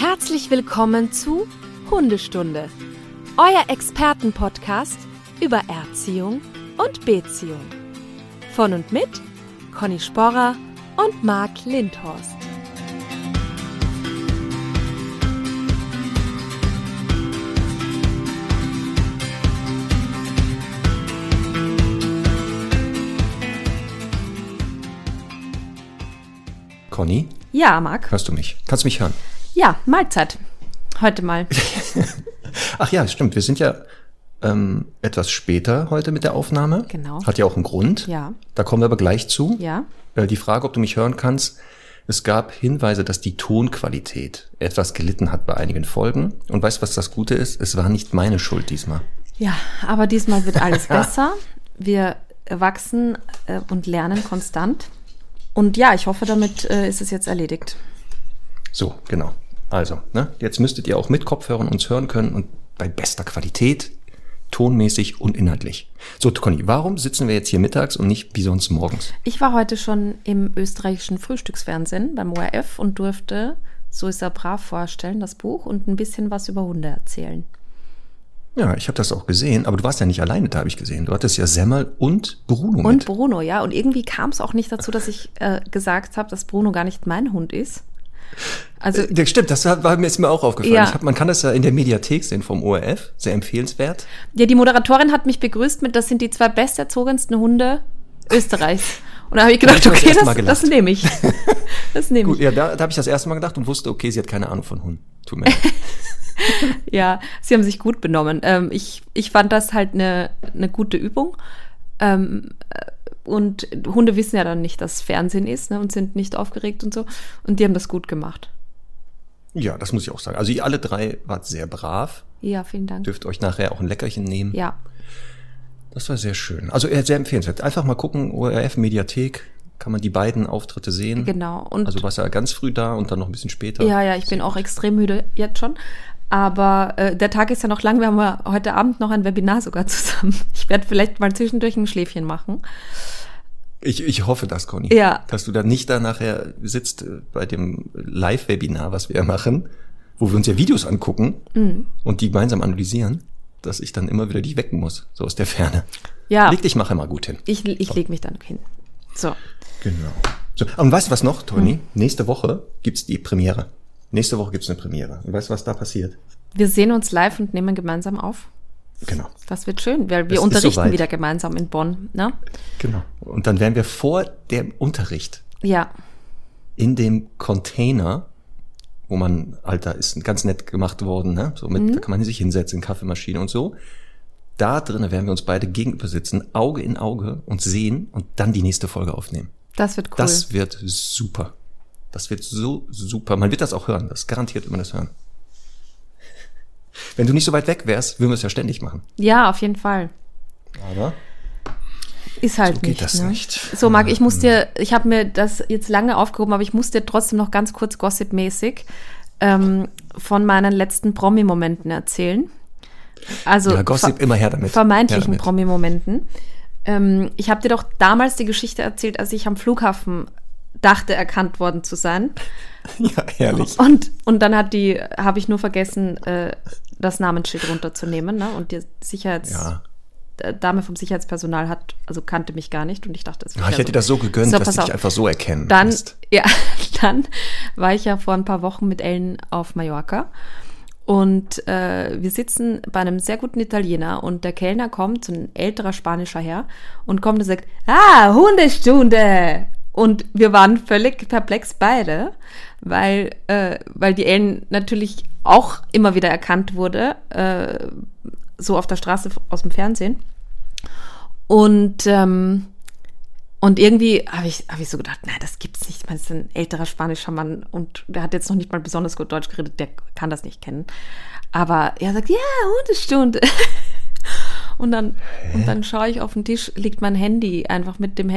Herzlich 0.00 0.48
willkommen 0.52 1.10
zu 1.10 1.48
Hundestunde, 1.90 2.70
euer 3.36 3.64
Expertenpodcast 3.66 4.96
über 5.40 5.60
Erziehung 5.66 6.40
und 6.76 7.04
Beziehung. 7.04 7.58
Von 8.54 8.74
und 8.74 8.92
mit 8.92 9.08
Conny 9.76 9.98
Sporrer 9.98 10.54
und 10.96 11.24
Marc 11.24 11.64
Lindhorst. 11.64 12.36
Conny, 26.90 27.28
Ja, 27.50 27.80
Marc. 27.80 28.12
hörst 28.12 28.28
du 28.28 28.32
mich? 28.32 28.58
Kannst 28.68 28.84
du 28.84 28.86
mich 28.86 29.00
hören? 29.00 29.12
Ja, 29.58 29.74
Mahlzeit. 29.86 30.38
Heute 31.00 31.24
mal. 31.24 31.48
Ach 32.78 32.92
ja, 32.92 33.08
stimmt. 33.08 33.34
Wir 33.34 33.42
sind 33.42 33.58
ja 33.58 33.74
ähm, 34.40 34.86
etwas 35.02 35.32
später 35.32 35.90
heute 35.90 36.12
mit 36.12 36.22
der 36.22 36.34
Aufnahme. 36.34 36.84
Genau. 36.86 37.24
Hat 37.26 37.38
ja 37.38 37.44
auch 37.44 37.56
einen 37.56 37.64
Grund. 37.64 38.06
Ja. 38.06 38.34
Da 38.54 38.62
kommen 38.62 38.82
wir 38.82 38.86
aber 38.86 38.96
gleich 38.96 39.28
zu. 39.28 39.56
Ja. 39.58 39.84
Äh, 40.14 40.28
die 40.28 40.36
Frage, 40.36 40.64
ob 40.64 40.74
du 40.74 40.78
mich 40.78 40.94
hören 40.94 41.16
kannst. 41.16 41.58
Es 42.06 42.22
gab 42.22 42.52
Hinweise, 42.52 43.02
dass 43.02 43.20
die 43.20 43.36
Tonqualität 43.36 44.48
etwas 44.60 44.94
gelitten 44.94 45.32
hat 45.32 45.44
bei 45.44 45.56
einigen 45.56 45.84
Folgen. 45.84 46.34
Und 46.48 46.62
weißt 46.62 46.78
du, 46.78 46.82
was 46.82 46.94
das 46.94 47.10
Gute 47.10 47.34
ist? 47.34 47.60
Es 47.60 47.76
war 47.76 47.88
nicht 47.88 48.14
meine 48.14 48.38
Schuld 48.38 48.70
diesmal. 48.70 49.00
Ja, 49.38 49.56
aber 49.84 50.06
diesmal 50.06 50.46
wird 50.46 50.62
alles 50.62 50.86
besser. 50.86 51.32
Wir 51.76 52.14
wachsen 52.48 53.18
äh, 53.46 53.60
und 53.70 53.88
lernen 53.88 54.22
konstant. 54.22 54.88
Und 55.52 55.76
ja, 55.76 55.94
ich 55.94 56.06
hoffe, 56.06 56.26
damit 56.26 56.64
äh, 56.70 56.88
ist 56.88 57.00
es 57.00 57.10
jetzt 57.10 57.26
erledigt. 57.26 57.74
So, 58.70 58.94
genau. 59.08 59.34
Also, 59.70 60.00
ne, 60.12 60.32
jetzt 60.40 60.60
müsstet 60.60 60.86
ihr 60.88 60.96
auch 60.96 61.08
mit 61.08 61.24
Kopfhörern 61.24 61.68
uns 61.68 61.90
hören 61.90 62.08
können 62.08 62.34
und 62.34 62.46
bei 62.78 62.88
bester 62.88 63.24
Qualität, 63.24 63.90
tonmäßig 64.50 65.20
und 65.20 65.36
inhaltlich. 65.36 65.90
So, 66.18 66.30
Conny, 66.30 66.66
warum 66.66 66.96
sitzen 66.96 67.28
wir 67.28 67.34
jetzt 67.34 67.48
hier 67.48 67.58
mittags 67.58 67.96
und 67.96 68.06
nicht 68.06 68.34
wie 68.34 68.42
sonst 68.42 68.70
morgens? 68.70 69.12
Ich 69.24 69.40
war 69.40 69.52
heute 69.52 69.76
schon 69.76 70.14
im 70.24 70.52
österreichischen 70.56 71.18
Frühstücksfernsehen 71.18 72.14
beim 72.14 72.32
ORF 72.32 72.78
und 72.78 72.98
durfte, 72.98 73.56
so 73.90 74.06
ist 74.06 74.22
er 74.22 74.30
brav 74.30 74.62
vorstellen, 74.62 75.20
das 75.20 75.34
Buch 75.34 75.66
und 75.66 75.86
ein 75.86 75.96
bisschen 75.96 76.30
was 76.30 76.48
über 76.48 76.62
Hunde 76.62 76.88
erzählen. 76.88 77.44
Ja, 78.56 78.74
ich 78.74 78.88
habe 78.88 78.96
das 78.96 79.12
auch 79.12 79.26
gesehen, 79.26 79.66
aber 79.66 79.76
du 79.76 79.84
warst 79.84 80.00
ja 80.00 80.06
nicht 80.06 80.20
alleine, 80.20 80.48
da 80.48 80.58
habe 80.58 80.68
ich 80.68 80.76
gesehen. 80.76 81.06
Du 81.06 81.12
hattest 81.12 81.36
ja 81.36 81.46
Semmel 81.46 81.92
und 81.98 82.44
Bruno 82.48 82.88
Und 82.88 82.96
mit. 82.96 83.04
Bruno, 83.04 83.40
ja. 83.40 83.62
Und 83.62 83.72
irgendwie 83.72 84.02
kam 84.02 84.30
es 84.30 84.40
auch 84.40 84.52
nicht 84.52 84.72
dazu, 84.72 84.90
dass 84.90 85.06
ich 85.06 85.30
äh, 85.36 85.60
gesagt 85.70 86.16
habe, 86.16 86.28
dass 86.28 86.44
Bruno 86.44 86.72
gar 86.72 86.82
nicht 86.82 87.06
mein 87.06 87.32
Hund 87.32 87.52
ist. 87.52 87.84
Also, 88.80 89.02
Ja, 89.02 89.26
stimmt, 89.26 89.50
das 89.50 89.64
war 89.64 89.96
mir, 89.96 90.06
ist 90.06 90.18
mir 90.18 90.28
auch 90.30 90.44
aufgefallen. 90.44 90.74
Ja. 90.74 90.94
Hab, 90.94 91.02
man 91.02 91.14
kann 91.14 91.26
das 91.28 91.42
ja 91.42 91.50
in 91.50 91.62
der 91.62 91.72
Mediathek 91.72 92.22
sehen 92.24 92.42
vom 92.42 92.62
ORF, 92.62 93.12
sehr 93.16 93.32
empfehlenswert. 93.34 94.06
ja, 94.34 94.46
die 94.46 94.54
Moderatorin 94.54 95.10
hat 95.12 95.26
mich 95.26 95.40
begrüßt 95.40 95.82
mit, 95.82 95.96
das 95.96 96.08
sind 96.08 96.22
die 96.22 96.30
zwei 96.30 96.48
besterzogensten 96.48 97.38
Hunde 97.38 97.80
Österreichs. 98.32 99.00
Und 99.30 99.36
da 99.36 99.42
habe 99.42 99.52
ich 99.52 99.60
gedacht, 99.60 99.84
Da 99.84 99.90
hab 99.90 99.96
ich 99.96 100.04
okay, 100.04 100.14
das 100.14 100.34
das, 100.36 100.44
das 100.44 100.62
nehme 100.70 100.90
ich. 100.90 101.04
Das 101.94 102.10
nehme 102.10 102.28
Gut, 102.28 102.36
ich. 102.38 102.44
ja, 102.44 102.50
da, 102.50 102.76
da 102.76 102.82
habe 102.82 102.90
ich 102.90 102.96
das 102.96 103.06
erste 103.06 103.28
Mal 103.28 103.34
gedacht 103.36 103.56
und 103.58 103.66
wusste, 103.66 103.90
okay, 103.90 104.10
sie 104.10 104.18
hat 104.18 104.26
keine 104.26 104.48
Ahnung 104.48 104.64
von 104.64 104.82
Hunden. 104.82 105.04
Tut 105.26 105.38
mir 105.38 105.46
leid. 105.46 105.56
Ja, 106.92 107.18
sie 107.42 107.54
haben 107.54 107.64
sich 107.64 107.80
gut 107.80 108.00
benommen. 108.00 108.40
Ähm, 108.44 108.68
ich, 108.70 109.02
ich 109.12 109.32
fand 109.32 109.50
das 109.50 109.72
halt 109.72 109.94
eine, 109.94 110.30
eine 110.54 110.68
gute 110.68 110.96
Übung. 110.96 111.36
Ähm, 112.00 112.50
äh, 112.70 112.80
und 113.24 113.68
Hunde 113.86 114.16
wissen 114.16 114.36
ja 114.36 114.44
dann 114.44 114.62
nicht, 114.62 114.80
dass 114.80 115.02
Fernsehen 115.02 115.46
ist 115.46 115.70
ne, 115.70 115.78
und 115.80 115.92
sind 115.92 116.16
nicht 116.16 116.34
aufgeregt 116.36 116.82
und 116.82 116.94
so. 116.94 117.04
Und 117.44 117.60
die 117.60 117.64
haben 117.64 117.74
das 117.74 117.88
gut 117.88 118.08
gemacht. 118.08 118.50
ja, 119.54 119.76
das 119.76 119.92
muss 119.92 120.02
ich 120.04 120.10
auch 120.10 120.20
sagen. 120.20 120.36
Also 120.38 120.52
ihr 120.52 120.64
alle 120.64 120.78
drei 120.78 121.18
wart 121.24 121.44
sehr 121.46 121.66
brav. 121.66 122.24
Ja, 122.40 122.64
vielen 122.64 122.86
Dank. 122.86 123.04
Dürft 123.04 123.26
euch 123.26 123.40
nachher 123.40 123.72
auch 123.72 123.80
ein 123.80 123.88
Leckerchen 123.88 124.24
nehmen. 124.24 124.54
Ja, 124.54 124.76
Das 125.90 126.08
war 126.08 126.16
sehr 126.16 126.34
schön. 126.34 126.70
Also 126.70 126.86
äh, 126.88 127.02
sehr 127.02 127.16
empfehlenswert. 127.16 127.60
Einfach 127.60 127.82
mal 127.84 127.96
gucken, 127.96 128.30
ORF 128.30 128.76
Mediathek, 128.76 129.44
kann 129.78 129.92
man 129.92 130.00
die 130.00 130.10
beiden 130.10 130.46
Auftritte 130.46 130.90
sehen. 130.92 131.24
genau. 131.24 131.66
Und 131.68 131.86
Also 131.86 132.02
warst 132.02 132.18
ja 132.18 132.28
ganz 132.28 132.52
früh 132.52 132.72
da 132.72 132.94
und 132.94 133.10
dann 133.10 133.18
noch 133.18 133.26
ein 133.28 133.32
bisschen 133.32 133.50
später. 133.50 133.84
ja, 133.84 134.02
ja, 134.02 134.16
ich 134.16 134.26
bin 134.26 134.40
auch 134.40 134.56
extrem 134.56 134.94
müde 134.96 135.24
jetzt 135.34 135.58
schon. 135.58 135.76
Aber 136.30 136.92
äh, 136.96 137.16
der 137.16 137.30
Tag 137.30 137.50
ist 137.50 137.62
ja 137.62 137.68
noch 137.68 137.82
lang. 137.82 138.00
Wir 138.00 138.08
haben 138.08 138.18
ja 138.18 138.40
heute 138.44 138.74
Abend 138.74 139.00
noch 139.00 139.10
ein 139.10 139.24
Webinar 139.24 139.60
sogar 139.62 139.86
zusammen. 139.86 140.34
Ich 140.54 140.68
werde 140.68 140.86
vielleicht 140.86 141.20
mal 141.20 141.32
zwischendurch 141.32 141.76
ein 141.76 141.86
Schläfchen 141.86 142.24
machen. 142.24 142.60
Ich, 143.80 144.02
ich 144.04 144.26
hoffe 144.26 144.46
das, 144.46 144.66
Conny. 144.66 144.92
Ja. 144.94 145.24
Dass 145.28 145.44
du 145.44 145.52
da 145.52 145.62
nicht 145.62 145.88
da 145.88 146.00
nachher 146.00 146.52
sitzt 146.62 147.02
äh, 147.02 147.20
bei 147.32 147.46
dem 147.46 147.86
Live-Webinar, 147.94 148.92
was 148.92 149.08
wir 149.08 149.16
ja 149.16 149.22
machen, 149.24 149.68
wo 150.18 150.28
wir 150.30 150.36
uns 150.36 150.46
ja 150.48 150.56
Videos 150.58 150.84
angucken 150.84 151.34
Mhm. 151.54 151.86
und 152.04 152.20
die 152.20 152.30
gemeinsam 152.30 152.60
analysieren, 152.62 153.22
dass 153.62 153.80
ich 153.80 153.92
dann 153.92 154.08
immer 154.08 154.28
wieder 154.28 154.40
die 154.40 154.56
wecken 154.56 154.80
muss, 154.80 155.06
so 155.14 155.24
aus 155.24 155.34
der 155.36 155.46
Ferne. 155.46 155.84
Ja, 156.28 156.50
Leg 156.50 156.60
dich 156.62 156.74
mal 156.76 156.92
mal 156.94 157.06
gut 157.08 157.26
hin. 157.26 157.38
ich, 157.46 157.64
ich 157.66 157.94
lege 157.94 158.10
mich 158.10 158.20
dann 158.20 158.36
hin. 158.44 158.58
So. 159.14 159.34
Genau. 159.82 160.12
So, 160.56 160.66
und 160.76 160.90
weißt 160.92 161.06
du 161.06 161.10
was 161.12 161.22
noch, 161.22 161.42
Toni? 161.42 161.74
Hm. 161.74 161.80
Nächste 161.94 162.26
Woche 162.26 162.64
gibt's 162.82 163.06
die 163.06 163.16
Premiere. 163.16 163.66
Nächste 164.10 164.38
Woche 164.38 164.52
gibt's 164.52 164.70
eine 164.70 164.78
Premiere. 164.78 165.20
Und 165.24 165.32
weißt 165.32 165.48
du, 165.48 165.54
was 165.54 165.64
da 165.64 165.74
passiert? 165.74 166.16
Wir 166.54 166.68
sehen 166.68 166.92
uns 166.92 167.12
live 167.12 167.40
und 167.40 167.52
nehmen 167.54 167.74
gemeinsam 167.74 168.18
auf. 168.18 168.48
Genau. 169.06 169.28
Das 169.46 169.66
wird 169.66 169.80
schön, 169.80 170.10
weil 170.10 170.28
wir 170.28 170.32
Es 170.32 170.38
ist 170.38 170.44
unterrichten 170.44 170.92
wieder 170.92 171.06
gemeinsam 171.06 171.56
in 171.56 171.68
Bonn. 171.68 172.08
Ne? 172.14 172.32
Genau. 172.78 173.02
Und 173.20 173.46
dann 173.46 173.60
werden 173.60 173.74
wir 173.74 173.84
vor 173.84 174.24
dem 174.50 174.72
Unterricht 174.78 175.44
Ja, 175.62 175.90
in 176.74 176.94
dem 176.96 177.26
Container, 177.38 178.26
wo 179.08 179.16
man, 179.16 179.56
Alter, 179.62 179.94
ist 179.96 180.22
ganz 180.24 180.44
nett 180.44 180.66
gemacht 180.66 181.04
worden, 181.04 181.34
ne? 181.34 181.52
So 181.56 181.68
mit, 181.68 181.94
da 181.94 182.00
kann 182.00 182.10
man 182.10 182.22
sich 182.22 182.38
hinsetzen, 182.38 182.80
Kaffeemaschine 182.80 183.40
und 183.40 183.50
so. 183.50 183.74
Da 184.56 184.80
drinnen 184.80 185.10
werden 185.10 185.26
wir 185.26 185.32
uns 185.32 185.42
beide 185.42 185.66
gegenüber 185.66 186.08
sitzen, 186.08 186.54
Auge 186.54 186.82
in 186.82 186.96
Auge 186.96 187.42
und 187.46 187.60
sehen 187.62 188.08
und 188.12 188.26
dann 188.36 188.52
die 188.52 188.62
nächste 188.62 188.88
Folge 188.88 189.14
aufnehmen. 189.14 189.50
das 189.76 189.96
wird 189.96 190.10
cool. 190.10 190.16
Das 190.18 190.52
wird 190.52 190.78
super. 190.84 191.54
Das 192.12 192.30
wird 192.30 192.42
so 192.42 192.86
super. 192.90 193.36
Man 193.36 193.50
wird 193.50 193.60
das 193.60 193.72
auch 193.72 193.88
hören. 193.88 194.08
Das 194.08 194.26
garantiert 194.26 194.66
immer 194.66 194.78
das 194.78 194.92
hören. 194.94 195.10
Wenn 197.16 197.26
du 197.26 197.32
nicht 197.32 197.44
so 197.44 197.52
weit 197.52 197.66
weg 197.68 197.82
wärst, 197.86 198.18
würden 198.18 198.30
wir 198.30 198.34
es 198.34 198.42
ja 198.42 198.48
ständig 198.50 198.82
machen. 198.82 199.02
ja, 199.16 199.48
auf 199.50 199.58
jeden 199.60 199.76
Fall. 199.76 200.08
Aber 200.90 201.12
Ist 202.40 202.58
halt 202.58 202.76
So 202.76 202.80
geht 202.80 202.90
nicht. 202.90 203.02
das 203.02 203.20
ne? 203.20 203.28
nicht. 203.28 203.52
So, 203.52 203.88
Marc, 203.90 204.08
ich 204.08 204.20
muss 204.20 204.38
dir, 204.38 204.68
ich 204.76 204.92
habe 204.92 205.08
mir 205.08 205.24
das 205.24 205.62
jetzt 205.68 205.88
lange 205.88 206.16
aufgehoben, 206.16 206.52
aber 206.52 206.62
ich 206.62 206.72
muss 206.74 206.90
dir 206.90 207.04
trotzdem 207.06 207.38
noch 207.38 207.50
ganz 207.50 207.72
kurz 207.72 207.98
gossipmäßig 207.98 208.84
ähm, 209.40 209.88
von 210.16 210.44
meinen 210.44 210.72
letzten 210.72 211.14
Promi-Momenten 211.14 211.90
erzählen. 211.90 212.50
Also 213.44 213.72
ja, 213.72 213.82
Gossip 213.82 214.20
immer 214.20 214.34
her 214.36 214.50
damit. 214.50 214.70
Vermeintlichen. 214.70 215.36
Promi-Momenten. 215.36 216.26
Ähm, 216.84 217.30
ich 217.36 217.50
habe 217.50 217.60
dir 217.60 217.68
doch 217.68 217.84
damals 217.98 218.36
die 218.36 218.44
Geschichte 218.44 218.82
erzählt, 218.82 219.18
als 219.20 219.32
ich 219.32 219.46
am 219.46 219.56
Flughafen 219.56 220.26
dachte, 220.80 221.14
erkannt 221.14 221.60
worden 221.60 221.84
zu 221.84 221.96
sein. 221.96 222.30
Ja, 222.98 223.22
herrlich. 223.36 223.78
Und, 223.78 224.12
und 224.24 224.38
dann 224.40 224.56
hat 224.56 224.72
die, 224.72 224.98
habe 225.18 225.38
ich 225.38 225.46
nur 225.46 225.58
vergessen, 225.58 226.16
äh, 226.24 226.52
das 226.98 227.20
Namensschild 227.20 227.68
runterzunehmen. 227.68 228.36
Ne? 228.36 228.48
Und 228.56 228.72
die 228.72 228.80
Sicherheits, 229.02 229.50
Ja. 229.50 229.82
Dame 230.60 230.82
vom 230.82 230.96
Sicherheitspersonal 230.96 231.68
hat, 231.68 231.96
also 232.06 232.22
kannte 232.22 232.54
mich 232.54 232.70
gar 232.70 232.86
nicht. 232.86 233.06
Und 233.06 233.14
ich 233.14 233.24
dachte, 233.24 233.44
es 233.44 233.56
Ja, 233.56 233.68
ich 233.68 233.74
hätte 233.74 233.86
dir 233.86 233.92
das 233.92 234.06
so 234.06 234.16
gegönnt, 234.16 234.52
So, 234.52 234.58
dass 234.58 234.74
du 234.74 234.80
dich 234.80 234.92
einfach 234.92 235.10
so 235.10 235.26
erkennen 235.26 235.68
Dann, 235.68 235.88
lässt. 235.88 236.16
ja, 236.32 236.44
dann 237.02 237.26
war 237.76 237.92
ich 237.92 238.06
ja 238.06 238.16
vor 238.16 238.32
ein 238.32 238.46
paar 238.46 238.62
Wochen 238.62 238.88
mit 238.88 239.02
Ellen 239.02 239.36
auf 239.50 239.74
Mallorca. 239.74 240.30
Und 241.04 241.66
äh, 241.66 242.22
wir 242.22 242.30
sitzen 242.30 242.82
bei 242.90 243.00
einem 243.00 243.18
sehr 243.18 243.36
guten 243.38 243.60
Italiener 243.60 244.22
und 244.22 244.44
der 244.44 244.52
Kellner 244.52 244.88
kommt, 244.88 245.24
so 245.24 245.32
ein 245.32 245.48
älterer 245.54 245.92
spanischer 245.92 246.40
Herr, 246.40 246.68
und 247.04 247.20
kommt 247.20 247.38
und 247.38 247.44
sagt, 247.44 247.66
ah, 247.86 248.32
Hundestunde! 248.34 249.66
Und 249.98 250.26
wir 250.32 250.52
waren 250.52 250.76
völlig 250.76 251.26
perplex 251.28 251.74
beide, 251.74 252.30
weil, 252.80 253.30
äh, 253.48 253.80
weil 253.92 254.14
die 254.14 254.26
Ellen 254.26 254.64
natürlich 254.70 255.24
auch 255.42 255.82
immer 255.90 256.14
wieder 256.14 256.28
erkannt 256.28 256.76
wurde, 256.76 257.16
äh, 257.30 257.88
so 258.58 258.78
auf 258.78 258.86
der 258.86 258.94
Straße 258.94 259.30
aus 259.48 259.62
dem 259.62 259.72
Fernsehen. 259.72 260.20
Und 261.48 262.06
ähm, 262.06 262.66
und 263.60 263.80
irgendwie 263.80 264.24
habe 264.30 264.46
ich, 264.46 264.66
hab 264.68 264.78
ich 264.78 264.88
so 264.88 264.98
gedacht, 264.98 265.18
nein, 265.26 265.34
das 265.40 265.58
gibt's 265.58 265.88
nicht. 265.88 266.08
Das 266.08 266.20
ist 266.20 266.30
ein 266.30 266.48
älterer 266.54 266.86
spanischer 266.86 267.32
Mann 267.32 267.66
und 267.72 268.04
der 268.06 268.22
hat 268.22 268.34
jetzt 268.34 268.48
noch 268.48 268.56
nicht 268.56 268.70
mal 268.70 268.78
besonders 268.78 269.16
gut 269.16 269.32
Deutsch 269.32 269.48
geredet, 269.48 269.80
der 269.80 269.88
kann 270.14 270.30
das 270.30 270.44
nicht 270.44 270.62
kennen. 270.62 270.86
Aber 271.50 271.94
er 271.98 272.12
sagt, 272.12 272.28
ja, 272.28 272.36
Hundestunde. 272.78 273.40
Und 274.76 274.92
dann, 274.92 275.16
und 275.54 275.66
dann 275.66 275.82
schaue 275.82 276.08
ich 276.08 276.20
auf 276.20 276.34
den 276.34 276.44
Tisch, 276.44 276.70
liegt 276.76 277.00
mein 277.00 277.16
Handy 277.16 277.66
einfach 277.66 277.98
mit 277.98 278.16
dem 278.16 278.28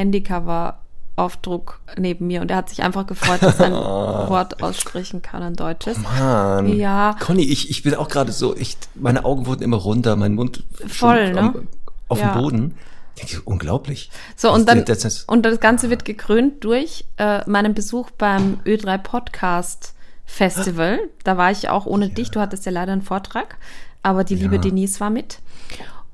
Handycover-Aufdruck 1.16 1.80
neben 1.96 2.26
mir 2.26 2.40
und 2.40 2.50
er 2.50 2.56
hat 2.58 2.68
sich 2.68 2.82
einfach 2.82 3.06
gefreut, 3.06 3.42
dass 3.42 3.58
er 3.60 3.66
ein 3.66 3.72
Wort 4.28 4.62
aussprechen 4.62 5.22
kann, 5.22 5.42
ein 5.42 5.54
deutsches. 5.54 5.98
Mann. 5.98 6.66
Ja. 6.76 7.16
Conny, 7.20 7.42
ich, 7.44 7.70
ich 7.70 7.82
bin 7.82 7.94
auch 7.94 8.08
gerade 8.08 8.32
so, 8.32 8.56
ich, 8.56 8.76
meine 8.94 9.24
Augen 9.24 9.46
wurden 9.46 9.62
immer 9.62 9.76
runter, 9.76 10.16
mein 10.16 10.34
Mund 10.34 10.64
Voll, 10.86 11.32
ne? 11.32 11.40
am, 11.40 11.68
auf 12.08 12.18
Ja. 12.20 12.32
dem 12.34 12.42
Boden. 12.42 12.74
Ich 13.16 13.46
unglaublich. 13.46 14.10
So, 14.36 14.48
Das- 14.48 14.58
und 14.58 14.68
dann, 14.68 14.84
das 14.84 15.04
ist- 15.04 15.28
und 15.28 15.42
das 15.44 15.60
Ganze 15.60 15.90
wird 15.90 16.04
gekrönt 16.04 16.64
durch 16.64 17.04
äh, 17.18 17.48
meinen 17.48 17.74
Besuch 17.74 18.10
beim 18.12 18.60
Ö3 18.64 18.98
Podcast 18.98 19.94
Festival. 20.24 20.98
Da 21.24 21.36
war 21.36 21.50
ich 21.50 21.68
auch 21.68 21.84
ohne 21.84 22.06
ja. 22.08 22.14
dich. 22.14 22.30
Du 22.30 22.40
hattest 22.40 22.64
ja 22.64 22.72
leider 22.72 22.92
einen 22.92 23.02
Vortrag, 23.02 23.58
aber 24.02 24.24
die 24.24 24.34
liebe 24.36 24.54
ja. 24.54 24.60
Denise 24.62 24.98
war 25.00 25.10
mit. 25.10 25.40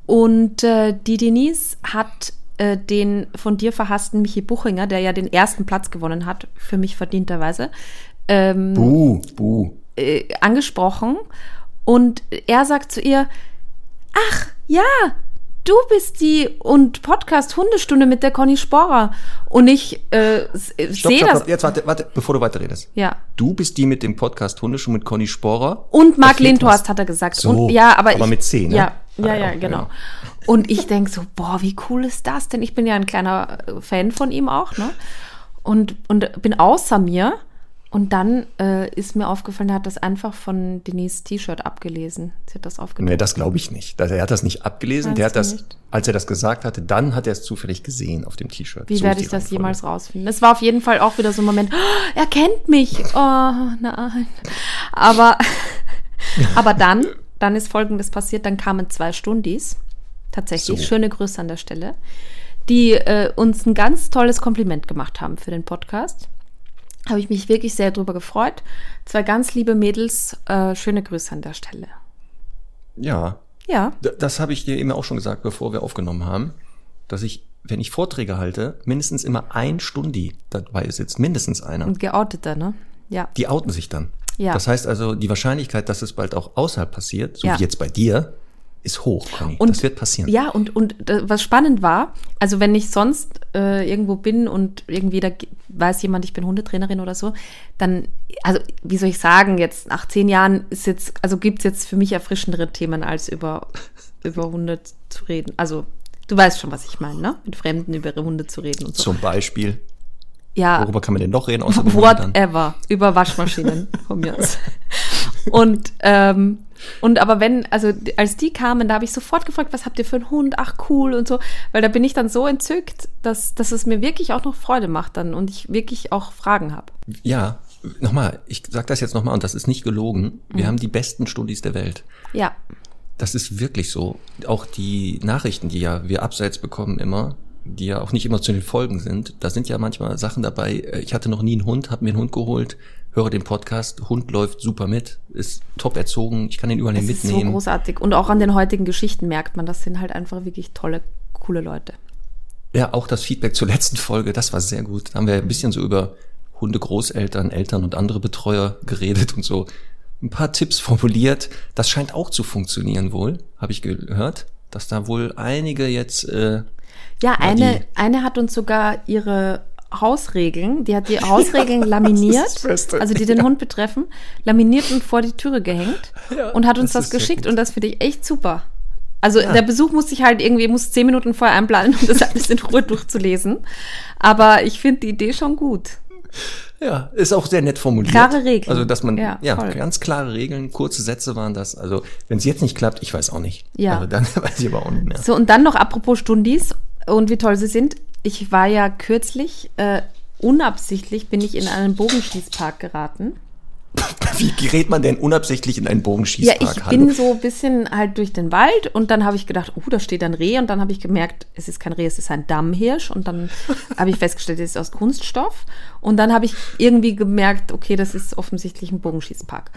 Und 0.06 0.64
äh, 0.64 0.96
die 1.06 1.18
Denise 1.18 1.76
hat 1.84 2.32
äh, 2.58 2.76
den 2.76 3.26
von 3.34 3.56
dir 3.56 3.72
verhassten 3.72 4.22
Michi 4.22 4.42
Buchinger, 4.42 4.86
der 4.86 5.00
ja 5.00 5.12
den 5.12 5.32
ersten 5.32 5.66
Platz 5.66 5.90
gewonnen 5.90 6.26
hat, 6.26 6.48
für 6.54 6.76
mich 6.76 6.96
verdienterweise, 6.96 7.70
ähm, 8.28 8.74
buh, 8.74 9.20
buh. 9.34 9.72
Äh, 9.96 10.28
angesprochen. 10.40 11.16
Und 11.84 12.22
er 12.46 12.64
sagt 12.66 12.92
zu 12.92 13.00
ihr, 13.00 13.26
ach 14.12 14.46
ja, 14.66 14.82
du 15.64 15.74
bist 15.88 16.20
die 16.20 16.48
und 16.58 17.02
Podcast 17.02 17.56
Hundestunde 17.56 18.06
mit 18.06 18.22
der 18.22 18.30
Conny 18.30 18.56
Sporer. 18.56 19.12
Und 19.48 19.68
ich 19.68 20.00
äh, 20.10 20.46
sehe 20.54 21.24
das. 21.24 21.46
Jetzt 21.46 21.62
warte, 21.62 21.82
warte, 21.86 22.06
bevor 22.14 22.34
du 22.34 22.40
weiterredest. 22.40 22.88
Ja. 22.94 23.16
Du 23.36 23.54
bist 23.54 23.76
die 23.76 23.86
mit 23.86 24.02
dem 24.02 24.16
Podcast 24.16 24.60
Hundestunde 24.62 24.98
mit 24.98 25.06
Conny 25.06 25.26
Sporer. 25.26 25.86
Und 25.90 26.18
Marc 26.18 26.40
Lindhorst 26.40 26.88
hat 26.88 26.98
er 26.98 27.04
gesagt. 27.04 27.36
So, 27.36 27.50
und, 27.50 27.70
ja, 27.70 27.96
aber, 27.96 28.10
aber 28.10 28.24
ich, 28.24 28.26
mit 28.26 28.42
C, 28.42 28.66
ne? 28.68 28.76
Ja, 28.76 28.92
ja, 29.18 29.34
ja, 29.34 29.54
genau. 29.54 29.88
Und 30.48 30.70
ich 30.70 30.86
denke 30.86 31.10
so, 31.10 31.26
boah, 31.36 31.60
wie 31.60 31.76
cool 31.90 32.06
ist 32.06 32.26
das 32.26 32.48
denn? 32.48 32.62
Ich 32.62 32.74
bin 32.74 32.86
ja 32.86 32.94
ein 32.94 33.04
kleiner 33.04 33.58
Fan 33.82 34.12
von 34.12 34.32
ihm 34.32 34.48
auch, 34.48 34.78
ne? 34.78 34.88
Und, 35.62 35.94
und 36.08 36.40
bin 36.40 36.58
außer 36.58 36.98
mir 36.98 37.34
und 37.90 38.14
dann 38.14 38.46
äh, 38.58 38.88
ist 38.94 39.14
mir 39.14 39.28
aufgefallen, 39.28 39.68
er 39.68 39.74
hat 39.74 39.84
das 39.84 39.98
einfach 39.98 40.32
von 40.32 40.82
Denise 40.84 41.22
T-Shirt 41.22 41.66
abgelesen. 41.66 42.32
Sie 42.46 42.54
hat 42.54 42.64
das 42.64 42.78
aufgenommen. 42.78 43.10
Nee, 43.10 43.18
das 43.18 43.34
glaube 43.34 43.58
ich 43.58 43.70
nicht. 43.70 44.00
Er 44.00 44.22
hat 44.22 44.30
das 44.30 44.42
nicht 44.42 44.64
abgelesen. 44.64 45.10
Meinst 45.10 45.18
der 45.18 45.26
hat 45.26 45.36
das, 45.36 45.52
nicht? 45.52 45.76
als 45.90 46.06
er 46.06 46.14
das 46.14 46.26
gesagt 46.26 46.64
hatte, 46.64 46.80
dann 46.80 47.14
hat 47.14 47.26
er 47.26 47.34
es 47.34 47.42
zufällig 47.42 47.82
gesehen 47.82 48.24
auf 48.24 48.36
dem 48.36 48.48
T-Shirt. 48.48 48.88
Wie 48.88 48.96
so 48.96 49.04
werde 49.04 49.20
ich 49.20 49.28
das 49.28 49.50
jemals 49.50 49.84
rausfinden? 49.84 50.26
Es 50.28 50.40
war 50.40 50.52
auf 50.52 50.62
jeden 50.62 50.80
Fall 50.80 51.00
auch 51.00 51.18
wieder 51.18 51.34
so 51.34 51.42
ein 51.42 51.44
Moment, 51.44 51.70
oh, 51.74 52.18
er 52.18 52.24
kennt 52.24 52.68
mich. 52.68 52.98
Oh, 53.14 53.18
nein. 53.82 54.26
Aber, 54.92 55.36
aber 56.54 56.72
dann, 56.72 57.04
dann 57.38 57.54
ist 57.54 57.68
Folgendes 57.68 58.08
passiert. 58.08 58.46
Dann 58.46 58.56
kamen 58.56 58.88
zwei 58.88 59.12
Stundis. 59.12 59.76
Tatsächlich, 60.32 60.80
so. 60.80 60.84
schöne 60.84 61.08
Grüße 61.08 61.40
an 61.40 61.48
der 61.48 61.56
Stelle. 61.56 61.94
Die 62.68 62.92
äh, 62.92 63.32
uns 63.34 63.66
ein 63.66 63.74
ganz 63.74 64.10
tolles 64.10 64.40
Kompliment 64.40 64.88
gemacht 64.88 65.20
haben 65.20 65.38
für 65.38 65.50
den 65.50 65.64
Podcast 65.64 66.28
habe 67.08 67.20
ich 67.20 67.30
mich 67.30 67.48
wirklich 67.48 67.74
sehr 67.74 67.90
drüber 67.90 68.12
gefreut. 68.12 68.62
Zwei 69.04 69.22
ganz 69.22 69.54
liebe 69.54 69.74
Mädels, 69.74 70.36
äh, 70.46 70.74
schöne 70.74 71.02
Grüße 71.02 71.32
an 71.32 71.42
der 71.42 71.54
Stelle. 71.54 71.88
Ja. 72.96 73.38
Ja. 73.66 73.92
Das 74.18 74.40
habe 74.40 74.52
ich 74.52 74.64
dir 74.64 74.76
eben 74.76 74.92
auch 74.92 75.04
schon 75.04 75.16
gesagt, 75.16 75.42
bevor 75.42 75.72
wir 75.72 75.82
aufgenommen 75.82 76.24
haben, 76.24 76.54
dass 77.06 77.22
ich, 77.22 77.46
wenn 77.64 77.80
ich 77.80 77.90
Vorträge 77.90 78.38
halte, 78.38 78.78
mindestens 78.84 79.24
immer 79.24 79.54
ein 79.54 79.80
Stundi 79.80 80.34
dabei 80.50 80.90
sitzt, 80.90 81.18
mindestens 81.18 81.62
einer. 81.62 81.86
Und 81.86 82.00
geouteter, 82.00 82.56
ne? 82.56 82.74
Ja. 83.10 83.28
Die 83.36 83.46
outen 83.46 83.70
sich 83.70 83.88
dann. 83.88 84.10
Ja. 84.38 84.52
Das 84.52 84.68
heißt 84.68 84.86
also, 84.86 85.14
die 85.14 85.28
Wahrscheinlichkeit, 85.28 85.88
dass 85.88 86.02
es 86.02 86.12
bald 86.12 86.34
auch 86.34 86.56
außerhalb 86.56 86.90
passiert, 86.90 87.36
so 87.36 87.48
ja. 87.48 87.58
wie 87.58 87.62
jetzt 87.62 87.78
bei 87.78 87.88
dir, 87.88 88.34
ist 88.88 89.04
hoch, 89.04 89.26
Conny. 89.30 89.56
Und, 89.58 89.70
das 89.70 89.82
wird 89.82 89.96
passieren. 89.96 90.30
Ja, 90.30 90.48
und, 90.48 90.74
und 90.74 90.94
was 91.06 91.42
spannend 91.42 91.82
war, 91.82 92.14
also 92.38 92.58
wenn 92.58 92.74
ich 92.74 92.90
sonst 92.90 93.40
äh, 93.54 93.88
irgendwo 93.88 94.16
bin 94.16 94.48
und 94.48 94.84
irgendwie 94.86 95.20
da 95.20 95.30
weiß 95.68 96.02
jemand, 96.02 96.24
ich 96.24 96.32
bin 96.32 96.46
Hundetrainerin 96.46 97.00
oder 97.00 97.14
so, 97.14 97.34
dann, 97.76 98.08
also 98.42 98.60
wie 98.82 98.96
soll 98.96 99.10
ich 99.10 99.18
sagen, 99.18 99.58
jetzt 99.58 99.88
nach 99.88 100.08
zehn 100.08 100.28
Jahren 100.28 100.64
ist 100.70 100.86
jetzt, 100.86 101.12
also 101.22 101.36
gibt 101.36 101.60
es 101.60 101.64
jetzt 101.64 101.86
für 101.86 101.96
mich 101.96 102.12
erfrischendere 102.12 102.68
Themen, 102.68 103.02
als 103.02 103.28
über, 103.28 103.68
über 104.24 104.50
Hunde 104.50 104.80
zu 105.08 105.24
reden. 105.26 105.52
Also 105.56 105.84
du 106.26 106.36
weißt 106.36 106.58
schon, 106.58 106.70
was 106.70 106.86
ich 106.86 107.00
meine, 107.00 107.20
ne? 107.20 107.36
Mit 107.44 107.56
Fremden 107.56 107.92
über 107.94 108.10
ihre 108.10 108.24
Hunde 108.24 108.46
zu 108.46 108.60
reden 108.62 108.86
und 108.86 108.96
so. 108.96 109.02
Zum 109.02 109.18
Beispiel. 109.18 109.78
Ja. 110.54 110.82
Worüber 110.82 111.00
kann 111.00 111.14
man 111.14 111.20
denn 111.20 111.30
noch 111.30 111.46
reden? 111.46 111.62
Außer 111.62 111.84
Whatever. 111.94 112.74
Über 112.88 113.14
Waschmaschinen 113.14 113.88
von 114.06 114.20
mir 114.20 114.36
aus. 114.36 114.58
Und 115.50 115.92
ähm, 116.00 116.58
und 117.00 117.18
aber 117.18 117.40
wenn, 117.40 117.66
also 117.70 117.92
als 118.16 118.36
die 118.36 118.52
kamen, 118.52 118.88
da 118.88 118.94
habe 118.94 119.04
ich 119.04 119.12
sofort 119.12 119.46
gefragt, 119.46 119.72
was 119.72 119.86
habt 119.86 119.98
ihr 119.98 120.04
für 120.04 120.16
einen 120.16 120.30
Hund? 120.30 120.54
Ach 120.58 120.74
cool 120.88 121.14
und 121.14 121.28
so, 121.28 121.38
weil 121.72 121.82
da 121.82 121.88
bin 121.88 122.04
ich 122.04 122.14
dann 122.14 122.28
so 122.28 122.46
entzückt, 122.46 123.08
dass, 123.22 123.54
dass 123.54 123.72
es 123.72 123.86
mir 123.86 124.00
wirklich 124.00 124.32
auch 124.32 124.44
noch 124.44 124.54
Freude 124.54 124.88
macht 124.88 125.16
dann 125.16 125.34
und 125.34 125.50
ich 125.50 125.72
wirklich 125.72 126.12
auch 126.12 126.32
Fragen 126.32 126.74
habe. 126.74 126.92
Ja, 127.22 127.58
nochmal, 128.00 128.40
ich 128.46 128.62
sage 128.68 128.86
das 128.86 129.00
jetzt 129.00 129.14
nochmal 129.14 129.34
und 129.34 129.44
das 129.44 129.54
ist 129.54 129.66
nicht 129.66 129.84
gelogen. 129.84 130.40
Wir 130.48 130.64
mhm. 130.64 130.68
haben 130.68 130.76
die 130.78 130.88
besten 130.88 131.26
Studis 131.26 131.60
der 131.60 131.74
Welt. 131.74 132.04
Ja. 132.32 132.52
Das 133.16 133.34
ist 133.34 133.58
wirklich 133.58 133.90
so. 133.90 134.18
Auch 134.46 134.64
die 134.66 135.20
Nachrichten, 135.22 135.68
die 135.68 135.80
ja 135.80 136.08
wir 136.08 136.22
abseits 136.22 136.58
bekommen 136.58 136.98
immer, 136.98 137.36
die 137.64 137.86
ja 137.86 138.00
auch 138.00 138.12
nicht 138.12 138.24
immer 138.24 138.40
zu 138.40 138.52
den 138.52 138.62
Folgen 138.62 139.00
sind, 139.00 139.34
da 139.40 139.50
sind 139.50 139.68
ja 139.68 139.78
manchmal 139.78 140.18
Sachen 140.18 140.42
dabei. 140.42 140.74
Äh, 140.78 141.00
ich 141.00 141.14
hatte 141.14 141.28
noch 141.28 141.42
nie 141.42 141.52
einen 141.52 141.64
Hund, 141.64 141.90
habe 141.90 142.04
mir 142.04 142.10
einen 142.10 142.18
Hund 142.18 142.32
geholt, 142.32 142.76
höre 143.18 143.30
den 143.30 143.42
Podcast, 143.42 144.08
Hund 144.08 144.30
läuft 144.30 144.60
super 144.60 144.86
mit, 144.86 145.18
ist 145.30 145.62
top 145.76 145.96
erzogen, 145.96 146.48
ich 146.48 146.58
kann 146.58 146.70
ihn 146.70 146.78
überall 146.78 146.94
das 146.94 147.04
mitnehmen. 147.04 147.38
Ist 147.38 147.44
so 147.44 147.50
großartig. 147.50 148.00
Und 148.00 148.14
auch 148.14 148.30
an 148.30 148.38
den 148.38 148.54
heutigen 148.54 148.84
Geschichten 148.84 149.26
merkt 149.26 149.56
man, 149.56 149.66
das 149.66 149.82
sind 149.82 150.00
halt 150.00 150.12
einfach 150.12 150.44
wirklich 150.44 150.70
tolle, 150.72 151.02
coole 151.32 151.60
Leute. 151.60 151.94
Ja, 152.72 152.94
auch 152.94 153.08
das 153.08 153.22
Feedback 153.22 153.56
zur 153.56 153.66
letzten 153.66 153.96
Folge, 153.96 154.32
das 154.32 154.52
war 154.52 154.60
sehr 154.60 154.82
gut. 154.82 155.10
Da 155.10 155.14
haben 155.14 155.26
wir 155.26 155.34
ein 155.34 155.48
bisschen 155.48 155.72
so 155.72 155.80
über 155.80 156.14
Hunde, 156.60 156.78
Großeltern, 156.78 157.50
Eltern 157.50 157.82
und 157.82 157.94
andere 157.96 158.20
Betreuer 158.20 158.76
geredet 158.86 159.36
und 159.36 159.44
so 159.44 159.66
ein 160.22 160.30
paar 160.30 160.52
Tipps 160.52 160.78
formuliert. 160.78 161.50
Das 161.74 161.88
scheint 161.88 162.14
auch 162.14 162.30
zu 162.30 162.44
funktionieren 162.44 163.12
wohl, 163.12 163.38
habe 163.56 163.72
ich 163.72 163.82
gehört, 163.82 164.46
dass 164.70 164.86
da 164.86 165.06
wohl 165.06 165.32
einige 165.36 165.86
jetzt. 165.86 166.28
Äh, 166.28 166.62
ja, 167.22 167.32
eine, 167.38 167.84
eine 167.94 168.22
hat 168.22 168.38
uns 168.38 168.54
sogar 168.54 168.98
ihre 169.06 169.62
Hausregeln, 169.92 170.84
die 170.84 170.94
hat 170.94 171.08
die 171.08 171.20
Hausregeln 171.20 171.80
ja, 171.80 171.86
laminiert, 171.86 172.64
also 172.66 173.14
die 173.14 173.26
den 173.26 173.38
ja. 173.38 173.44
Hund 173.44 173.58
betreffen, 173.58 174.06
laminiert 174.44 174.90
und 174.90 175.02
vor 175.02 175.22
die 175.22 175.32
Türe 175.32 175.62
gehängt 175.62 176.12
ja, 176.36 176.50
und 176.50 176.66
hat 176.66 176.78
uns 176.78 176.92
das, 176.92 177.08
das 177.08 177.10
geschickt 177.10 177.46
und 177.46 177.56
das 177.56 177.70
finde 177.70 177.88
ich 177.88 178.02
echt 178.02 178.24
super. 178.24 178.62
Also 179.20 179.40
der 179.40 179.62
Besuch 179.62 179.90
musste 179.90 180.14
ich 180.14 180.22
halt 180.22 180.40
irgendwie, 180.40 180.68
muss 180.68 180.92
zehn 180.92 181.04
Minuten 181.04 181.34
vorher 181.34 181.56
einplanen, 181.56 181.96
um 182.00 182.06
das 182.06 182.22
alles 182.22 182.50
in 182.50 182.58
Ruhe 182.60 182.82
durchzulesen. 182.82 183.58
Aber 184.20 184.62
ich 184.62 184.80
finde 184.80 185.00
die 185.00 185.08
Idee 185.08 185.32
schon 185.32 185.56
gut. 185.56 185.98
Ja, 186.80 187.10
ist 187.14 187.32
auch 187.32 187.46
sehr 187.46 187.62
nett 187.62 187.78
formuliert. 187.78 188.12
Klare 188.12 188.44
Regeln. 188.44 188.70
Also, 188.70 188.84
dass 188.84 189.02
man, 189.02 189.18
ja, 189.18 189.38
ja 189.42 189.56
ganz 189.56 189.98
klare 189.98 190.34
Regeln, 190.34 190.70
kurze 190.70 191.02
Sätze 191.02 191.34
waren 191.34 191.52
das. 191.52 191.74
Also, 191.74 192.04
wenn 192.28 192.38
es 192.38 192.44
jetzt 192.44 192.62
nicht 192.62 192.76
klappt, 192.76 193.02
ich 193.02 193.12
weiß 193.12 193.30
auch 193.30 193.40
nicht. 193.40 193.66
Ja. 193.76 193.94
Also, 193.94 194.06
dann 194.06 194.24
weiß 194.34 194.60
ich 194.60 194.68
aber 194.68 194.86
auch 194.86 194.90
nicht 194.92 195.06
mehr. 195.06 195.18
So, 195.18 195.34
und 195.34 195.50
dann 195.50 195.64
noch 195.64 195.74
apropos 195.74 196.20
Stundis 196.20 196.76
und 197.06 197.30
wie 197.30 197.38
toll 197.38 197.56
sie 197.56 197.66
sind 197.66 197.96
ich 198.22 198.50
war 198.52 198.66
ja 198.66 198.88
kürzlich, 198.88 199.70
äh, 199.76 200.02
unabsichtlich 200.38 201.28
bin 201.28 201.40
ich 201.40 201.56
in 201.56 201.68
einen 201.68 201.96
Bogenschießpark 201.96 202.78
geraten. 202.78 203.34
Wie 204.38 204.52
gerät 204.52 204.88
man 204.88 205.02
denn 205.02 205.16
unabsichtlich 205.16 205.78
in 205.78 205.88
einen 205.88 206.02
Bogenschießpark? 206.02 206.60
Ja, 206.60 206.70
ich 206.70 206.84
Hallo? 206.84 206.96
bin 206.96 207.10
so 207.12 207.32
ein 207.32 207.40
bisschen 207.40 207.90
halt 207.90 208.18
durch 208.18 208.32
den 208.32 208.52
Wald 208.52 208.88
und 208.92 209.10
dann 209.10 209.24
habe 209.24 209.36
ich 209.36 209.46
gedacht, 209.46 209.72
oh, 209.76 209.90
da 209.90 209.98
steht 209.98 210.22
ein 210.22 210.34
Reh 210.34 210.58
und 210.58 210.68
dann 210.68 210.80
habe 210.80 210.92
ich 210.92 211.00
gemerkt, 211.00 211.46
es 211.54 211.68
ist 211.68 211.80
kein 211.80 211.92
Reh, 211.92 212.06
es 212.06 212.18
ist 212.18 212.30
ein 212.30 212.46
Dammhirsch 212.46 213.10
und 213.10 213.26
dann 213.26 213.50
habe 213.96 214.10
ich 214.10 214.16
festgestellt, 214.16 214.60
es 214.60 214.70
ist 214.70 214.76
aus 214.76 214.92
Kunststoff 214.92 215.64
und 216.00 216.16
dann 216.18 216.32
habe 216.32 216.44
ich 216.44 216.54
irgendwie 216.78 217.16
gemerkt, 217.16 217.72
okay, 217.72 217.96
das 217.96 218.14
ist 218.14 218.38
offensichtlich 218.38 218.92
ein 218.92 219.00
Bogenschießpark. 219.00 219.70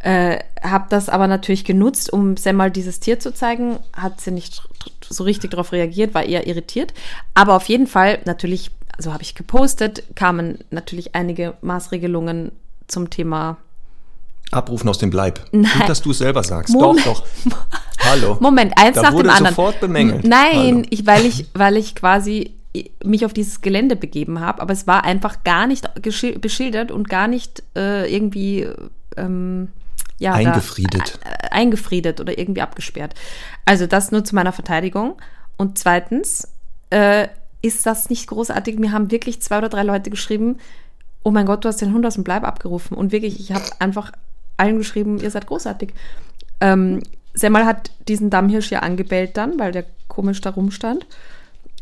Äh, 0.00 0.38
habe 0.62 0.86
das 0.90 1.08
aber 1.08 1.26
natürlich 1.26 1.64
genutzt, 1.64 2.12
um 2.12 2.36
Sam 2.36 2.56
mal 2.56 2.70
dieses 2.70 3.00
Tier 3.00 3.18
zu 3.18 3.34
zeigen. 3.34 3.78
Hat 3.92 4.20
sie 4.20 4.30
nicht 4.30 4.62
so 5.08 5.24
richtig 5.24 5.50
darauf 5.50 5.72
reagiert, 5.72 6.14
war 6.14 6.24
eher 6.24 6.46
irritiert. 6.46 6.94
Aber 7.34 7.56
auf 7.56 7.68
jeden 7.68 7.86
Fall, 7.86 8.20
natürlich, 8.24 8.70
so 8.98 9.12
habe 9.12 9.22
ich 9.22 9.34
gepostet, 9.34 10.04
kamen 10.14 10.58
natürlich 10.70 11.14
einige 11.14 11.54
Maßregelungen 11.62 12.52
zum 12.86 13.10
Thema 13.10 13.56
Abrufen 14.50 14.88
aus 14.88 14.98
dem 14.98 15.10
Bleib. 15.10 15.40
Nein. 15.52 15.70
Gut, 15.78 15.88
dass 15.88 16.00
du 16.00 16.12
es 16.12 16.18
selber 16.18 16.42
sagst. 16.42 16.72
Moment. 16.72 17.06
Doch, 17.06 17.24
doch. 17.44 17.58
Hallo. 18.04 18.38
Moment, 18.40 18.72
eins 18.76 18.94
da 18.94 19.02
nach 19.02 19.12
wurde 19.12 19.24
dem 19.24 19.30
anderen. 19.30 19.54
sofort 19.54 19.80
bemängelt. 19.80 20.24
Nein, 20.24 20.86
ich, 20.90 21.06
weil, 21.06 21.26
ich, 21.26 21.46
weil 21.54 21.76
ich 21.76 21.94
quasi 21.94 22.54
mich 23.04 23.26
auf 23.26 23.32
dieses 23.32 23.60
Gelände 23.60 23.96
begeben 23.96 24.40
habe, 24.40 24.62
aber 24.62 24.72
es 24.72 24.86
war 24.86 25.04
einfach 25.04 25.42
gar 25.42 25.66
nicht 25.66 25.88
beschildert 26.40 26.92
und 26.92 27.08
gar 27.08 27.26
nicht 27.26 27.62
äh, 27.76 28.12
irgendwie 28.14 28.68
ähm, 29.16 29.68
ja, 30.18 30.32
eingefriedet. 30.32 31.18
Da, 31.22 31.30
äh, 31.30 31.50
eingefriedet 31.50 32.20
oder 32.20 32.38
irgendwie 32.38 32.62
abgesperrt. 32.62 33.14
Also 33.64 33.86
das 33.86 34.10
nur 34.10 34.24
zu 34.24 34.34
meiner 34.34 34.52
Verteidigung. 34.52 35.16
Und 35.56 35.78
zweitens 35.78 36.48
äh, 36.90 37.28
ist 37.62 37.86
das 37.86 38.10
nicht 38.10 38.26
großartig. 38.28 38.78
Mir 38.78 38.92
haben 38.92 39.10
wirklich 39.10 39.40
zwei 39.42 39.58
oder 39.58 39.68
drei 39.68 39.82
Leute 39.82 40.10
geschrieben, 40.10 40.58
oh 41.22 41.30
mein 41.30 41.46
Gott, 41.46 41.64
du 41.64 41.68
hast 41.68 41.80
den 41.80 41.92
Hund 41.92 42.06
aus 42.06 42.14
dem 42.14 42.24
Bleib 42.24 42.44
abgerufen. 42.44 42.96
Und 42.96 43.12
wirklich, 43.12 43.40
ich 43.40 43.52
habe 43.52 43.64
einfach 43.78 44.12
allen 44.56 44.78
geschrieben, 44.78 45.18
ihr 45.18 45.30
seid 45.30 45.46
großartig. 45.46 45.92
Ähm, 46.60 47.00
Semmel 47.34 47.64
hat 47.64 47.92
diesen 48.08 48.30
Dammhirsch 48.30 48.70
ja 48.70 48.80
angebellt 48.80 49.36
dann, 49.36 49.58
weil 49.58 49.72
der 49.72 49.84
komisch 50.08 50.40
da 50.40 50.50
rumstand. 50.50 51.06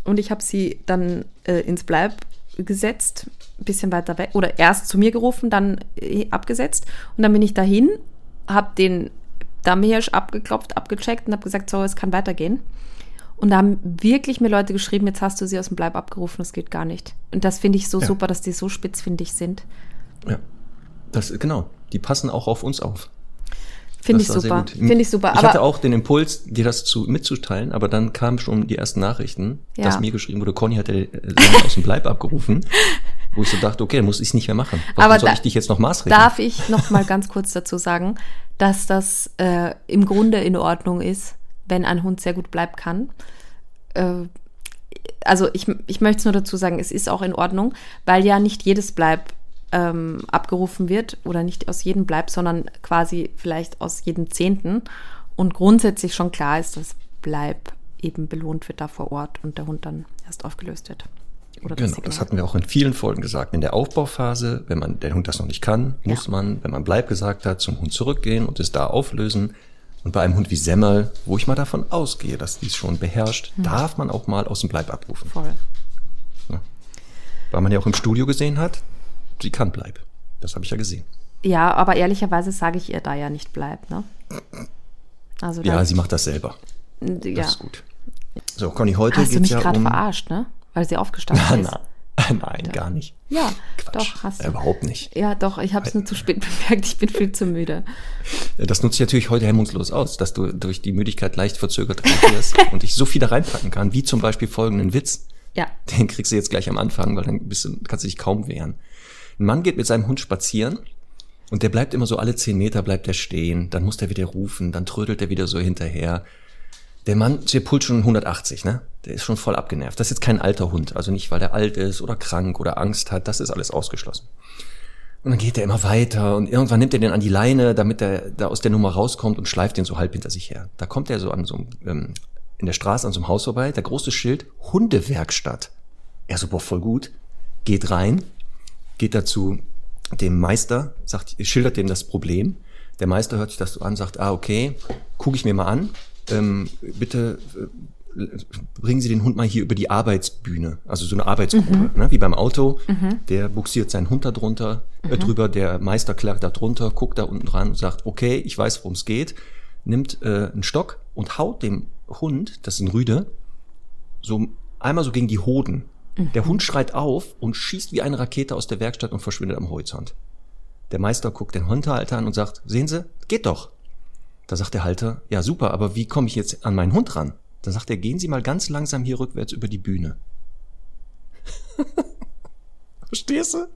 Und 0.05 0.19
ich 0.19 0.31
habe 0.31 0.43
sie 0.43 0.81
dann 0.87 1.25
äh, 1.45 1.61
ins 1.61 1.85
Bleib 1.85 2.15
gesetzt, 2.59 3.27
ein 3.59 3.65
bisschen 3.65 3.93
weiter 3.93 4.19
weg, 4.19 4.31
oder 4.35 4.59
erst 4.59 4.89
zu 4.89 4.99
mir 4.99 5.11
gerufen, 5.11 5.51
dann 5.51 5.81
äh, 5.97 6.27
abgesetzt. 6.31 6.87
Und 7.17 7.23
dann 7.23 7.33
bin 7.33 7.43
ich 7.43 7.55
dahin 7.55 7.91
habe 8.49 8.75
den 8.77 9.11
Dammhirsch 9.63 10.11
abgeklopft, 10.11 10.77
abgecheckt 10.77 11.27
und 11.27 11.33
habe 11.33 11.43
gesagt, 11.43 11.71
so, 11.71 11.83
es 11.83 11.97
kann 11.97 12.13
weitergehen. 12.13 12.61
Und 13.37 13.51
da 13.51 13.59
haben 13.59 13.79
wirklich 13.83 14.41
mir 14.41 14.49
Leute 14.49 14.73
geschrieben, 14.73 15.07
jetzt 15.07 15.21
hast 15.21 15.41
du 15.41 15.47
sie 15.47 15.59
aus 15.59 15.69
dem 15.69 15.77
Bleib 15.77 15.95
abgerufen, 15.95 16.37
das 16.39 16.53
geht 16.53 16.71
gar 16.71 16.85
nicht. 16.85 17.15
Und 17.33 17.45
das 17.45 17.59
finde 17.59 17.77
ich 17.77 17.91
so 17.91 18.01
ja. 18.01 18.07
super, 18.07 18.27
dass 18.27 18.41
die 18.41 18.53
so 18.53 18.69
spitzfindig 18.69 19.33
sind. 19.33 19.65
Ja. 20.27 20.39
Das, 21.13 21.37
genau, 21.39 21.69
die 21.93 21.99
passen 21.99 22.31
auch 22.31 22.47
auf 22.47 22.63
uns 22.63 22.81
auf. 22.81 23.11
Finde 24.07 24.23
ich 24.23 24.29
super. 24.29 24.65
Finde 24.73 24.95
ich 25.01 25.11
super. 25.11 25.33
Ich 25.35 25.43
hatte 25.43 25.61
auch 25.61 25.79
den 25.79 25.93
Impuls, 25.93 26.45
dir 26.45 26.65
das 26.65 26.85
zu, 26.85 27.05
mitzuteilen, 27.09 27.73
aber 27.73 27.89
dann 27.89 28.13
kamen 28.13 28.39
schon 28.39 28.67
die 28.67 28.79
ersten 28.79 29.01
Nachrichten, 29.01 29.59
Ja. 29.77 29.85
dass 29.85 30.01
mir 30.01 30.11
geschrieben 30.13 30.41
wurde, 30.41 30.53
Conny 30.53 30.77
hat 30.77 30.89
den 30.89 31.09
Sender 31.13 31.65
aus 31.65 31.75
dem 31.75 31.83
Bleib 31.83 32.07
abgerufen, 32.07 32.65
wo 33.35 33.43
ich 33.43 33.51
so 33.51 33.57
dachte, 33.59 33.83
okay, 33.85 33.97
dann 33.97 34.07
muss 34.07 34.21
ich 34.21 34.29
es 34.29 34.35
nicht 34.35 34.47
mehr 34.49 34.55
machen. 34.55 34.81
Warum 34.95 35.11
Aber 35.11 35.21
soll 35.21 35.29
da- 35.29 35.35
ich 35.35 35.41
dich 35.41 35.55
jetzt 35.55 35.69
noch 35.69 35.79
maßregeln? 35.79 36.19
darf 36.19 36.39
ich 36.39 36.69
noch 36.69 36.91
mal 36.91 37.05
ganz 37.05 37.29
kurz 37.29 37.53
dazu 37.53 37.77
sagen, 37.79 38.15
dass 38.59 38.87
das 38.87 39.31
äh, 39.37 39.75
im 39.87 40.07
Grunde 40.07 40.39
in 40.41 40.57
Ordnung 40.57 41.01
ist, 41.03 41.35
wenn 41.67 41.85
ein 41.85 42.03
Hund 42.03 42.21
sehr 42.21 42.33
gut 42.33 42.51
bleiben 42.51 42.73
kann. 42.77 43.11
Äh, 43.95 44.29
also 45.25 45.49
ich, 45.53 45.67
ich 45.87 46.01
möchte 46.01 46.19
es 46.21 46.25
nur 46.25 46.33
dazu 46.33 46.57
sagen, 46.57 46.79
es 46.79 46.91
ist 46.93 47.09
auch 47.09 47.23
in 47.23 47.35
Ordnung, 47.35 47.75
weil 48.07 48.25
ja 48.25 48.39
nicht 48.39 48.63
jedes 48.63 48.93
Bleib 48.93 49.33
ähm, 49.73 50.19
abgerufen 50.31 50.89
wird 50.89 51.19
oder 51.25 51.43
nicht 51.43 51.69
aus 51.69 51.83
jedem 51.85 52.07
Bleib, 52.07 52.31
sondern 52.31 52.65
quasi 52.83 53.31
vielleicht 53.37 53.81
aus 53.81 54.05
jedem 54.05 54.31
Zehnten. 54.31 54.83
Und 55.35 55.55
grundsätzlich 55.55 56.15
schon 56.15 56.33
klar 56.33 56.59
ist, 56.61 56.77
dass 56.77 56.95
Bleib 57.23 57.73
eben 58.01 58.29
belohnt 58.29 58.69
wird 58.69 58.81
da 58.81 58.89
vor 58.89 59.11
Ort 59.13 59.41
und 59.43 59.59
der 59.59 59.67
Hund 59.67 59.85
dann 59.85 60.05
erst 60.27 60.45
aufgelöst 60.45 60.89
wird. 60.89 61.05
Oder 61.63 61.75
Genau, 61.75 61.97
das 62.05 62.21
hatten 62.21 62.37
wir 62.37 62.45
auch 62.45 62.55
in 62.55 62.63
vielen 62.63 62.93
Folgen 62.95 63.23
gesagt. 63.23 63.55
In 63.55 63.61
der 63.63 63.73
Aufbauphase, 63.75 64.65
wenn 64.69 64.79
man 64.79 65.01
der 65.01 65.15
Hund 65.15 65.27
das 65.27 65.39
noch 65.39 65.47
nicht 65.47 65.63
kann, 65.63 65.95
Ja. 66.05 66.11
muss 66.13 66.29
man, 66.29 66.63
wenn 66.63 66.71
man 66.71 66.85
Bleib 66.85 67.09
gesagt 67.09 67.47
hat, 67.47 67.61
zum 67.61 67.81
Hund 67.81 67.93
zurückgehen 67.93 68.47
und 68.47 68.61
es 68.61 68.73
da 68.73 68.87
auflösen. 68.87 69.55
Und 70.05 70.13
bei 70.13 70.21
einem 70.23 70.37
Hund 70.37 70.51
wie 70.51 70.57
Semmel, 70.57 71.11
wo 71.25 71.37
ich 71.37 71.49
mal 71.49 71.55
davon 71.57 71.87
ausgehe, 71.91 72.37
dass 72.39 72.61
dies 72.61 72.77
schon 72.77 72.99
beherrscht, 72.99 73.53
Hm. 73.57 73.65
darf 73.65 73.97
man 73.97 74.11
auch 74.11 74.27
mal 74.29 74.47
aus 74.47 74.61
dem 74.61 74.69
Bleib 74.69 74.93
abrufen. 74.93 75.29
Voll. 75.29 75.53
Weil 77.51 77.61
man 77.61 77.73
ja 77.73 77.79
auch 77.79 77.87
im 77.87 77.95
Studio 77.95 78.27
gesehen 78.27 78.59
hat, 78.59 78.83
sie 79.43 79.51
kann 79.51 79.73
Bleib. 79.73 80.01
Das 80.41 80.55
habe 80.55 80.65
ich 80.65 80.71
ja 80.71 80.77
gesehen. 80.77 81.05
Ja, 81.45 81.75
aber 81.75 81.97
ehrlicherweise 81.97 82.53
sage 82.53 82.79
ich 82.79 82.93
ihr 82.93 83.01
da 83.01 83.15
ja 83.15 83.31
nicht 83.31 83.53
bleibt, 83.53 83.91
ne? 83.91 84.05
Also 85.41 85.63
Ja, 85.63 85.85
sie 85.85 85.95
macht 85.95 86.13
das 86.13 86.25
selber. 86.25 86.57
Das 87.01 87.25
ja. 87.25 87.45
ist 87.45 87.59
gut. 87.59 87.83
So, 88.57 88.71
Conny, 88.71 88.95
heute 88.95 89.19
Hast 89.19 89.29
du 89.29 89.31
geht's 89.31 89.41
mich 89.43 89.51
ja 89.51 89.61
gerade 89.61 89.79
um... 89.79 89.87
verarscht, 89.87 90.31
ne? 90.31 90.47
Weil 90.75 90.89
sie 90.89 90.97
aufgestanden 90.97 91.61
ist. 91.61 91.71
nein, 92.31 92.71
gar 92.73 92.91
nicht. 92.91 93.15
Ja, 93.29 93.53
Quatsch. 93.77 93.95
doch, 93.95 94.23
hast 94.23 94.45
du. 94.45 94.49
Überhaupt 94.49 94.85
nicht. 94.85 95.15
Ja, 95.17 95.35
doch, 95.35 95.59
ich 95.59 95.75
habe 95.75 95.87
es 95.87 95.95
nur 95.95 96.05
zu 96.05 96.15
spät 96.15 96.41
bemerkt. 96.69 96.87
Ich 96.87 96.99
bin 96.99 97.09
viel 97.09 97.33
zu 97.33 97.47
müde. 97.47 97.85
Das 98.57 98.83
nutze 98.83 98.95
ich 98.95 99.01
natürlich 99.01 99.31
heute 99.31 99.47
hemmungslos 99.47 99.91
aus, 99.91 100.17
dass 100.17 100.33
du 100.33 100.53
durch 100.53 100.81
die 100.83 100.93
Müdigkeit 100.93 101.37
leicht 101.37 101.57
verzögert 101.57 102.03
reagierst 102.05 102.57
und 102.73 102.85
ich 102.85 102.95
so 102.95 103.05
viel 103.05 103.21
da 103.21 103.29
reinpacken 103.29 103.71
kann, 103.71 103.93
wie 103.93 104.03
zum 104.03 104.21
Beispiel 104.21 104.49
folgenden 104.49 104.95
Witz. 104.95 105.29
Ja. 105.55 105.67
Den 105.97 106.07
kriegst 106.07 106.33
du 106.33 106.37
jetzt 106.37 106.51
gleich 106.51 106.69
am 106.69 106.79
Anfang, 106.79 107.17
weil 107.17 107.25
dann 107.25 107.49
bist 107.49 107.65
du, 107.65 107.77
kannst 107.87 108.05
du 108.05 108.09
dich 108.09 108.19
kaum 108.19 108.49
wehren. 108.49 108.75
Ein 109.39 109.45
Mann 109.45 109.63
geht 109.63 109.77
mit 109.77 109.87
seinem 109.87 110.07
Hund 110.07 110.21
spazieren 110.21 110.79
und 111.51 111.63
der 111.63 111.69
bleibt 111.69 111.95
immer 111.95 112.07
so 112.07 112.17
alle 112.17 112.35
zehn 112.35 112.57
Meter 112.57 112.83
bleibt 112.83 113.07
er 113.07 113.15
stehen, 113.15 113.71
dann 113.71 113.85
muss 113.85 113.97
der 113.97 114.11
wieder 114.11 114.25
rufen, 114.27 114.73
dann 114.73 114.87
trödelt 114.87 115.21
er 115.21 115.31
wieder 115.31 115.47
so 115.47 115.59
hinterher. 115.59 116.25
Der 117.07 117.17
Mann, 117.17 117.45
der 117.53 117.61
pult 117.61 117.85
schon 117.85 117.99
180, 117.99 118.65
ne? 118.65 118.83
Der 119.05 119.15
ist 119.15 119.23
schon 119.23 119.37
voll 119.37 119.55
abgenervt. 119.55 120.01
Das 120.01 120.09
ist 120.09 120.17
jetzt 120.17 120.21
kein 120.21 120.41
alter 120.41 120.73
Hund, 120.73 120.97
also 120.97 121.13
nicht, 121.13 121.31
weil 121.31 121.39
der 121.39 121.55
alt 121.55 121.77
ist 121.77 122.03
oder 122.03 122.17
krank 122.17 122.59
oder 122.59 122.79
Angst 122.79 123.13
hat, 123.13 123.29
das 123.29 123.39
ist 123.39 123.51
alles 123.51 123.71
ausgeschlossen. 123.71 124.27
Und 125.23 125.31
dann 125.31 125.39
geht 125.39 125.59
er 125.59 125.65
immer 125.65 125.83
weiter 125.83 126.37
und 126.37 126.49
irgendwann 126.49 126.79
nimmt 126.79 126.95
er 126.95 127.01
den 127.01 127.13
an 127.13 127.21
die 127.21 127.29
Leine, 127.29 127.75
damit 127.75 128.01
er 128.01 128.31
da 128.31 128.47
aus 128.47 128.61
der 128.61 128.71
Nummer 128.71 128.91
rauskommt 128.91 129.39
und 129.39 129.49
schleift 129.49 129.77
den 129.77 129.85
so 129.85 129.99
halb 129.99 130.13
hinter 130.13 130.31
sich 130.31 130.51
her. 130.51 130.69
Da 130.77 130.87
kommt 130.87 131.11
er 131.11 131.21
so 131.21 131.31
an 131.31 131.45
so 131.45 131.57
einem, 131.57 131.69
ähm, 131.85 132.15
in 132.59 132.67
der 132.67 132.73
Straße 132.73 133.07
an 133.07 133.13
so 133.13 133.21
einem 133.21 133.29
Haus 133.29 133.45
vorbei, 133.45 133.73
der 133.73 133.83
große 133.83 134.11
Schild 134.13 134.47
Hundewerkstatt. 134.73 135.71
Er 136.27 136.39
so, 136.39 136.49
boah, 136.49 136.61
voll 136.61 136.81
gut. 136.81 137.11
Geht 137.65 137.91
rein, 137.91 138.23
geht 138.99 139.15
dazu 139.15 139.59
dem 140.21 140.39
Meister, 140.39 140.95
sagt, 141.05 141.37
schildert 141.41 141.77
dem 141.77 141.87
das 141.87 142.05
Problem. 142.05 142.57
Der 143.01 143.07
Meister 143.07 143.39
hört 143.39 143.51
sich 143.51 143.59
das 143.59 143.75
so 143.75 143.81
an, 143.81 143.97
sagt, 143.97 144.21
ah, 144.21 144.33
okay, 144.33 144.77
gucke 145.19 145.37
ich 145.37 145.45
mir 145.45 145.55
mal 145.55 145.67
an. 145.67 145.91
Ähm, 146.31 146.69
bitte 146.81 147.39
äh, 147.55 147.67
bringen 148.81 149.01
Sie 149.01 149.09
den 149.09 149.23
Hund 149.23 149.37
mal 149.37 149.47
hier 149.47 149.63
über 149.63 149.75
die 149.75 149.91
Arbeitsbühne, 149.91 150.79
also 150.87 151.05
so 151.05 151.15
eine 151.17 151.27
Arbeitsgruppe, 151.27 151.91
ne, 151.99 152.11
wie 152.11 152.19
beim 152.19 152.35
Auto. 152.35 152.81
Der 153.29 153.49
buxiert 153.49 153.91
seinen 153.91 154.11
Hund 154.11 154.25
da 154.25 154.31
drunter, 154.31 154.85
äh, 155.03 155.19
drüber, 155.19 155.49
der 155.49 155.79
Meister 155.79 156.15
klärt 156.15 156.43
da 156.43 156.51
drunter, 156.51 156.91
guckt 156.91 157.19
da 157.19 157.25
unten 157.25 157.47
dran 157.47 157.69
und 157.69 157.79
sagt, 157.79 158.07
okay, 158.07 158.37
ich 158.37 158.57
weiß, 158.57 158.79
worum 158.79 158.93
es 158.93 159.05
geht, 159.05 159.35
nimmt 159.85 160.19
äh, 160.23 160.51
einen 160.53 160.63
Stock 160.63 160.99
und 161.15 161.39
haut 161.39 161.63
dem 161.63 161.87
Hund, 162.09 162.67
das 162.67 162.75
ist 162.75 162.81
ein 162.81 162.89
Rüde, 162.89 163.27
so 164.23 164.49
einmal 164.79 165.05
so 165.05 165.13
gegen 165.13 165.29
die 165.29 165.39
Hoden. 165.39 165.85
Der 166.19 166.47
Hund 166.47 166.63
schreit 166.63 166.95
auf 166.95 167.35
und 167.41 167.55
schießt 167.55 167.93
wie 167.93 168.01
eine 168.01 168.19
Rakete 168.19 168.57
aus 168.57 168.67
der 168.67 168.81
Werkstatt 168.81 169.13
und 169.13 169.21
verschwindet 169.21 169.59
am 169.59 169.69
Horizont. 169.69 170.15
Der 170.91 170.99
Meister 170.99 171.31
guckt 171.31 171.55
den 171.55 171.69
Hundehalter 171.69 172.17
an 172.17 172.27
und 172.27 172.35
sagt, 172.35 172.63
sehen 172.65 172.89
Sie, 172.89 173.05
geht 173.29 173.45
doch. 173.45 173.71
Da 174.47 174.57
sagt 174.57 174.75
der 174.75 174.85
Halter, 174.85 175.21
ja 175.29 175.43
super, 175.43 175.73
aber 175.73 175.95
wie 175.95 176.07
komme 176.07 176.29
ich 176.29 176.35
jetzt 176.35 176.65
an 176.65 176.75
meinen 176.75 176.93
Hund 176.93 177.17
ran? 177.17 177.35
Da 177.63 177.73
sagt 177.73 177.91
er, 177.91 177.97
gehen 177.97 178.19
Sie 178.19 178.29
mal 178.29 178.43
ganz 178.43 178.69
langsam 178.69 179.05
hier 179.05 179.19
rückwärts 179.19 179.53
über 179.53 179.69
die 179.69 179.79
Bühne. 179.79 180.17
Verstehst 183.09 183.55
du? 183.55 183.67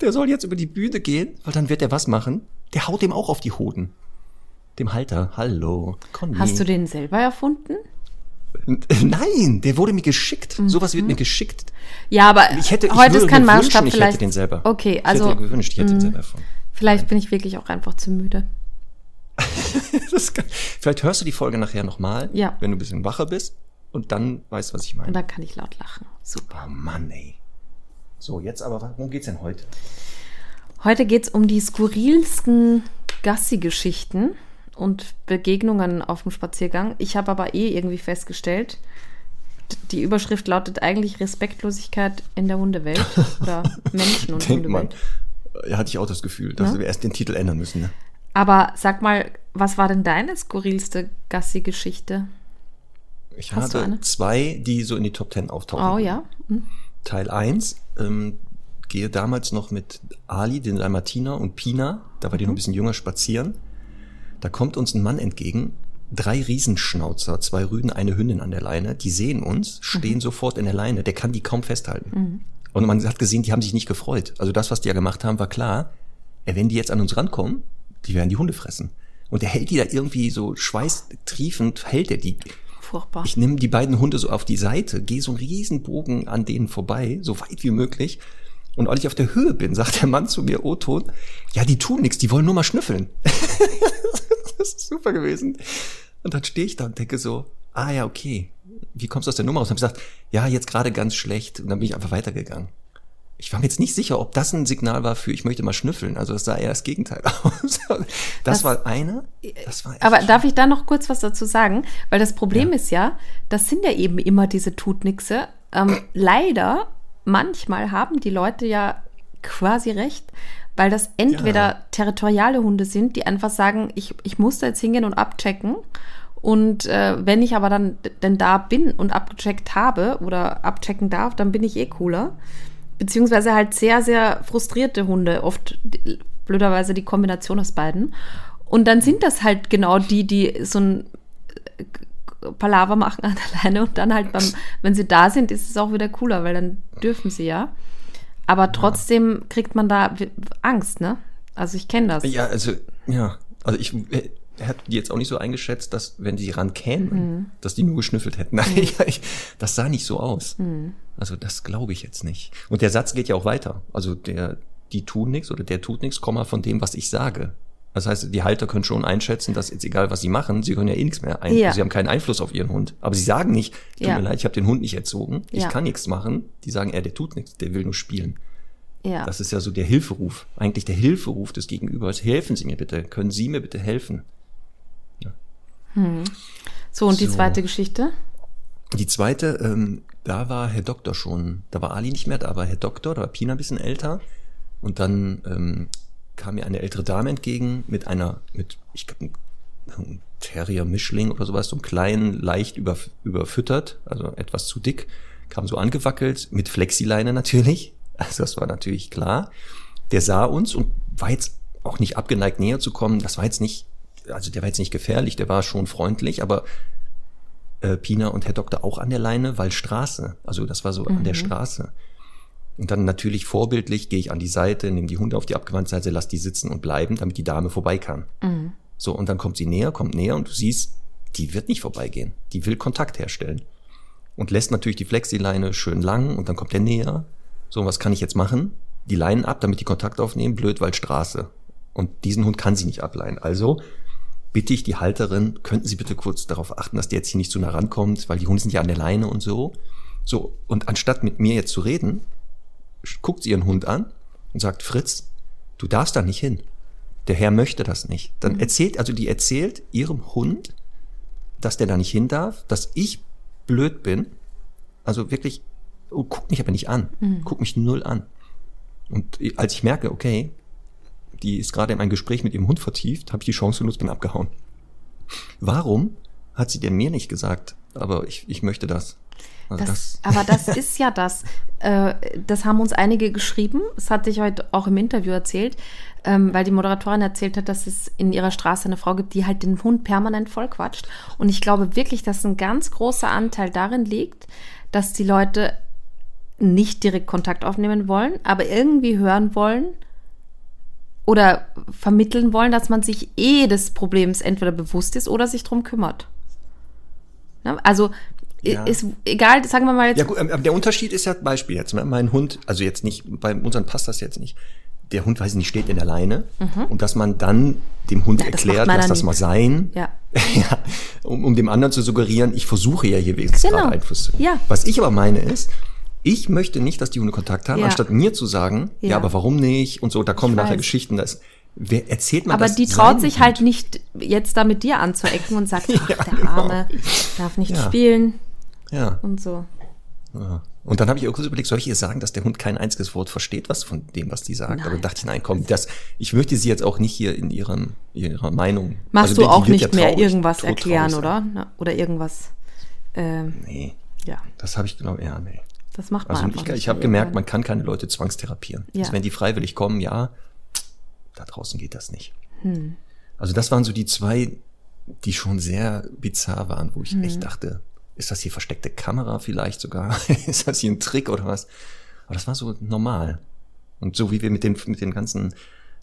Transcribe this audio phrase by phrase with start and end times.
[0.00, 2.46] Der soll jetzt über die Bühne gehen, weil dann wird er was machen.
[2.74, 3.92] Der haut dem auch auf die Hoden.
[4.78, 6.36] Dem Halter, hallo, Conny.
[6.38, 7.76] Hast du den selber erfunden?
[9.02, 10.58] Nein, der wurde mir geschickt.
[10.58, 10.68] Mhm.
[10.68, 11.72] Sowas wird mir geschickt.
[12.08, 14.12] Ja, aber Ich hätte, ich heute ist kein Maßstab wünschen, ich vielleicht.
[14.14, 14.60] hätte den selber.
[14.64, 16.46] Okay, also ich hätte mir gewünscht, ich hätte den selber erfunden.
[16.72, 18.46] vielleicht bin ich wirklich auch einfach zu müde.
[20.34, 20.44] Kann,
[20.80, 22.56] vielleicht hörst du die Folge nachher nochmal, Ja.
[22.60, 23.54] wenn du ein bisschen wacher bist
[23.92, 25.12] und dann weißt du, was ich Und meine.
[25.12, 26.06] dann kann ich laut lachen.
[26.22, 26.64] Super.
[26.66, 27.36] Oh Mann, ey.
[28.18, 29.64] So, jetzt aber, worum geht's denn heute?
[30.84, 32.82] Heute geht es um die skurrilsten
[33.22, 34.30] Gassi-Geschichten
[34.80, 36.94] und Begegnungen auf dem Spaziergang.
[36.98, 38.78] Ich habe aber eh irgendwie festgestellt,
[39.92, 43.04] die Überschrift lautet eigentlich Respektlosigkeit in der Hundewelt
[43.40, 44.82] oder Menschen und Denkt man.
[44.82, 45.00] Hundewelt.
[45.68, 46.78] Ja, hatte ich auch das Gefühl, dass Ja.
[46.78, 47.82] wir erst den Titel ändern müssen.
[47.82, 47.90] Ne?
[48.34, 52.26] Aber sag mal, was war denn deine skurrilste Gassi-Geschichte?
[53.36, 54.00] Ich Hast du hatte eine?
[54.00, 55.84] zwei, die so in die Top Ten auftauchen.
[55.86, 56.22] Oh ja.
[56.48, 56.64] Hm?
[57.04, 58.38] Teil 1, ähm,
[58.88, 62.74] gehe damals noch mit Ali, den Dalmatiner und Pina, da war die noch ein bisschen
[62.74, 63.54] jünger, spazieren.
[64.40, 65.72] Da kommt uns ein Mann entgegen,
[66.12, 70.64] drei Riesenschnauzer, zwei Rüden, eine Hündin an der Leine, die sehen uns, stehen sofort in
[70.64, 72.10] der Leine, der kann die kaum festhalten.
[72.72, 74.34] Und man hat gesehen, die haben sich nicht gefreut.
[74.38, 75.92] Also das, was die ja gemacht haben, war klar,
[76.44, 77.62] wenn die jetzt an uns rankommen,
[78.06, 78.90] die werden die Hunde fressen.
[79.28, 82.38] Und der hält die da irgendwie so schweißtriefend, hält er die.
[82.80, 83.24] Furchtbar.
[83.24, 86.44] Ich nehme die beiden Hunde so auf die Seite, gehe so einen riesen Bogen an
[86.44, 88.18] denen vorbei, so weit wie möglich.
[88.80, 91.12] Und als ich auf der Höhe bin, sagt der Mann zu mir, O-Ton,
[91.52, 93.10] ja, die tun nichts, die wollen nur mal schnüffeln.
[94.58, 95.56] das ist super gewesen.
[96.22, 98.50] Und dann stehe ich da und denke so, ah ja, okay,
[98.94, 99.70] wie kommst du aus der Nummer raus?
[99.70, 101.60] Und hab gesagt, ja, jetzt gerade ganz schlecht.
[101.60, 102.68] Und dann bin ich einfach weitergegangen.
[103.38, 105.72] Ich war mir jetzt nicht sicher, ob das ein Signal war für, ich möchte mal
[105.72, 106.18] schnüffeln.
[106.18, 107.80] Also das sah eher das Gegenteil aus.
[107.88, 108.06] Das,
[108.44, 109.24] Das- war eine.
[109.64, 111.84] Das war echt Aber darf ich da noch kurz was dazu sagen?
[112.10, 112.74] Weil das Problem Ja.
[112.76, 113.18] ist ja,
[113.48, 115.48] das sind ja eben immer diese Tutnixe.
[115.72, 116.88] Ähm, leider,
[117.24, 118.96] manchmal haben die Leute ja
[119.42, 120.24] quasi recht,
[120.76, 121.78] weil das entweder Ja.
[121.90, 125.76] territoriale Hunde sind, die einfach sagen, ich, ich muss da jetzt hingehen und abchecken.
[126.42, 131.34] Und äh, wenn ich aber dann denn da bin und abgecheckt habe oder abchecken darf,
[131.36, 132.32] dann bin ich eh cooler.
[132.98, 135.42] Beziehungsweise halt sehr, sehr frustrierte Hunde.
[135.44, 135.78] Oft
[136.46, 138.14] blöderweise die Kombination aus beiden.
[138.64, 141.04] Und dann sind das halt genau die, die so ein
[141.76, 141.84] äh,
[142.58, 144.44] Palaver machen an alleine und dann halt beim,
[144.82, 147.72] wenn sie da sind, ist es auch wieder cooler, weil dann dürfen sie ja.
[148.46, 150.14] Aber trotzdem kriegt man da
[150.62, 151.18] Angst, ne?
[151.54, 152.24] Also ich kenne das.
[152.24, 152.72] Ja, also,
[153.06, 153.38] ja.
[153.62, 157.46] Also ich äh, hätte die jetzt auch nicht so eingeschätzt, dass, wenn die rankämen, mhm.
[157.60, 158.56] dass die nur geschnüffelt hätten.
[158.56, 159.12] Nein, mhm.
[159.58, 160.58] das sah nicht so aus.
[160.58, 160.94] Mhm.
[161.16, 162.52] Also das glaube ich jetzt nicht.
[162.68, 163.82] Und der Satz geht ja auch weiter.
[163.92, 164.56] Also der,
[164.92, 167.52] die tun nichts oder der tut nichts, Komma von dem, was ich sage.
[167.92, 170.88] Das heißt, die Halter können schon einschätzen, dass jetzt egal, was sie machen, sie können
[170.88, 171.56] ja eh nichts mehr ein.
[171.56, 171.72] Ja.
[171.72, 172.94] Sie haben keinen Einfluss auf ihren Hund.
[173.00, 174.16] Aber sie sagen nicht, tut ja.
[174.16, 175.66] mir leid, ich habe den Hund nicht erzogen, ja.
[175.66, 176.44] ich kann nichts machen.
[176.64, 178.38] Die sagen, er, der tut nichts, der will nur spielen.
[179.04, 179.26] Ja.
[179.26, 180.46] Das ist ja so der Hilferuf.
[180.56, 182.22] Eigentlich der Hilferuf des Gegenübers.
[182.22, 183.02] Helfen Sie mir bitte.
[183.02, 184.22] Können Sie mir bitte helfen?
[185.20, 185.32] Ja.
[185.94, 186.24] Hm.
[186.92, 187.24] So, und so.
[187.24, 188.10] die zweite Geschichte?
[188.98, 192.66] Die zweite, ähm, da war Herr Doktor schon, da war Ali nicht mehr, da war
[192.66, 194.20] Herr Doktor, da war Pina ein bisschen älter.
[194.80, 195.88] Und dann ähm,
[196.40, 199.30] kam mir eine ältere Dame entgegen mit einer, mit, ich glaube,
[199.98, 205.06] ein Terrier-Mischling oder sowas, so einen kleinen, leicht über, überfüttert, also etwas zu dick,
[205.50, 209.50] kam so angewackelt, mit Flexileine natürlich, also das war natürlich klar.
[210.12, 213.20] Der sah uns und war jetzt auch nicht abgeneigt näher zu kommen.
[213.20, 213.86] Das war jetzt nicht,
[214.28, 216.64] also der war jetzt nicht gefährlich, der war schon freundlich, aber
[217.80, 220.36] äh, Pina und Herr Doktor auch an der Leine, weil Straße.
[220.44, 221.18] Also das war so mhm.
[221.18, 221.38] an der mhm.
[221.38, 221.92] Straße.
[222.80, 225.90] Und dann natürlich vorbildlich gehe ich an die Seite, nehme die Hunde auf die abgewandte
[225.90, 228.24] Seite, lass die sitzen und bleiben, damit die Dame vorbei kann.
[228.42, 228.72] Mhm.
[228.96, 230.94] So, und dann kommt sie näher, kommt näher und du siehst,
[231.36, 232.32] die wird nicht vorbeigehen.
[232.54, 233.60] Die will Kontakt herstellen.
[234.34, 237.26] Und lässt natürlich die Flexileine schön lang und dann kommt er näher.
[237.68, 238.72] So, was kann ich jetzt machen?
[239.04, 241.50] Die Leinen ab, damit die Kontakt aufnehmen, blöd, weil Straße.
[241.92, 243.38] Und diesen Hund kann sie nicht ableihen.
[243.38, 243.82] Also
[244.54, 247.50] bitte ich die Halterin, könnten Sie bitte kurz darauf achten, dass der jetzt hier nicht
[247.50, 249.74] zu nah rankommt, weil die Hunde sind ja an der Leine und so.
[250.24, 252.22] So, und anstatt mit mir jetzt zu reden,
[253.22, 254.12] guckt sie ihren Hund an
[254.52, 255.30] und sagt, Fritz,
[255.78, 256.60] du darfst da nicht hin.
[257.28, 258.32] Der Herr möchte das nicht.
[258.40, 258.60] Dann mhm.
[258.60, 260.74] erzählt, also die erzählt ihrem Hund,
[261.60, 263.22] dass der da nicht hin darf, dass ich
[263.66, 264.26] blöd bin.
[265.04, 265.62] Also wirklich,
[266.10, 267.10] oh, guck mich aber nicht an.
[267.20, 267.42] Mhm.
[267.44, 268.26] Guck mich null an.
[269.10, 270.50] Und als ich merke, okay,
[271.42, 273.98] die ist gerade in ein Gespräch mit ihrem Hund vertieft, habe ich die Chance genutzt,
[273.98, 274.48] bin abgehauen.
[275.60, 276.16] Warum
[276.54, 279.16] hat sie denn mir nicht gesagt, aber ich, ich möchte das?
[279.70, 281.44] Also das, das aber das ist ja das.
[281.82, 282.12] Äh,
[282.46, 283.80] das haben uns einige geschrieben.
[283.94, 285.78] Das hatte ich heute auch im Interview erzählt,
[286.24, 289.46] ähm, weil die Moderatorin erzählt hat, dass es in ihrer Straße eine Frau gibt, die
[289.46, 291.08] halt den Hund permanent vollquatscht.
[291.38, 294.46] Und ich glaube wirklich, dass ein ganz großer Anteil darin liegt,
[294.92, 295.72] dass die Leute
[296.58, 299.86] nicht direkt Kontakt aufnehmen wollen, aber irgendwie hören wollen,
[301.30, 305.84] oder vermitteln wollen, dass man sich eh des Problems entweder bewusst ist oder sich drum
[305.84, 306.26] kümmert.
[307.84, 308.10] Also
[308.62, 308.84] ja.
[308.84, 310.18] ist egal, sagen wir mal jetzt.
[310.18, 311.94] Ja, gut, aber der Unterschied ist ja Beispiel jetzt.
[311.94, 312.04] Ne?
[312.04, 314.56] Mein Hund, also jetzt nicht, bei unseren passt das jetzt nicht.
[315.12, 316.84] Der Hund, weiß ich nicht, steht in der Leine mhm.
[316.84, 317.76] und dass man dann
[318.10, 319.90] dem Hund ja, erklärt, lass das mal sein.
[319.94, 320.08] Ja.
[320.54, 320.78] ja
[321.24, 323.88] um, um dem anderen zu suggerieren, ich versuche ja hier wenigstens genau.
[323.88, 324.32] Einfluss zu.
[324.38, 324.60] Ja.
[324.68, 325.70] Was ich aber meine ist,
[326.22, 327.86] ich möchte nicht, dass die Hunde Kontakt haben, ja.
[327.86, 329.10] anstatt mir zu sagen, ja.
[329.10, 329.16] ja.
[329.16, 330.78] aber warum nicht und so, da kommen ich nachher weiß.
[330.78, 331.40] Geschichten, das
[331.76, 335.56] Wer erzählt man Aber das die traut sich halt nicht, jetzt da mit dir anzuecken
[335.56, 336.50] und sagt, ach, der genau.
[336.50, 336.88] Arme
[337.38, 338.34] darf nicht spielen.
[338.90, 339.18] Ja.
[339.22, 339.64] Und so.
[340.34, 340.62] Ja.
[340.84, 342.78] Und dann habe ich auch kurz überlegt, soll ich ihr sagen, dass der Hund kein
[342.78, 344.78] einziges Wort versteht, was von dem, was die sagt?
[344.78, 344.86] Nein.
[344.86, 347.94] Aber dachte ich, nein, komm, das, ich möchte sie jetzt auch nicht hier in ihrem,
[348.14, 348.96] ihrer Meinung.
[349.12, 351.44] Machst also, du auch nicht ja mehr irgendwas erklären, oder?
[351.76, 352.50] Oder irgendwas.
[353.14, 353.94] Ähm, nee.
[354.24, 354.38] Ja.
[354.58, 355.60] Das habe ich genau, ja, nee.
[355.94, 358.86] Das macht man also einfach ich, ich habe gemerkt, man kann keine Leute zwangstherapieren.
[358.92, 359.00] Ja.
[359.00, 360.30] Also wenn die freiwillig kommen, ja,
[361.34, 362.32] da draußen geht das nicht.
[362.62, 362.96] Hm.
[363.36, 364.56] Also das waren so die zwei,
[365.24, 367.24] die schon sehr bizarr waren, wo ich hm.
[367.24, 367.80] echt dachte,
[368.16, 370.16] ist das hier versteckte Kamera vielleicht sogar?
[370.46, 371.66] ist das hier ein Trick oder was?
[372.26, 373.38] Aber das war so normal.
[374.00, 375.54] Und so wie wir mit den, mit den ganzen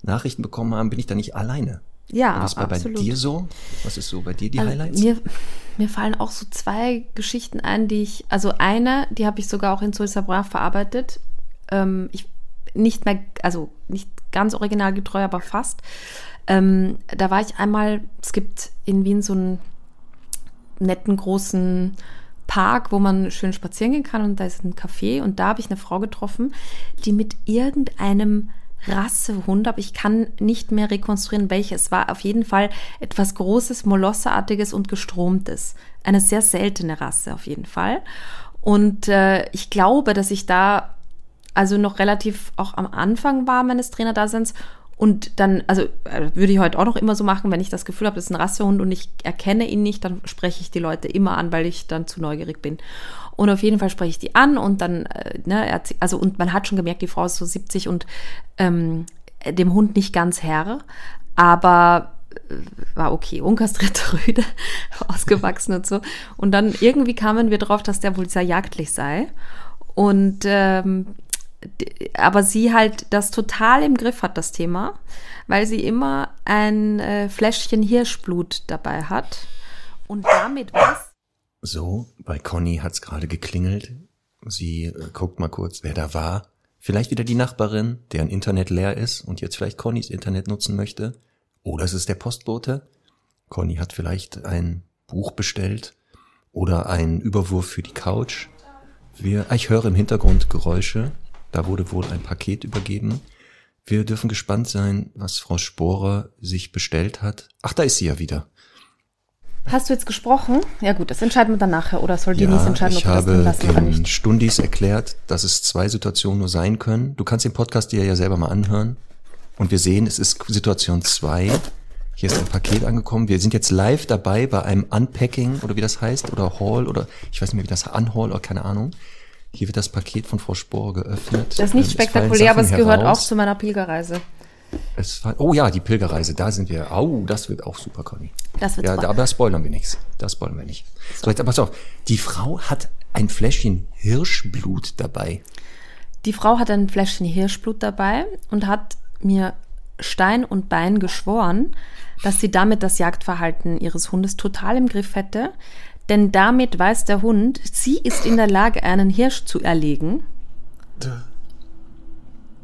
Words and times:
Nachrichten 0.04 0.41
bekommen 0.41 0.74
haben, 0.76 0.89
bin 0.89 1.00
ich 1.00 1.08
da 1.08 1.15
nicht 1.15 1.36
alleine. 1.36 1.82
Ja, 2.10 2.41
Was 2.41 2.56
war 2.56 2.72
absolut. 2.72 2.98
bei 2.98 3.04
dir 3.04 3.17
so? 3.17 3.48
Was 3.84 3.98
ist 3.98 4.08
so 4.08 4.22
bei 4.22 4.34
dir 4.34 4.50
die 4.50 4.60
also 4.60 4.72
Highlights? 4.72 5.00
Mir, 5.00 5.17
mir 5.78 5.89
fallen 5.89 6.15
auch 6.15 6.32
so 6.32 6.46
zwei 6.50 7.06
Geschichten 7.15 7.60
ein, 7.60 7.88
die 7.88 8.02
ich, 8.02 8.26
also 8.30 8.54
eine, 8.58 9.08
die 9.12 9.26
habe 9.26 9.39
ich 9.39 9.48
sogar 9.48 9.74
auch 9.76 9.82
in 9.82 9.91
Soul 9.91 10.08
Brav 10.24 10.50
verarbeitet. 10.50 11.20
Ähm, 11.70 12.10
ich 12.13 12.26
nicht 12.74 13.06
mehr, 13.06 13.20
also 13.41 13.70
nicht 13.88 14.10
ganz 14.32 14.54
originalgetreu, 14.54 15.22
aber 15.22 15.41
fast. 15.41 15.82
Ähm, 16.48 17.00
da 17.08 17.30
war 17.30 17.41
ich 17.41 17.58
einmal, 17.58 18.02
es 18.22 18.32
gibt 18.32 18.72
in 18.86 19.04
Wien 19.04 19.22
so 19.22 19.34
einen 19.34 19.60
netten 20.80 21.18
großen 21.18 21.96
Park, 22.48 22.92
wo 22.92 23.00
man 23.00 23.30
schön 23.30 23.54
spazieren 23.54 23.92
gehen 23.92 24.04
kann 24.04 24.24
und 24.24 24.40
da 24.40 24.46
ist 24.46 24.63
ein 24.63 24.76
Café 24.76 25.22
und 25.22 25.40
da 25.40 25.48
habe 25.48 25.60
ich 25.60 25.68
eine 25.68 25.78
Frau 25.78 26.00
getroffen, 26.00 26.54
die 27.04 27.12
mit 27.12 27.36
irgendeinem 27.46 28.50
Rassehund, 28.86 29.68
aber 29.68 29.80
ich 29.80 29.94
kann 29.94 30.28
nicht 30.40 30.72
mehr 30.72 30.90
rekonstruieren, 30.90 31.50
welches. 31.50 31.84
Es 31.84 31.92
war 31.92 32.10
auf 32.10 32.22
jeden 32.22 32.46
Fall 32.46 32.70
etwas 33.00 33.36
Großes, 33.36 33.86
Molosseartiges 33.86 34.74
und 34.74 34.88
Gestromtes. 34.88 35.76
Eine 36.04 36.22
sehr 36.22 36.42
seltene 36.42 37.02
Rasse 37.02 37.34
auf 37.34 37.48
jeden 37.48 37.66
Fall. 37.66 38.02
Und 38.62 39.08
äh, 39.08 39.50
ich 39.52 39.70
glaube, 39.70 40.13
dass 40.13 40.32
ich 40.32 40.46
da 40.46 40.94
also 41.54 41.78
noch 41.78 41.98
relativ 42.00 42.52
auch 42.56 42.76
am 42.76 42.86
Anfang 42.86 43.48
war 43.48 43.63
meines 43.63 43.90
Trainerdaseins 43.90 44.54
und 44.98 45.40
dann, 45.40 45.64
also 45.68 45.84
äh, 46.06 46.32
würde 46.34 46.52
ich 46.52 46.58
heute 46.58 46.80
auch 46.80 46.86
noch 46.86 46.96
immer 46.96 47.16
so 47.16 47.24
machen, 47.24 47.52
wenn 47.52 47.62
ich 47.62 47.70
das 47.70 47.86
Gefühl 47.86 48.08
habe, 48.08 48.16
das 48.16 48.26
ist 48.26 48.32
ein 48.32 48.42
Rassehund 48.42 48.82
und 48.82 48.92
ich 48.92 49.10
erkenne 49.24 49.68
ihn 49.68 49.84
nicht, 49.84 50.04
dann 50.04 50.22
spreche 50.26 50.62
ich 50.62 50.72
die 50.72 50.80
Leute 50.80 51.08
immer 51.08 51.38
an, 51.38 51.52
weil 51.52 51.68
ich 51.68 51.86
dann 51.86 52.08
zu 52.08 52.20
neugierig 52.20 52.64
bin. 52.64 52.80
Und 53.36 53.52
auf 53.52 53.62
jeden 53.62 53.78
Fall 53.78 53.92
spreche 53.92 54.10
ich 54.10 54.20
die 54.20 54.34
an 54.34 54.58
und 54.58 54.82
dann, 54.82 55.06
äh, 55.06 55.40
ne, 55.46 55.82
also 56.00 56.18
und 56.18 56.40
man 56.40 56.52
hat 56.52 56.68
schon 56.68 56.78
gemerkt, 56.78 57.04
die 57.04 57.08
Frau 57.08 57.26
ist 57.26 57.36
so 57.36 57.46
70 57.46 57.88
und 57.88 58.08
ähm, 58.58 59.06
äh, 59.40 59.54
dem 59.54 59.72
Hund 59.72 59.96
nicht 59.96 60.14
ganz 60.14 60.42
Herr, 60.42 60.80
aber 61.36 62.14
äh, 62.50 62.56
war 62.96 63.14
okay, 63.14 63.40
unkastrierte 63.40 64.02
Rüde, 64.28 64.44
ausgewachsen 65.08 65.76
und 65.76 65.86
so. 65.86 66.02
Und 66.38 66.52
dann 66.52 66.74
irgendwie 66.82 67.14
kamen 67.14 67.52
wir 67.52 67.60
drauf, 67.60 67.84
dass 67.84 68.00
der 68.00 68.18
wohl 68.18 68.28
sehr 68.28 68.42
jagdlich 68.42 68.92
sei. 68.92 69.28
Und 69.94 70.40
ähm, 70.46 71.08
aber 72.13 72.43
sie 72.43 72.74
halt 72.74 73.08
das 73.10 73.32
total 73.32 73.84
im 73.84 73.96
Griff 73.96 74.22
hat, 74.22 74.38
das 74.38 74.52
Thema, 74.52 75.00
weil 75.48 75.65
sie 75.65 75.84
immer 75.84 76.34
ein 76.46 77.00
äh, 77.00 77.30
Fläschchen 77.30 77.82
Hirschblut 77.82 78.63
dabei 78.67 79.04
hat 79.04 79.48
und 80.08 80.26
damit 80.26 80.74
was. 80.74 81.13
So, 81.62 82.08
bei 82.20 82.38
Conny 82.38 82.78
hat's 82.78 83.02
gerade 83.02 83.28
geklingelt. 83.28 83.93
Sie 84.46 84.86
äh, 84.86 85.10
guckt 85.13 85.39
mal 85.39 85.50
kurz, 85.50 85.84
wer 85.84 85.93
da 85.93 86.13
war. 86.13 86.48
Vielleicht 86.80 87.12
wieder 87.12 87.24
die 87.24 87.36
Nachbarin, 87.36 88.00
deren 88.12 88.30
Internet 88.30 88.70
leer 88.70 88.96
ist 88.96 89.22
und 89.22 89.41
jetzt 89.41 89.58
vielleicht 89.58 89.78
Connys 89.78 90.10
Internet 90.10 90.48
nutzen 90.48 90.76
möchte. 90.76 91.20
Oder 91.63 91.86
es 91.86 91.93
ist 91.93 92.08
der 92.08 92.15
Postbote. 92.15 92.88
Conny 93.50 93.76
hat 93.76 93.93
vielleicht 93.93 94.46
ein 94.46 94.84
Buch 95.08 95.32
bestellt 95.32 95.96
oder 96.52 96.88
einen 96.88 97.20
Überwurf 97.20 97.67
für 97.67 97.82
die 97.82 97.93
Couch. 97.93 98.48
Wir, 99.17 99.48
ah, 99.50 99.56
ich 99.56 99.70
höre 99.70 99.86
im 99.86 99.96
Hintergrund 99.96 100.50
Geräusche. 100.50 101.12
Da 101.58 101.65
wurde 101.65 101.91
wohl 101.91 102.06
ein 102.12 102.22
Paket 102.22 102.63
übergeben. 102.63 103.20
Wir 103.84 104.06
dürfen 104.06 104.28
gespannt 104.28 104.67
sein, 104.67 105.10
was 105.15 105.39
Frau 105.39 105.58
Sporer 105.58 106.30
sich 106.39 106.72
bestellt 106.72 107.24
hat. 107.24 107.50
Ach, 107.63 107.74
da 107.74 107.82
ist 107.82 107.98
sie 107.98 108.06
ja 108.06 108.20
wieder. 108.20 108.46
Hast 109.65 109.89
du 109.89 109.93
jetzt 109.93 110.06
gesprochen? 110.06 110.62
Ja 110.82 110.93
gut, 110.93 111.10
das 111.10 111.20
entscheiden 111.24 111.56
wir 111.56 111.58
dann 111.58 111.72
nachher. 111.72 112.04
Oder 112.04 112.20
soll 112.20 112.39
Ja, 112.39 112.46
Denise 112.46 112.67
entscheiden, 112.67 112.93
ob 112.96 113.00
ich 113.00 113.04
das 113.06 113.12
habe 113.15 113.34
lassen 113.38 113.70
oder 113.72 113.82
den 113.82 113.89
nicht? 113.89 114.08
Stundis 114.08 114.60
erklärt, 114.60 115.15
dass 115.26 115.43
es 115.43 115.63
zwei 115.63 115.89
Situationen 115.89 116.38
nur 116.38 116.48
sein 116.48 116.78
können. 116.78 117.15
Du 117.15 117.24
kannst 117.24 117.43
den 117.43 117.54
Podcast 117.54 117.91
dir 117.91 118.06
ja 118.06 118.15
selber 118.15 118.38
mal 118.38 118.50
anhören. 118.50 118.96
Und 119.58 119.72
wir 119.72 119.80
sehen, 119.80 120.06
es 120.06 120.20
ist 120.20 120.43
Situation 120.48 121.02
zwei. 121.02 121.50
Hier 122.13 122.30
ist 122.32 122.38
ein 122.38 122.46
Paket 122.46 122.84
angekommen. 122.86 123.30
Wir 123.30 123.39
sind 123.39 123.56
jetzt 123.56 123.72
live 123.72 124.06
dabei 124.06 124.46
bei 124.46 124.62
einem 124.62 124.84
Unpacking 124.91 125.62
oder 125.63 125.76
wie 125.76 125.82
das 125.82 126.02
heißt 126.02 126.32
oder 126.32 126.60
Haul 126.60 126.88
oder 126.88 127.08
ich 127.32 127.41
weiß 127.41 127.50
nicht 127.50 127.56
mehr, 127.56 127.63
wie 127.63 127.67
das 127.67 127.88
Unhaul 127.88 128.30
oder 128.30 128.41
keine 128.41 128.63
Ahnung. 128.63 128.91
Hier 129.58 129.67
wird 129.67 129.78
das 129.78 129.89
Paket 129.89 130.28
von 130.28 130.38
Frau 130.38 130.54
Sporer 130.54 130.93
geöffnet. 130.93 131.58
Das 131.58 131.70
ist 131.70 131.74
nicht 131.74 131.88
Ähm, 131.88 131.91
spektakulär, 131.93 132.52
aber 132.52 132.62
es 132.62 132.70
gehört 132.70 133.00
auch 133.00 133.06
heraus. 133.06 133.28
zu 133.28 133.36
meiner 133.36 133.56
Pilgerreise. 133.56 134.22
Fall- 135.02 135.36
oh 135.39 135.54
ja, 135.54 135.72
die 135.72 135.80
Pilgerreise, 135.80 136.36
da 136.36 136.52
sind 136.52 136.70
wir. 136.70 136.91
Au, 136.91 137.24
das 137.26 137.50
wird 137.50 137.63
auch 137.65 137.78
super, 137.78 138.04
Conny. 138.04 138.32
Das 138.60 138.78
wird 138.78 138.86
ja, 138.86 138.91
super. 138.93 139.02
da, 139.02 139.10
aber 139.10 139.17
da 139.17 139.28
spoilern 139.28 139.63
wir 139.63 139.72
nichts. 139.72 139.98
Das 140.20 140.34
spoilern 140.34 140.58
wir 140.58 140.65
nicht. 140.65 140.86
So, 141.20 141.32
jetzt 141.32 141.39
aber 141.39 141.48
pass 141.48 141.58
auf. 141.60 141.72
Die 142.08 142.17
Frau 142.20 142.60
hat 142.60 142.89
ein 143.13 143.30
Fläschchen 143.30 143.88
Hirschblut 143.93 144.93
dabei. 144.98 145.41
Die 146.26 146.34
Frau 146.34 146.60
hat 146.60 146.70
ein 146.70 146.89
Fläschchen 146.89 147.26
Hirschblut 147.26 147.82
dabei 147.82 148.26
und 148.52 148.67
hat 148.67 148.98
mir 149.22 149.54
Stein 150.00 150.46
und 150.46 150.70
Bein 150.70 151.00
geschworen, 151.00 151.76
dass 152.22 152.39
sie 152.39 152.52
damit 152.52 152.84
das 152.84 153.00
Jagdverhalten 153.00 153.80
ihres 153.80 154.12
Hundes 154.12 154.38
total 154.38 154.78
im 154.78 154.88
Griff 154.88 155.15
hätte. 155.15 155.54
Denn 156.10 156.32
damit 156.32 156.80
weiß 156.80 157.06
der 157.06 157.22
Hund, 157.22 157.60
sie 157.72 157.98
ist 157.98 158.26
in 158.26 158.38
der 158.38 158.48
Lage, 158.50 158.84
einen 158.84 159.10
Hirsch 159.10 159.43
zu 159.46 159.60
erlegen 159.62 160.24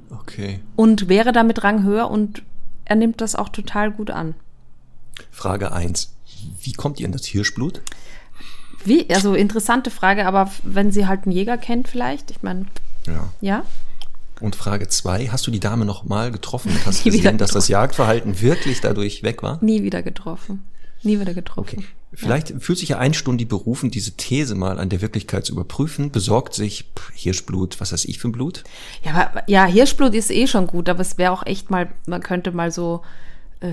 Okay. 0.10 0.60
und 0.76 1.10
wäre 1.10 1.32
damit 1.32 1.64
Rang 1.64 1.84
höher 1.84 2.10
und 2.10 2.44
er 2.86 2.96
nimmt 2.96 3.22
das 3.22 3.36
auch 3.36 3.50
total 3.50 3.92
gut 3.92 4.12
an. 4.12 4.36
Frage 5.32 5.72
eins: 5.72 6.14
Wie 6.62 6.74
kommt 6.74 7.00
ihr 7.00 7.06
in 7.06 7.12
das 7.12 7.26
Hirschblut? 7.26 7.82
Wie, 8.86 9.10
also 9.14 9.34
interessante 9.34 9.90
Frage, 9.92 10.26
aber 10.26 10.52
wenn 10.64 10.92
sie 10.92 11.08
halt 11.08 11.24
einen 11.24 11.32
Jäger 11.32 11.58
kennt 11.58 11.88
vielleicht, 11.88 12.32
ich 12.32 12.42
meine, 12.44 12.66
Ja. 13.08 13.30
ja, 13.42 13.64
Und 14.42 14.56
Frage 14.56 14.88
zwei: 14.88 15.28
Hast 15.28 15.48
du 15.48 15.52
die 15.52 15.60
Dame 15.60 15.86
noch 15.86 16.04
mal 16.04 16.32
getroffen 16.32 16.72
und 16.72 16.86
hast 16.86 17.04
gesehen, 17.04 17.38
dass 17.38 17.52
das 17.52 17.68
Jagdverhalten 17.68 18.42
wirklich 18.42 18.82
dadurch 18.82 19.24
weg 19.24 19.44
war? 19.44 19.58
nie 19.64 19.84
wieder 19.84 20.02
getroffen. 20.04 20.64
Nie 21.04 21.20
wieder 21.20 21.34
getroffen. 21.34 21.80
Okay. 21.80 21.86
Vielleicht 22.16 22.54
fühlt 22.60 22.78
sich 22.80 22.90
ja 22.90 23.00
ein 23.00 23.14
Stundi 23.14 23.46
berufen, 23.46 23.90
diese 23.90 24.12
These 24.12 24.56
mal 24.56 24.80
an 24.80 24.90
der 24.90 25.02
Wirklichkeit 25.02 25.46
zu 25.46 25.54
überprüfen, 25.54 26.12
besorgt 26.12 26.54
sich 26.54 26.92
pff, 26.96 27.12
Hirschblut, 27.14 27.82
was 27.82 27.92
weiß 27.92 28.06
ich 28.06 28.20
für 28.20 28.28
ein 28.28 28.32
Blut? 28.32 28.64
Ja, 29.04 29.14
aber, 29.32 29.44
ja, 29.48 29.66
Hirschblut 29.66 30.14
ist 30.14 30.30
eh 30.32 30.48
schon 30.48 30.68
gut, 30.68 30.90
aber 30.90 31.02
es 31.02 31.18
wäre 31.18 31.32
auch 31.32 31.46
echt 31.46 31.72
mal, 31.72 31.90
man 32.06 32.22
könnte 32.22 32.52
mal 32.52 32.72
so, 32.72 33.02
äh, 33.62 33.72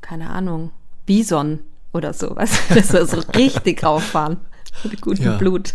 keine 0.00 0.30
Ahnung, 0.30 0.70
Bison 1.06 1.60
oder 1.92 2.12
so, 2.12 2.34
weißt 2.34 2.70
du, 2.70 2.74
das 2.74 3.10
so 3.10 3.20
richtig 3.36 3.84
auffahren 3.84 4.38
mit 4.84 5.00
gutem 5.00 5.24
Ja. 5.26 5.36
Blut. 5.36 5.74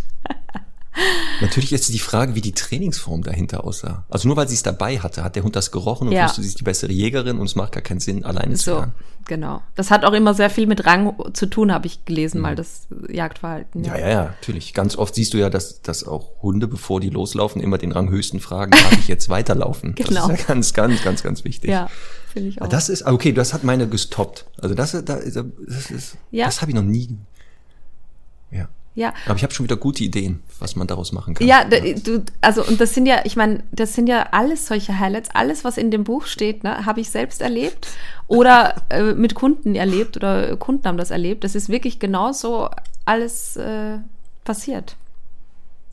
Natürlich 1.42 1.72
ist 1.74 1.94
die 1.94 2.00
Frage, 2.00 2.34
wie 2.36 2.42
die 2.42 2.54
Trainingsform 2.54 3.22
dahinter 3.24 3.64
aussah. 3.64 4.06
Also 4.10 4.28
nur 4.28 4.38
weil 4.38 4.48
sie 4.48 4.56
es 4.56 4.64
dabei 4.64 5.00
hatte, 5.00 5.24
hat 5.24 5.36
der 5.36 5.44
Hund 5.44 5.56
das 5.56 5.72
gerochen 5.72 6.08
und 6.08 6.14
Ja. 6.14 6.26
wusste, 6.26 6.42
sie 6.42 6.48
ist 6.48 6.60
die 6.60 6.64
bessere 6.64 6.92
Jägerin 6.92 7.38
und 7.38 7.46
es 7.46 7.56
macht 7.56 7.74
gar 7.74 7.82
keinen 7.84 8.00
Sinn, 8.00 8.26
alleine 8.26 8.56
zu 8.56 8.64
So, 8.66 8.72
jagen. 8.80 8.92
genau. 9.26 9.62
Das 9.76 9.92
hat 9.92 10.04
auch 10.06 10.14
immer 10.14 10.34
sehr 10.34 10.50
viel 10.50 10.66
mit 10.66 10.86
Rang 10.86 11.14
zu 11.34 11.46
tun, 11.46 11.72
habe 11.72 11.86
ich 11.88 12.06
gelesen, 12.06 12.42
mal 12.42 12.56
das 12.56 12.88
Jagdverhalten. 13.10 13.82
Mhm. 13.82 13.88
Ja, 13.88 13.98
ja, 13.98 14.08
ja, 14.10 14.24
natürlich. 14.26 14.74
Ganz 14.74 14.96
oft 14.98 15.14
siehst 15.16 15.34
du 15.34 15.38
ja, 15.38 15.50
dass, 15.52 15.82
dass 15.84 16.04
auch 16.04 16.42
Hunde, 16.42 16.68
bevor 16.68 17.00
die 17.00 17.10
loslaufen, 17.10 17.62
immer 17.62 17.78
den 17.78 17.92
Ranghöchsten 17.92 18.40
fragen, 18.40 18.72
darf 18.72 18.94
ich 18.94 19.08
jetzt 19.08 19.30
weiterlaufen? 19.30 19.94
Genau. 19.96 20.28
Das 20.28 20.40
ist 20.40 20.48
ja 20.48 20.54
ganz, 20.54 20.74
ganz, 20.74 21.04
ganz, 21.04 21.22
ganz 21.24 21.44
wichtig. 21.44 21.70
Ja, 21.70 21.90
finde 22.34 22.50
ich 22.50 22.62
auch. 22.62 22.68
Das 22.68 22.90
ist, 22.90 23.04
okay, 23.06 23.32
das 23.34 23.54
hat 23.54 23.64
meine 23.64 23.88
gestoppt. 23.88 24.46
Also 24.60 24.74
das, 24.74 24.92
das, 24.92 25.04
das 25.04 25.92
ist, 25.92 26.18
Ja. 26.32 26.46
das 26.46 26.62
habe 26.62 26.72
ich 26.72 26.76
noch 26.76 26.84
nie. 26.84 27.16
Ja. 28.52 28.70
Ja. 28.98 29.14
Aber 29.28 29.36
ich 29.36 29.44
habe 29.44 29.54
schon 29.54 29.64
wieder 29.64 29.78
gute 29.78 30.04
Ideen, 30.04 30.42
was 30.58 30.76
man 30.76 30.88
daraus 30.88 31.12
machen 31.12 31.36
kann. 31.36 31.46
Ja, 31.46 31.64
du, 31.64 32.26
also 32.42 32.66
und 32.66 32.82
das 32.82 32.96
sind 32.96 33.06
ja, 33.06 33.22
ich 33.26 33.36
meine, 33.36 33.64
das 33.72 33.94
sind 33.94 34.08
ja 34.08 34.30
alles 34.32 34.66
solche 34.66 34.98
Highlights, 34.98 35.30
alles, 35.34 35.64
was 35.64 35.78
in 35.78 35.92
dem 35.92 36.04
Buch 36.04 36.26
steht, 36.26 36.64
ne, 36.64 36.88
habe 36.88 37.00
ich 37.00 37.12
selbst 37.12 37.42
erlebt 37.42 37.88
oder 38.26 38.82
äh, 38.90 39.14
mit 39.14 39.36
Kunden 39.36 39.76
erlebt 39.76 40.18
oder 40.18 40.58
Kunden 40.58 40.88
haben 40.88 40.98
das 40.98 41.12
erlebt. 41.12 41.44
Das 41.44 41.54
ist 41.54 41.70
wirklich 41.70 42.00
genauso 42.00 42.70
alles 43.06 43.56
äh, 43.56 44.00
passiert. 44.44 44.96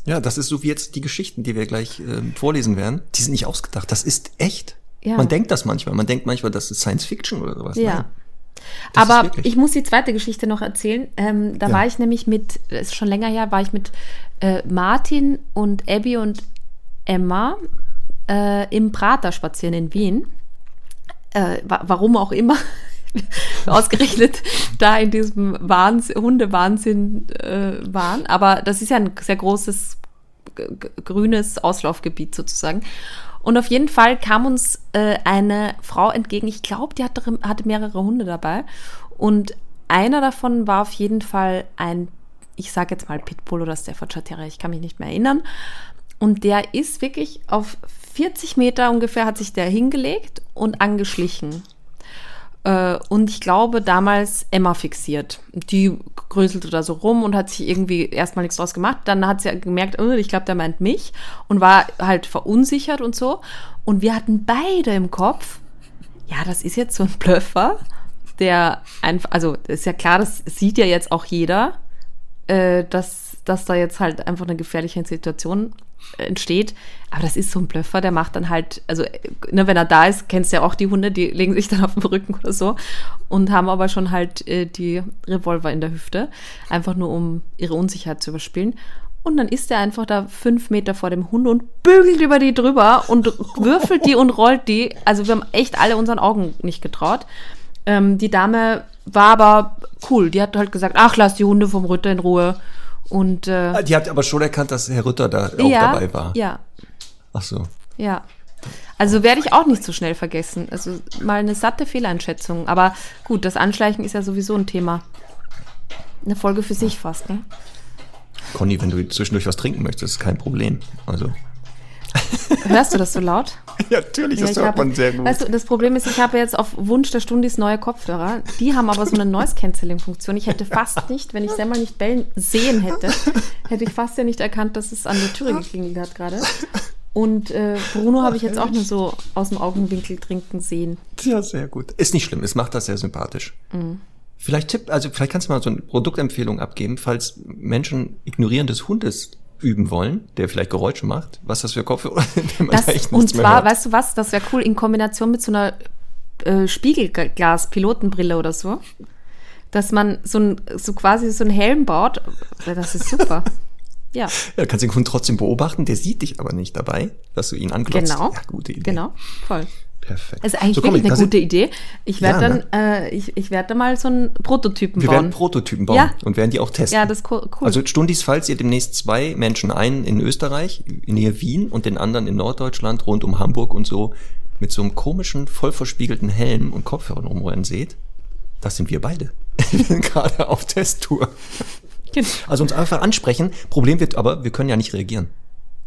Ja, 0.07 0.21
das 0.21 0.39
ist 0.39 0.49
so 0.49 0.63
wie 0.63 0.69
jetzt 0.69 0.95
die 0.95 1.03
Geschichten, 1.03 1.43
die 1.43 1.55
wir 1.55 1.67
gleich 1.67 2.01
ähm, 2.01 2.33
vorlesen 2.35 2.79
werden. 2.79 3.03
Die 3.15 3.23
sind 3.23 3.33
nicht 3.33 3.45
ausgedacht. 3.45 3.93
Das 3.93 4.03
ist 4.03 4.33
echt. 4.39 4.77
Ja. 5.03 5.19
Man 5.19 5.29
denkt 5.29 5.51
das 5.51 5.67
manchmal. 5.67 5.95
Man 5.95 6.07
denkt 6.07 6.25
manchmal, 6.25 6.51
das 6.51 6.71
ist 6.71 6.81
Science 6.81 7.05
Fiction 7.05 7.43
oder 7.43 7.55
sowas. 7.55 7.77
Ja. 7.77 7.95
Nein. 7.95 8.05
Das 8.93 9.11
Aber 9.11 9.31
ich 9.43 9.57
muss 9.57 9.73
die 9.73 9.83
zweite 9.83 10.13
Geschichte 10.13 10.47
noch 10.47 10.63
erzählen. 10.63 11.09
Ähm, 11.17 11.59
da 11.59 11.69
Ja. 11.69 11.73
war 11.73 11.87
ich 11.87 11.99
nämlich 11.99 12.27
mit, 12.27 12.61
das 12.69 12.83
ist 12.83 12.95
schon 12.95 13.09
länger 13.09 13.29
her, 13.29 13.51
war 13.51 13.61
ich 13.61 13.73
mit 13.73 13.93
äh, 14.41 14.63
Martin 14.67 15.39
und 15.53 15.89
Abby 15.89 16.17
und 16.17 16.43
Emma 17.05 17.57
äh, 18.31 18.75
im 18.75 18.93
Prater 18.93 19.33
spazieren 19.33 19.75
in 19.75 19.93
Wien. 19.95 20.27
Äh, 21.33 21.59
wa 21.65 21.83
warum 21.87 22.17
auch 22.17 22.33
immer. 22.33 22.57
Ausgerechnet 23.67 24.43
da 24.79 24.97
in 24.99 25.11
diesem 25.11 25.57
Wahnsinn, 25.61 26.17
Hundewahnsinn 26.21 27.29
äh, 27.31 27.75
waren. 27.93 28.27
Aber 28.27 28.63
das 28.63 28.83
ist 28.83 28.91
ja 28.91 28.97
ein 28.97 29.11
sehr 29.21 29.37
großes 29.37 29.99
grünes 31.05 31.59
Auslaufgebiet 31.59 32.35
sozusagen. 32.35 32.83
Und 33.45 33.59
auf 33.59 33.67
jeden 33.67 33.89
Fall 33.89 34.19
kam 34.19 34.47
uns 34.47 34.81
äh, 34.93 35.19
eine 35.25 35.75
Frau 35.83 36.11
entgegen. 36.11 36.49
Ich 36.49 36.63
glaube, 36.63 36.95
die 36.95 37.05
hatte, 37.05 37.23
hatte 37.43 37.69
mehrere 37.69 38.03
Hunde 38.03 38.25
dabei. 38.25 38.65
Und 39.19 39.55
einer 39.87 40.23
davon 40.23 40.67
war 40.67 40.81
auf 40.83 40.93
jeden 40.93 41.21
Fall 41.21 41.67
ein, 41.77 42.09
ich 42.57 42.73
sage 42.73 42.95
jetzt 42.95 43.09
mal 43.09 43.19
Pitbull 43.19 43.61
oder 43.61 43.77
Staffordshire 43.77 44.25
Terrier, 44.25 44.47
ich 44.47 44.59
kann 44.59 44.71
mich 44.71 44.81
nicht 44.81 44.99
mehr 44.99 45.11
erinnern. 45.11 45.43
Und 46.19 46.43
der 46.43 46.73
ist 46.73 47.03
wirklich 47.03 47.41
auf 47.47 47.77
40 48.15 48.57
Meter 48.57 48.91
ungefähr, 48.91 49.27
hat 49.27 49.37
sich 49.37 49.53
der 49.53 49.67
hingelegt 49.67 50.41
und 50.55 50.81
angeschlichen. 50.81 51.63
Äh, 52.65 52.99
und 53.09 53.31
ich 53.31 53.41
glaube, 53.41 53.81
damals 53.81 54.47
Emma 54.51 54.75
fixiert. 54.75 55.41
Die 55.53 55.97
größelte 56.31 56.71
da 56.71 56.83
so 56.83 56.95
rum 56.95 57.23
und 57.23 57.37
hat 57.37 57.51
sich 57.51 57.69
irgendwie 57.69 58.07
erstmal 58.07 58.43
nichts 58.43 58.57
draus 58.57 58.75
gemacht. 58.75 58.99
Dann 59.05 59.27
hat 59.27 59.43
sie 59.43 59.61
gemerkt, 59.61 60.01
oh, 60.01 60.11
ich 60.11 60.29
glaube, 60.29 60.47
der 60.47 60.55
meint 60.55 60.81
mich 60.81 61.13
und 61.47 61.61
war 61.61 61.87
halt 62.01 62.27
verunsichert 62.27 63.01
und 63.01 63.15
so. 63.15 63.41
Und 63.85 64.03
wir 64.03 64.15
hatten 64.15 64.45
beide 64.45 64.95
im 64.95 65.11
Kopf, 65.11 65.61
ja, 66.27 66.39
das 66.45 66.63
ist 66.63 66.77
jetzt 66.77 66.97
so 66.97 67.05
ein 67.05 67.11
Blöffer, 67.19 67.79
der 68.39 68.83
einfach, 69.03 69.31
also 69.31 69.57
ist 69.69 69.87
ja 69.87 69.93
klar, 69.93 70.19
das 70.19 70.43
sieht 70.47 70.79
ja 70.79 70.87
jetzt 70.87 71.13
auch 71.13 71.27
jeder, 71.27 71.75
äh, 72.47 72.85
dass, 72.89 73.37
dass 73.45 73.67
da 73.67 73.75
jetzt 73.75 74.01
halt 74.01 74.27
einfach 74.27 74.47
eine 74.47 74.57
gefährliche 74.57 75.05
Situation 75.05 75.75
entsteht. 76.19 76.75
Aber 77.11 77.23
das 77.23 77.37
ist 77.37 77.53
so 77.53 77.61
ein 77.61 77.69
Blöffer, 77.69 78.01
der 78.01 78.11
macht 78.11 78.35
dann 78.35 78.49
halt, 78.49 78.83
also 78.89 79.05
ne, 79.53 79.67
wenn 79.67 79.77
er 79.77 79.85
da 79.85 80.07
ist, 80.07 80.29
kennst 80.29 80.53
du 80.53 80.57
ja 80.57 80.63
auch 80.63 80.75
die 80.75 80.89
Hunde, 80.89 81.13
die 81.13 81.31
legen 81.31 81.55
sich 81.55 81.69
dann 81.69 81.85
auf 81.85 81.95
den 81.95 82.03
Rücken 82.03 82.35
oder 82.35 82.53
so 82.53 82.75
und 83.29 83.53
haben 83.53 83.69
aber 83.69 83.89
schon 83.89 84.11
halt 84.11 84.47
äh, 84.49 84.67
die 84.67 85.03
Revolver 85.27 85.71
in 85.71 85.81
der 85.81 85.93
Hüfte, 85.93 86.29
einfach 86.69 86.95
nur 86.95 87.11
um 87.11 87.43
ihre 87.57 87.75
Unsicherheit 87.75 88.23
zu 88.23 88.31
überspielen. 88.31 88.75
Und 89.23 89.37
dann 89.39 89.49
ist 89.49 89.71
er 89.71 89.79
einfach 89.79 90.05
da 90.07 90.27
fünf 90.27 90.71
Meter 90.71 90.93
vor 90.93 91.09
dem 91.09 91.31
Hund 91.31 91.47
und 91.47 91.83
bügelt 91.83 92.21
über 92.21 92.39
die 92.39 92.53
drüber 92.53 93.05
und 93.09 93.27
würfelt 93.57 94.05
die 94.05 94.17
und 94.17 94.31
rollt 94.31 94.69
die. 94.69 94.95
Also 95.05 95.27
wir 95.27 95.33
haben 95.33 95.47
echt 95.53 95.81
alle 95.81 95.97
unseren 95.97 96.19
Augen 96.19 96.55
nicht 96.63 96.83
getraut. 96.83 97.27
Ähm, 97.87 98.19
die 98.19 98.31
Dame 98.31 98.85
war 99.07 99.33
aber 99.33 99.77
cool. 100.11 100.31
Die 100.31 100.43
hat 100.43 100.57
halt 100.57 100.73
gesagt, 100.73 100.97
ach, 100.99 101.17
lass 101.17 101.37
die 101.37 101.45
Hunde 101.45 101.69
vom 101.69 101.87
Ritter 101.87 102.11
in 102.11 102.19
Ruhe. 102.19 102.57
Und 103.11 103.49
äh, 103.49 103.53
Ah, 103.75 103.83
Die 103.83 103.95
hat 103.95 104.09
aber 104.09 104.23
schon 104.23 104.43
erkannt, 104.43 104.71
dass 104.71 104.89
Herr 104.89 105.05
Rütter 105.05 105.29
da 105.29 105.47
auch 105.59 105.69
ja, 105.69 105.93
dabei 105.93 106.13
war. 106.13 106.33
Ja, 106.37 106.59
Ach 107.33 107.43
so. 107.43 107.65
ja. 107.97 108.23
Also 108.97 109.23
werde 109.23 109.41
ich 109.41 109.53
auch 109.53 109.67
nicht 109.67 109.83
so 109.85 109.93
schnell 109.93 110.15
vergessen. 110.15 110.69
Also 110.71 111.01
mal 111.21 111.41
eine 111.41 111.55
satte 111.55 111.85
Fehleinschätzung. 111.85 112.67
Aber 112.69 112.95
gut, 113.25 113.45
das 113.45 113.57
Anschleichen 113.57 114.05
ist 114.05 114.15
ja 114.15 114.23
sowieso 114.23 114.55
ein 114.55 114.67
Thema. 114.67 115.03
Eine 116.25 116.37
Folge 116.37 116.63
für 116.63 116.73
sich 116.75 116.99
fast, 116.99 117.29
ne? 117.29 117.41
Conny, 118.55 118.81
wenn 118.81 118.91
du 118.91 119.07
zwischendurch 119.09 119.47
was 119.47 119.57
trinken 119.57 119.83
möchtest, 119.83 120.15
ist 120.15 120.19
kein 120.21 120.39
Problem. 120.39 120.79
Also. 121.07 121.31
Hörst 122.67 122.95
du 122.95 122.99
das 122.99 123.13
so 123.13 123.21
laut? 123.21 123.59
Ja, 123.91 123.99
natürlich, 124.01 124.39
das 124.41 124.51
Ja, 124.51 124.63
hört 124.63 124.67
habe- 124.77 124.87
man 124.87 124.95
sehr 124.95 125.13
gut. 125.13 125.25
Weißt 125.27 125.41
du, 125.43 125.51
das 125.51 125.65
Problem 125.65 125.97
ist, 125.97 126.07
ich 126.07 126.21
habe 126.21 126.39
jetzt 126.39 126.57
auf 126.57 126.69
Wunsch 126.77 127.11
der 127.11 127.19
Stundis 127.19 127.59
neue 127.59 127.77
Kopfhörer. 127.77 128.41
Die 128.61 128.73
haben 128.75 128.89
aber 128.89 129.05
so 129.05 129.15
eine 129.15 129.27
Noise-Canceling-Funktion. 129.27 130.37
Ich 130.37 130.47
hätte 130.47 130.65
fast 130.65 131.11
nicht, 131.11 131.35
wenn 131.35 131.43
ich 131.45 131.51
Semmel 131.51 131.81
nicht 131.81 131.99
bellen 131.99 132.25
sehen 132.37 132.81
hätte, 132.81 133.09
hätte 133.69 133.83
ich 133.85 133.91
fast 133.91 134.17
ja 134.17 134.23
nicht 134.25 134.39
erkannt, 134.41 134.77
dass 134.77 134.93
es 134.93 135.07
an 135.07 135.17
der 135.21 135.33
Türe 135.33 135.55
geklingelt 135.55 135.97
hat 135.99 136.15
gerade. 136.15 136.41
Und 137.13 137.51
äh, 137.51 137.77
Bruno 137.93 138.23
habe 138.23 138.37
ich 138.37 138.43
jetzt 138.43 138.59
auch 138.59 138.71
nur 138.71 138.85
so 138.85 139.15
aus 139.35 139.49
dem 139.51 139.59
Augenwinkel 139.59 140.19
trinken 140.19 140.61
sehen. 140.61 140.97
Ja, 141.23 141.43
sehr 141.43 141.67
gut. 141.69 141.93
Ist 141.93 142.15
nicht 142.15 142.25
schlimm, 142.25 142.43
es 142.45 142.55
macht 142.55 142.75
das 142.75 142.87
sehr 142.87 142.97
sympathisch. 142.97 143.55
Mhm. 143.73 144.01
Vielleicht 144.37 144.69
Tipp, 144.69 144.91
also 144.91 145.11
vielleicht 145.11 145.33
kannst 145.33 145.49
du 145.49 145.53
mal 145.53 145.63
so 145.63 145.71
eine 145.71 145.81
Produktempfehlung 145.81 146.61
abgeben, 146.61 146.97
falls 146.97 147.41
Menschen 147.45 148.17
Ignorieren 148.25 148.67
des 148.67 148.87
Hundes 148.89 149.33
üben 149.65 149.91
wollen, 149.91 150.29
der 150.37 150.49
vielleicht 150.49 150.71
Geräusche 150.71 151.07
macht, 151.07 151.41
was 151.43 151.63
das 151.63 151.73
für 151.73 151.85
man 152.59 152.71
Das, 152.71 153.07
und 153.09 153.29
zwar, 153.29 153.65
weißt 153.65 153.87
du 153.87 153.93
was, 153.93 154.15
das 154.15 154.33
wäre 154.33 154.43
cool 154.53 154.63
in 154.63 154.77
Kombination 154.77 155.31
mit 155.31 155.43
so 155.43 155.51
einer 155.51 155.75
äh, 156.45 156.69
Spiegelglas-Pilotenbrille 156.69 158.37
oder 158.37 158.53
so. 158.53 158.81
Dass 159.71 159.91
man 159.91 160.19
so, 160.23 160.39
ein, 160.39 160.61
so 160.77 160.93
quasi 160.93 161.33
so 161.33 161.43
einen 161.43 161.53
Helm 161.53 161.85
baut. 161.85 162.21
Das 162.65 162.95
ist 162.95 163.09
super. 163.09 163.43
ja, 164.13 164.29
Ja, 164.57 164.67
kannst 164.67 164.85
den 164.85 164.95
Hund 164.95 165.09
trotzdem 165.09 165.37
beobachten, 165.37 165.85
der 165.85 165.97
sieht 165.97 166.23
dich 166.23 166.39
aber 166.39 166.53
nicht 166.53 166.77
dabei, 166.77 167.11
dass 167.35 167.49
du 167.49 167.57
ihn 167.57 167.73
anglotzt. 167.73 168.13
genau. 168.13 168.33
Ja, 168.33 168.41
gute 168.47 168.73
Idee. 168.73 168.83
Genau, 168.83 169.13
voll. 169.47 169.67
Perfekt. 170.07 170.45
Also 170.45 170.59
eigentlich 170.59 170.75
So, 170.77 170.81
komm, 170.83 170.91
wirklich 170.95 171.03
eine 171.05 171.09
das 171.11 171.19
sind- 171.19 171.27
gute 171.33 171.39
Idee. 171.39 171.71
Ich 172.05 172.21
werde 172.21 172.43
Ja, 172.43 172.49
dann, 172.49 172.59
ne? 172.59 172.67
äh, 173.11 173.15
ich, 173.15 173.37
ich 173.37 173.51
werde 173.51 173.75
mal 173.75 173.97
so 173.97 174.09
einen 174.09 174.35
Prototypen 174.35 175.01
Wir 175.03 175.09
bauen. 175.09 175.17
werden 175.17 175.31
Prototypen 175.31 175.87
bauen 175.87 175.97
Ja. 175.97 176.11
und 176.25 176.37
werden 176.37 176.51
die 176.51 176.61
auch 176.61 176.71
testen. 176.71 176.99
ja, 176.99 177.07
das 177.07 177.19
ist 177.19 177.31
cool. 177.31 177.41
cool. 177.61 177.67
Also 177.67 177.81
Stundis, 177.87 178.23
falls 178.23 178.49
ihr 178.49 178.57
demnächst 178.57 178.95
zwei 178.95 179.35
Menschen, 179.37 179.71
einen 179.71 180.05
in 180.05 180.21
Österreich, 180.21 180.85
in 181.07 181.15
Nähe 181.15 181.41
Wien 181.41 181.69
und 181.69 181.87
den 181.87 181.97
anderen 181.99 182.27
in 182.27 182.37
Norddeutschland, 182.37 183.07
rund 183.07 183.25
um 183.25 183.39
Hamburg 183.39 183.73
und 183.73 183.87
so, 183.87 184.13
mit 184.61 184.71
so 184.73 184.83
einem 184.83 184.95
komischen, 184.95 185.49
voll 185.49 185.73
verspiegelten 185.73 186.29
Helm 186.29 186.73
und 186.73 186.85
Kopfhörern 186.85 187.25
rumrennen 187.27 187.65
seht, 187.65 187.97
das 188.61 188.77
sind 188.77 188.91
wir 188.91 189.01
beide. 189.01 189.33
Wir 189.71 189.85
sind 189.85 190.03
gerade 190.03 190.49
auf 190.49 190.65
Testtour. 190.67 191.29
Genau. 192.13 192.27
Also 192.47 192.63
uns 192.63 192.73
einfach 192.73 193.01
ansprechen. 193.03 193.51
Problem 193.71 193.99
wird 194.01 194.15
aber, 194.17 194.45
wir 194.45 194.51
können 194.53 194.69
ja 194.69 194.77
nicht 194.77 194.93
reagieren. 194.93 195.29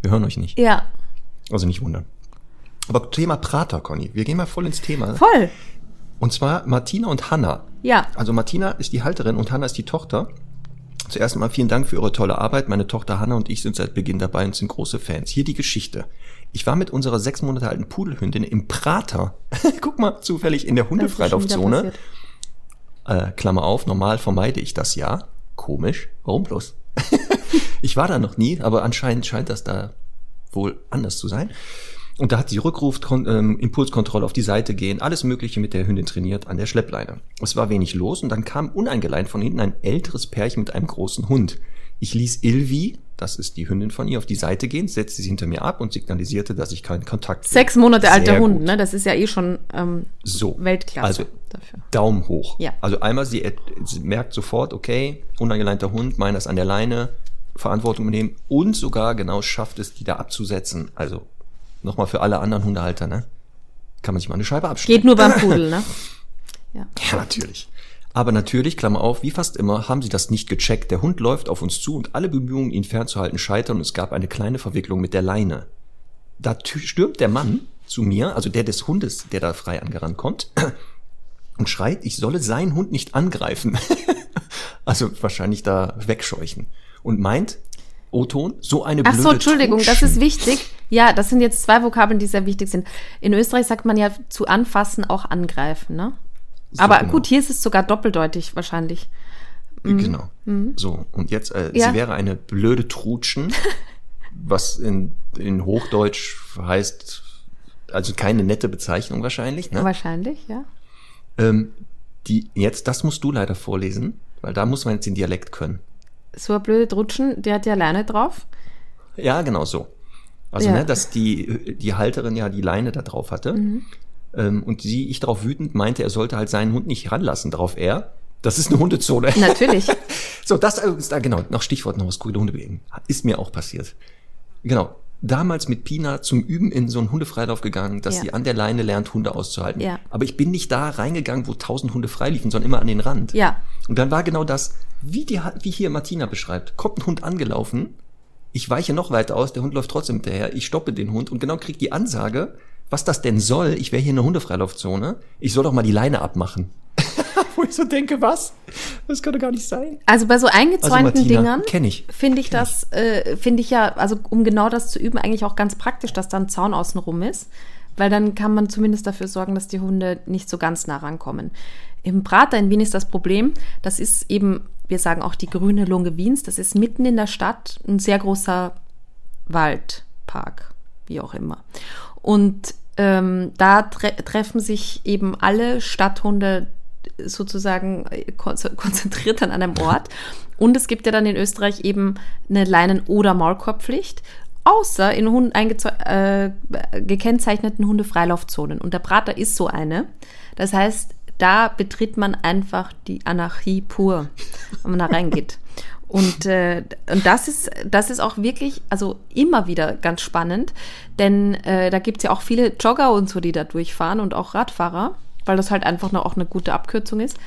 Wir 0.01 0.11
hören 0.11 0.23
euch 0.25 0.37
nicht. 0.37 0.59
ja, 0.59 0.83
Also 1.51 1.65
nicht 1.65 1.81
wundern. 1.81 2.05
Aber 2.87 3.11
Thema 3.11 3.37
Prater, 3.37 3.81
Conny. 3.81 4.11
Wir 4.13 4.23
gehen 4.23 4.37
mal 4.37 4.45
voll 4.45 4.65
ins 4.65 4.81
Thema. 4.81 5.15
voll. 5.15 5.49
Und 6.19 6.33
zwar 6.33 6.65
Martina 6.65 7.09
und 7.09 7.29
Hanna. 7.29 7.63
Ja, 7.83 8.07
Also 8.15 8.33
Martina 8.33 8.71
ist 8.71 8.91
die 8.91 9.03
Halterin 9.03 9.35
und 9.35 9.51
Hanna 9.51 9.65
ist 9.67 9.77
die 9.77 9.85
Tochter. 9.85 10.29
Zuerst 11.09 11.35
einmal 11.35 11.49
vielen 11.49 11.67
Dank 11.67 11.87
für 11.87 11.97
eure 11.97 12.11
tolle 12.11 12.37
Arbeit. 12.37 12.67
Meine 12.69 12.87
Tochter 12.87 13.19
Hanna 13.19 13.35
und 13.35 13.49
ich 13.49 13.61
sind 13.61 13.75
seit 13.75 13.93
Beginn 13.93 14.19
dabei 14.19 14.43
und 14.45 14.55
sind 14.55 14.67
große 14.67 14.99
Fans. 14.99 15.29
Hier 15.29 15.43
die 15.43 15.53
Geschichte. 15.53 16.05
Ich 16.51 16.65
war 16.65 16.75
mit 16.75 16.89
unserer 16.89 17.19
sechs 17.19 17.41
Monate 17.41 17.69
alten 17.69 17.87
Pudelhündin 17.87 18.43
im 18.43 18.67
Prater. 18.67 19.35
Guck 19.81 19.99
mal, 19.99 20.21
zufällig 20.21 20.67
in 20.67 20.75
der 20.75 20.89
Hundefreilaufzone. 20.89 21.93
Äh, 23.05 23.31
Klammer 23.31 23.63
auf, 23.63 23.85
normal 23.85 24.17
vermeide 24.17 24.59
ich 24.59 24.73
das 24.73 24.95
ja. 24.95 25.27
Komisch. 25.55 26.09
Warum 26.23 26.43
bloß? 26.43 26.75
ich 27.81 27.95
war 27.95 28.07
da 28.07 28.19
noch 28.19 28.37
nie, 28.37 28.59
aber 28.59 28.83
anscheinend 28.83 29.25
scheint 29.25 29.49
das 29.49 29.63
da 29.63 29.93
wohl 30.51 30.79
anders 30.89 31.17
zu 31.17 31.27
sein. 31.27 31.51
Und 32.17 32.31
da 32.31 32.39
hat 32.39 32.49
sie 32.49 32.57
Rückruf, 32.57 32.99
ähm, 33.11 33.59
Impulskontrolle 33.59 34.25
auf 34.25 34.33
die 34.33 34.41
Seite 34.41 34.73
gehen, 34.73 35.01
alles 35.01 35.23
Mögliche 35.23 35.59
mit 35.59 35.73
der 35.73 35.85
Hündin 35.85 36.05
trainiert 36.05 36.47
an 36.47 36.57
der 36.57 36.65
Schleppleine. 36.65 37.19
Es 37.41 37.55
war 37.55 37.69
wenig 37.69 37.93
los 37.93 38.23
und 38.23 38.29
dann 38.29 38.43
kam 38.43 38.69
uneingeleint 38.69 39.29
von 39.29 39.41
hinten 39.41 39.59
ein 39.59 39.73
älteres 39.83 40.25
Pärchen 40.25 40.61
mit 40.61 40.73
einem 40.73 40.87
großen 40.87 41.29
Hund. 41.29 41.59
Ich 41.99 42.13
ließ 42.13 42.43
Ilvi, 42.43 42.97
das 43.17 43.37
ist 43.37 43.57
die 43.57 43.67
Hündin 43.67 43.91
von 43.91 44.07
ihr, 44.07 44.19
auf 44.19 44.25
die 44.25 44.35
Seite 44.35 44.67
gehen, 44.67 44.87
setzte 44.87 45.21
sie 45.21 45.27
hinter 45.27 45.47
mir 45.47 45.63
ab 45.63 45.81
und 45.81 45.93
signalisierte, 45.93 46.53
dass 46.53 46.71
ich 46.71 46.83
keinen 46.83 47.05
Kontakt 47.05 47.45
will. 47.45 47.51
Sechs 47.51 47.75
Monate 47.75 48.11
alter 48.11 48.39
Hund, 48.39 48.61
ne? 48.61 48.77
Das 48.77 48.93
ist 48.93 49.05
ja 49.05 49.13
eh 49.13 49.25
schon 49.25 49.57
ähm, 49.73 50.05
So. 50.23 50.55
Weltklasse 50.59 51.07
Also 51.07 51.25
dafür. 51.49 51.79
Daumen 51.91 52.27
hoch. 52.27 52.59
Ja. 52.59 52.73
Also 52.81 52.99
einmal, 52.99 53.25
sie, 53.25 53.43
sie 53.83 53.99
merkt 54.01 54.33
sofort, 54.33 54.73
okay, 54.73 55.23
unangeleinter 55.39 55.91
Hund, 55.91 56.19
meiner 56.19 56.37
ist 56.37 56.47
an 56.47 56.55
der 56.55 56.65
Leine, 56.65 57.09
Verantwortung 57.55 58.05
übernehmen 58.05 58.35
und 58.47 58.75
sogar 58.75 59.15
genau 59.15 59.41
schafft 59.41 59.79
es, 59.79 59.95
die 59.95 60.03
da 60.03 60.17
abzusetzen. 60.17 60.91
Also 60.93 61.25
nochmal 61.87 62.07
für 62.07 62.21
alle 62.21 62.39
anderen 62.39 62.63
Hundehalter, 62.63 63.07
ne? 63.07 63.25
Kann 64.03 64.13
man 64.13 64.19
sich 64.19 64.29
mal 64.29 64.35
eine 64.35 64.45
Scheibe 64.45 64.69
abschneiden. 64.69 64.95
Geht 64.95 65.05
nur 65.05 65.15
beim 65.15 65.33
Pudel, 65.39 65.69
ne? 65.69 65.83
Ja. 66.73 66.87
Ja, 67.11 67.17
natürlich. 67.17 67.67
Aber 68.13 68.31
natürlich, 68.31 68.77
Klammer 68.77 69.01
auf, 69.01 69.21
wie 69.23 69.31
fast 69.31 69.57
immer, 69.57 69.89
haben 69.89 70.01
sie 70.01 70.09
das 70.09 70.29
nicht 70.31 70.49
gecheckt. 70.49 70.89
Der 70.91 71.01
Hund 71.01 71.19
läuft 71.19 71.49
auf 71.49 71.61
uns 71.61 71.81
zu 71.81 71.95
und 71.95 72.15
alle 72.15 72.29
Bemühungen, 72.29 72.71
ihn 72.71 72.83
fernzuhalten, 72.83 73.37
scheitern 73.37 73.77
und 73.77 73.81
es 73.81 73.93
gab 73.93 74.11
eine 74.11 74.27
kleine 74.27 74.57
Verwicklung 74.59 74.99
mit 75.01 75.13
der 75.13 75.21
Leine. 75.21 75.67
Da 76.39 76.51
tü- 76.53 76.79
stürmt 76.85 77.19
der 77.19 77.29
Mann 77.29 77.61
zu 77.85 78.01
mir, 78.03 78.35
also 78.35 78.49
der 78.49 78.63
des 78.63 78.87
Hundes, 78.87 79.25
der 79.31 79.39
da 79.39 79.53
frei 79.53 79.81
angerannt 79.81 80.17
kommt, 80.17 80.51
und 81.57 81.69
schreit, 81.69 82.05
ich 82.05 82.15
solle 82.17 82.39
seinen 82.39 82.75
Hund 82.75 82.91
nicht 82.91 83.13
angreifen. 83.15 83.77
also 84.85 85.11
wahrscheinlich 85.21 85.63
da 85.63 85.95
wegscheuchen. 86.05 86.67
Und 87.03 87.19
meint, 87.19 87.57
O-Ton, 88.11 88.55
so 88.61 88.83
eine 88.83 89.01
Ach 89.05 89.11
blöde 89.11 89.21
so, 89.23 89.31
Entschuldigung, 89.31 89.77
das 89.79 89.87
Trutschen. 89.87 90.07
ist 90.09 90.19
wichtig. 90.19 90.69
Ja, 90.89 91.11
das 91.13 91.29
sind 91.29 91.41
jetzt 91.41 91.63
zwei 91.63 91.83
Vokabeln, 91.83 92.19
die 92.19 92.27
sehr 92.27 92.45
wichtig 92.45 92.69
sind. 92.69 92.87
In 93.19 93.33
Österreich 93.33 93.67
sagt 93.67 93.85
man 93.85 93.97
ja 93.97 94.11
zu 94.29 94.47
anfassen 94.47 95.03
auch 95.05 95.25
angreifen, 95.25 95.95
ne? 95.95 96.13
So, 96.71 96.83
Aber 96.83 96.99
genau. 96.99 97.11
gut, 97.11 97.27
hier 97.27 97.39
ist 97.39 97.49
es 97.49 97.61
sogar 97.61 97.83
doppeldeutig 97.83 98.55
wahrscheinlich. 98.55 99.09
Genau. 99.83 100.29
So, 100.75 101.05
und 101.13 101.31
jetzt, 101.31 101.51
äh, 101.55 101.71
Ja. 101.73 101.89
sie 101.89 101.93
wäre 101.95 102.13
eine 102.13 102.35
blöde 102.35 102.87
Trutschen, 102.87 103.53
was 104.33 104.77
in, 104.79 105.11
in 105.37 105.63
Hochdeutsch 105.65 106.35
heißt, 106.59 107.23
also 107.91 108.13
keine 108.13 108.43
nette 108.43 108.67
Bezeichnung 108.67 109.23
wahrscheinlich. 109.23 109.71
Ne? 109.71 109.83
Wahrscheinlich, 109.83 110.39
ja. 110.47 110.65
Ähm, 111.37 111.73
die, 112.27 112.49
jetzt, 112.53 112.87
das 112.87 113.03
musst 113.03 113.23
du 113.23 113.31
leider 113.31 113.55
vorlesen, 113.55 114.19
weil 114.41 114.53
da 114.53 114.65
muss 114.65 114.83
man 114.85 114.95
jetzt 114.95 115.05
den 115.05 115.15
Dialekt 115.15 115.51
können. 115.53 115.79
So 116.37 116.53
ein 116.53 116.63
blöde 116.63 116.87
Drutschen, 116.87 117.41
der 117.41 117.55
hat 117.55 117.65
ja 117.65 117.73
Leine 117.73 118.03
drauf. 118.05 118.45
Ja, 119.15 119.41
genau 119.41 119.65
so. 119.65 119.87
Also, 120.51 120.69
Ja. 120.69 120.75
ne, 120.75 120.85
dass 120.85 121.09
die, 121.09 121.75
die 121.77 121.95
Halterin 121.95 122.35
ja 122.35 122.47
die 122.49 122.61
Leine 122.61 122.91
da 122.91 123.01
drauf 123.01 123.31
hatte. 123.31 123.53
Mhm. 123.53 123.81
Ähm, 124.35 124.63
und 124.63 124.81
sie, 124.81 125.09
ich 125.09 125.19
darauf 125.19 125.43
wütend, 125.43 125.75
meinte, 125.75 126.03
er 126.03 126.09
sollte 126.09 126.37
halt 126.37 126.49
seinen 126.49 126.73
Hund 126.73 126.87
nicht 126.87 127.11
ranlassen. 127.11 127.51
Darauf 127.51 127.75
er, 127.77 128.13
das 128.43 128.59
ist 128.59 128.69
eine 128.69 128.79
Hundezone. 128.79 129.33
Natürlich. 129.37 129.87
So, 130.45 130.55
das 130.55 130.77
ist 130.77 131.11
da 131.11 131.19
genau, 131.19 131.41
noch 131.49 131.61
Stichwort 131.61 131.97
noch 131.97 132.07
was 132.07 132.15
skurrile 132.15 132.39
Hundebewegen. 132.39 132.79
Ist 133.09 133.25
mir 133.25 133.37
auch 133.37 133.51
passiert. 133.51 133.95
Genau. 134.63 134.95
Damals 135.21 135.67
mit 135.67 135.83
Pina 135.83 136.21
zum 136.21 136.39
Üben 136.41 136.71
in 136.71 136.87
so 136.87 136.99
einen 136.99 137.11
Hundefreilauf 137.11 137.59
gegangen, 137.59 138.01
dass 138.01 138.15
Ja. 138.15 138.21
sie 138.21 138.33
an 138.33 138.45
der 138.45 138.53
Leine 138.53 138.81
lernt, 138.83 139.13
Hunde 139.13 139.35
auszuhalten. 139.35 139.81
Ja. 139.81 139.99
Aber 140.09 140.23
ich 140.23 140.37
bin 140.37 140.49
nicht 140.51 140.71
da 140.71 140.89
reingegangen, 140.89 141.47
wo 141.47 141.53
tausend 141.53 141.93
Hunde 141.93 142.07
frei 142.07 142.29
liefen, 142.29 142.49
sondern 142.49 142.69
immer 142.69 142.79
an 142.79 142.87
den 142.87 143.01
Rand. 143.01 143.33
Ja. 143.33 143.57
Und 143.89 143.99
dann 143.99 144.09
war 144.09 144.23
genau 144.23 144.45
das, 144.45 144.75
wie, 145.01 145.25
die, 145.25 145.39
wie 145.61 145.71
hier 145.71 145.89
Martina 145.89 146.25
beschreibt. 146.25 146.77
Kommt 146.77 146.99
ein 146.99 147.05
Hund 147.05 147.23
angelaufen, 147.23 147.95
ich 148.53 148.69
weiche 148.69 148.93
noch 148.93 149.11
weiter 149.11 149.35
aus, 149.35 149.53
der 149.53 149.63
Hund 149.63 149.73
läuft 149.73 149.91
trotzdem 149.91 150.17
hinterher, 150.17 150.55
ich 150.55 150.65
stoppe 150.65 150.93
den 150.93 151.11
Hund 151.11 151.31
und 151.31 151.39
genau 151.39 151.57
krieg 151.57 151.77
die 151.77 151.91
Ansage, 151.91 152.55
was 152.89 153.03
das 153.03 153.21
denn 153.21 153.39
soll, 153.39 153.75
ich 153.77 153.91
wäre 153.91 154.01
hier 154.01 154.11
in 154.11 154.15
der 154.15 154.25
Hundefreilaufzone, 154.25 155.17
ich 155.39 155.53
soll 155.53 155.63
doch 155.63 155.73
mal 155.73 155.83
die 155.83 155.91
Leine 155.91 156.21
abmachen. 156.21 156.69
Wo 157.55 157.63
ich 157.63 157.75
so 157.75 157.83
denke, 157.83 158.21
was? 158.21 158.53
Das 159.07 159.21
könnte 159.21 159.39
gar 159.39 159.51
nicht 159.51 159.67
sein. 159.67 159.99
Also 160.05 160.25
bei 160.25 160.37
so 160.39 160.47
Also 160.47 160.57
eingezäunten 160.57 161.03
Martina, 161.03 161.27
Dingern 161.27 161.61
kenne 161.63 161.87
ich. 161.87 162.05
finde 162.09 162.39
ich 162.39 162.49
das, 162.49 162.91
äh, 162.91 163.35
finde 163.35 163.61
ich 163.61 163.69
ja, 163.69 163.89
also 163.89 164.17
um 164.29 164.43
genau 164.43 164.69
das 164.69 164.89
zu 164.89 164.99
üben, 164.99 165.17
eigentlich 165.17 165.43
auch 165.43 165.55
ganz 165.55 165.75
praktisch, 165.75 166.13
dass 166.13 166.29
da 166.29 166.37
ein 166.37 166.49
Zaun 166.49 166.73
außenrum 166.73 167.21
ist. 167.21 167.49
Weil 167.97 168.11
dann 168.11 168.35
kann 168.35 168.53
man 168.53 168.69
zumindest 168.69 169.07
dafür 169.07 169.27
sorgen, 169.27 169.55
dass 169.55 169.67
die 169.67 169.79
Hunde 169.79 170.19
nicht 170.27 170.49
so 170.49 170.59
ganz 170.59 170.85
nah 170.85 170.97
rankommen. 170.97 171.49
Im 172.03 172.23
Prater 172.23 172.57
in 172.57 172.69
Wien 172.69 172.79
ist 172.79 172.93
das 172.93 173.09
Problem, 173.09 173.53
das 173.81 173.99
ist 173.99 174.29
eben, 174.29 174.61
wir 174.87 174.99
sagen 174.99 175.21
auch 175.21 175.35
die 175.35 175.49
grüne 175.49 175.85
Lunge 175.85 176.17
Wiens, 176.17 176.43
das 176.43 176.59
ist 176.59 176.75
mitten 176.75 177.05
in 177.05 177.17
der 177.17 177.27
Stadt 177.27 177.79
ein 177.87 177.99
sehr 177.99 178.19
großer 178.19 178.73
Waldpark, 179.47 180.73
wie 181.07 181.19
auch 181.21 181.33
immer. 181.33 181.63
Und 182.21 182.75
ähm, 182.97 183.51
da 183.57 183.83
tre 183.83 184.15
treffen 184.15 184.59
sich 184.59 185.01
eben 185.05 185.35
alle 185.35 185.81
Stadthunde 185.81 186.67
sozusagen 187.23 188.05
äh, 188.09 188.31
kon 188.31 188.55
konzentriert 188.75 189.41
an 189.43 189.51
einem 189.51 189.73
Ort. 189.79 190.09
Und 190.57 190.75
es 190.75 190.87
gibt 190.87 191.05
ja 191.05 191.11
dann 191.11 191.25
in 191.25 191.35
Österreich 191.35 191.81
eben 191.81 192.15
eine 192.49 192.63
Leinen- 192.63 193.03
oder 193.07 193.33
Maulkorbpflicht, 193.33 194.23
außer 194.63 195.13
in 195.13 195.29
Hund 195.29 195.53
äh, 195.55 196.51
gekennzeichneten 196.93 197.87
Hundefreilaufzonen. 197.87 198.81
Und 198.81 198.93
der 198.93 198.99
Prater 198.99 199.37
ist 199.37 199.55
so 199.55 199.67
eine. 199.67 200.05
Das 200.55 200.73
heißt, 200.73 201.11
da 201.37 201.67
betritt 201.67 202.17
man 202.17 202.35
einfach 202.35 202.91
die 203.07 203.19
Anarchie 203.25 203.81
pur, 203.81 204.29
wenn 204.83 204.91
man 204.91 204.99
da 204.99 205.05
reingeht. 205.05 205.59
Und, 206.07 206.45
äh, 206.45 206.83
und 207.11 207.25
das 207.25 207.47
ist, 207.47 207.69
das 207.85 208.09
ist 208.09 208.21
auch 208.21 208.37
wirklich, 208.37 208.81
also 208.89 209.19
immer 209.33 209.67
wieder 209.67 209.93
ganz 209.93 210.21
spannend, 210.21 210.73
denn 211.19 211.55
äh, 211.65 211.89
da 211.89 211.99
gibt's 211.99 212.23
ja 212.23 212.31
auch 212.31 212.41
viele 212.41 212.73
Jogger 212.79 213.11
und 213.11 213.29
so, 213.29 213.41
die 213.41 213.51
da 213.51 213.65
durchfahren 213.65 214.21
und 214.21 214.33
auch 214.33 214.55
Radfahrer, 214.55 215.15
weil 215.45 215.57
das 215.57 215.69
halt 215.69 215.83
einfach 215.83 216.13
noch 216.13 216.25
auch 216.25 216.35
eine 216.35 216.45
gute 216.45 216.73
Abkürzung 216.73 217.19
ist. 217.19 217.37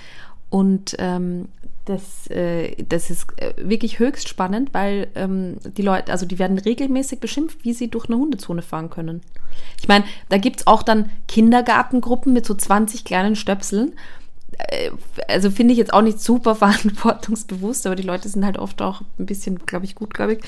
Und 0.51 0.97
ähm, 0.99 1.49
das, 1.85 2.29
äh, 2.29 2.77
das 2.89 3.11
ist 3.11 3.27
äh, 3.37 3.55
wirklich 3.57 3.99
höchst 3.99 4.29
spannend, 4.29 4.71
weil 4.73 5.09
ähm, 5.15 5.57
die 5.77 5.83
Leute, 5.83 6.13
also 6.13 6.27
die 6.27 6.39
werden 6.39 6.59
regelmäßig 6.59 7.21
beschimpft, 7.21 7.65
wie 7.65 7.73
sie 7.73 7.89
durch 7.89 8.07
eine 8.07 8.19
Hundezone 8.19 8.63
fahren 8.63 8.91
können. 8.91 9.23
Ich 9.81 9.89
meine, 9.89 10.05
da 10.29 10.39
gibt's 10.39 10.67
auch 10.67 10.83
dann 10.83 11.11
Kindergartengruppen 11.29 12.33
mit 12.33 12.47
so 12.47 12.55
20 12.55 13.05
kleinen 13.05 13.37
Stöpseln 13.37 13.93
äh, 14.59 14.91
also 15.29 15.51
finde 15.51 15.73
ich 15.73 15.79
jetzt 15.79 15.93
auch 15.93 16.03
nicht 16.03 16.21
super 16.21 16.55
verantwortungsbewusst, 16.57 17.87
aber 17.87 17.97
die 17.97 18.03
Leute 18.03 18.29
sind 18.29 18.45
halt 18.45 18.59
oft 18.59 18.83
auch 18.83 19.03
ein 19.19 19.27
bisschen, 19.27 19.59
glaube 19.67 19.85
ich, 19.85 19.95
gutgläubig. 19.95 20.43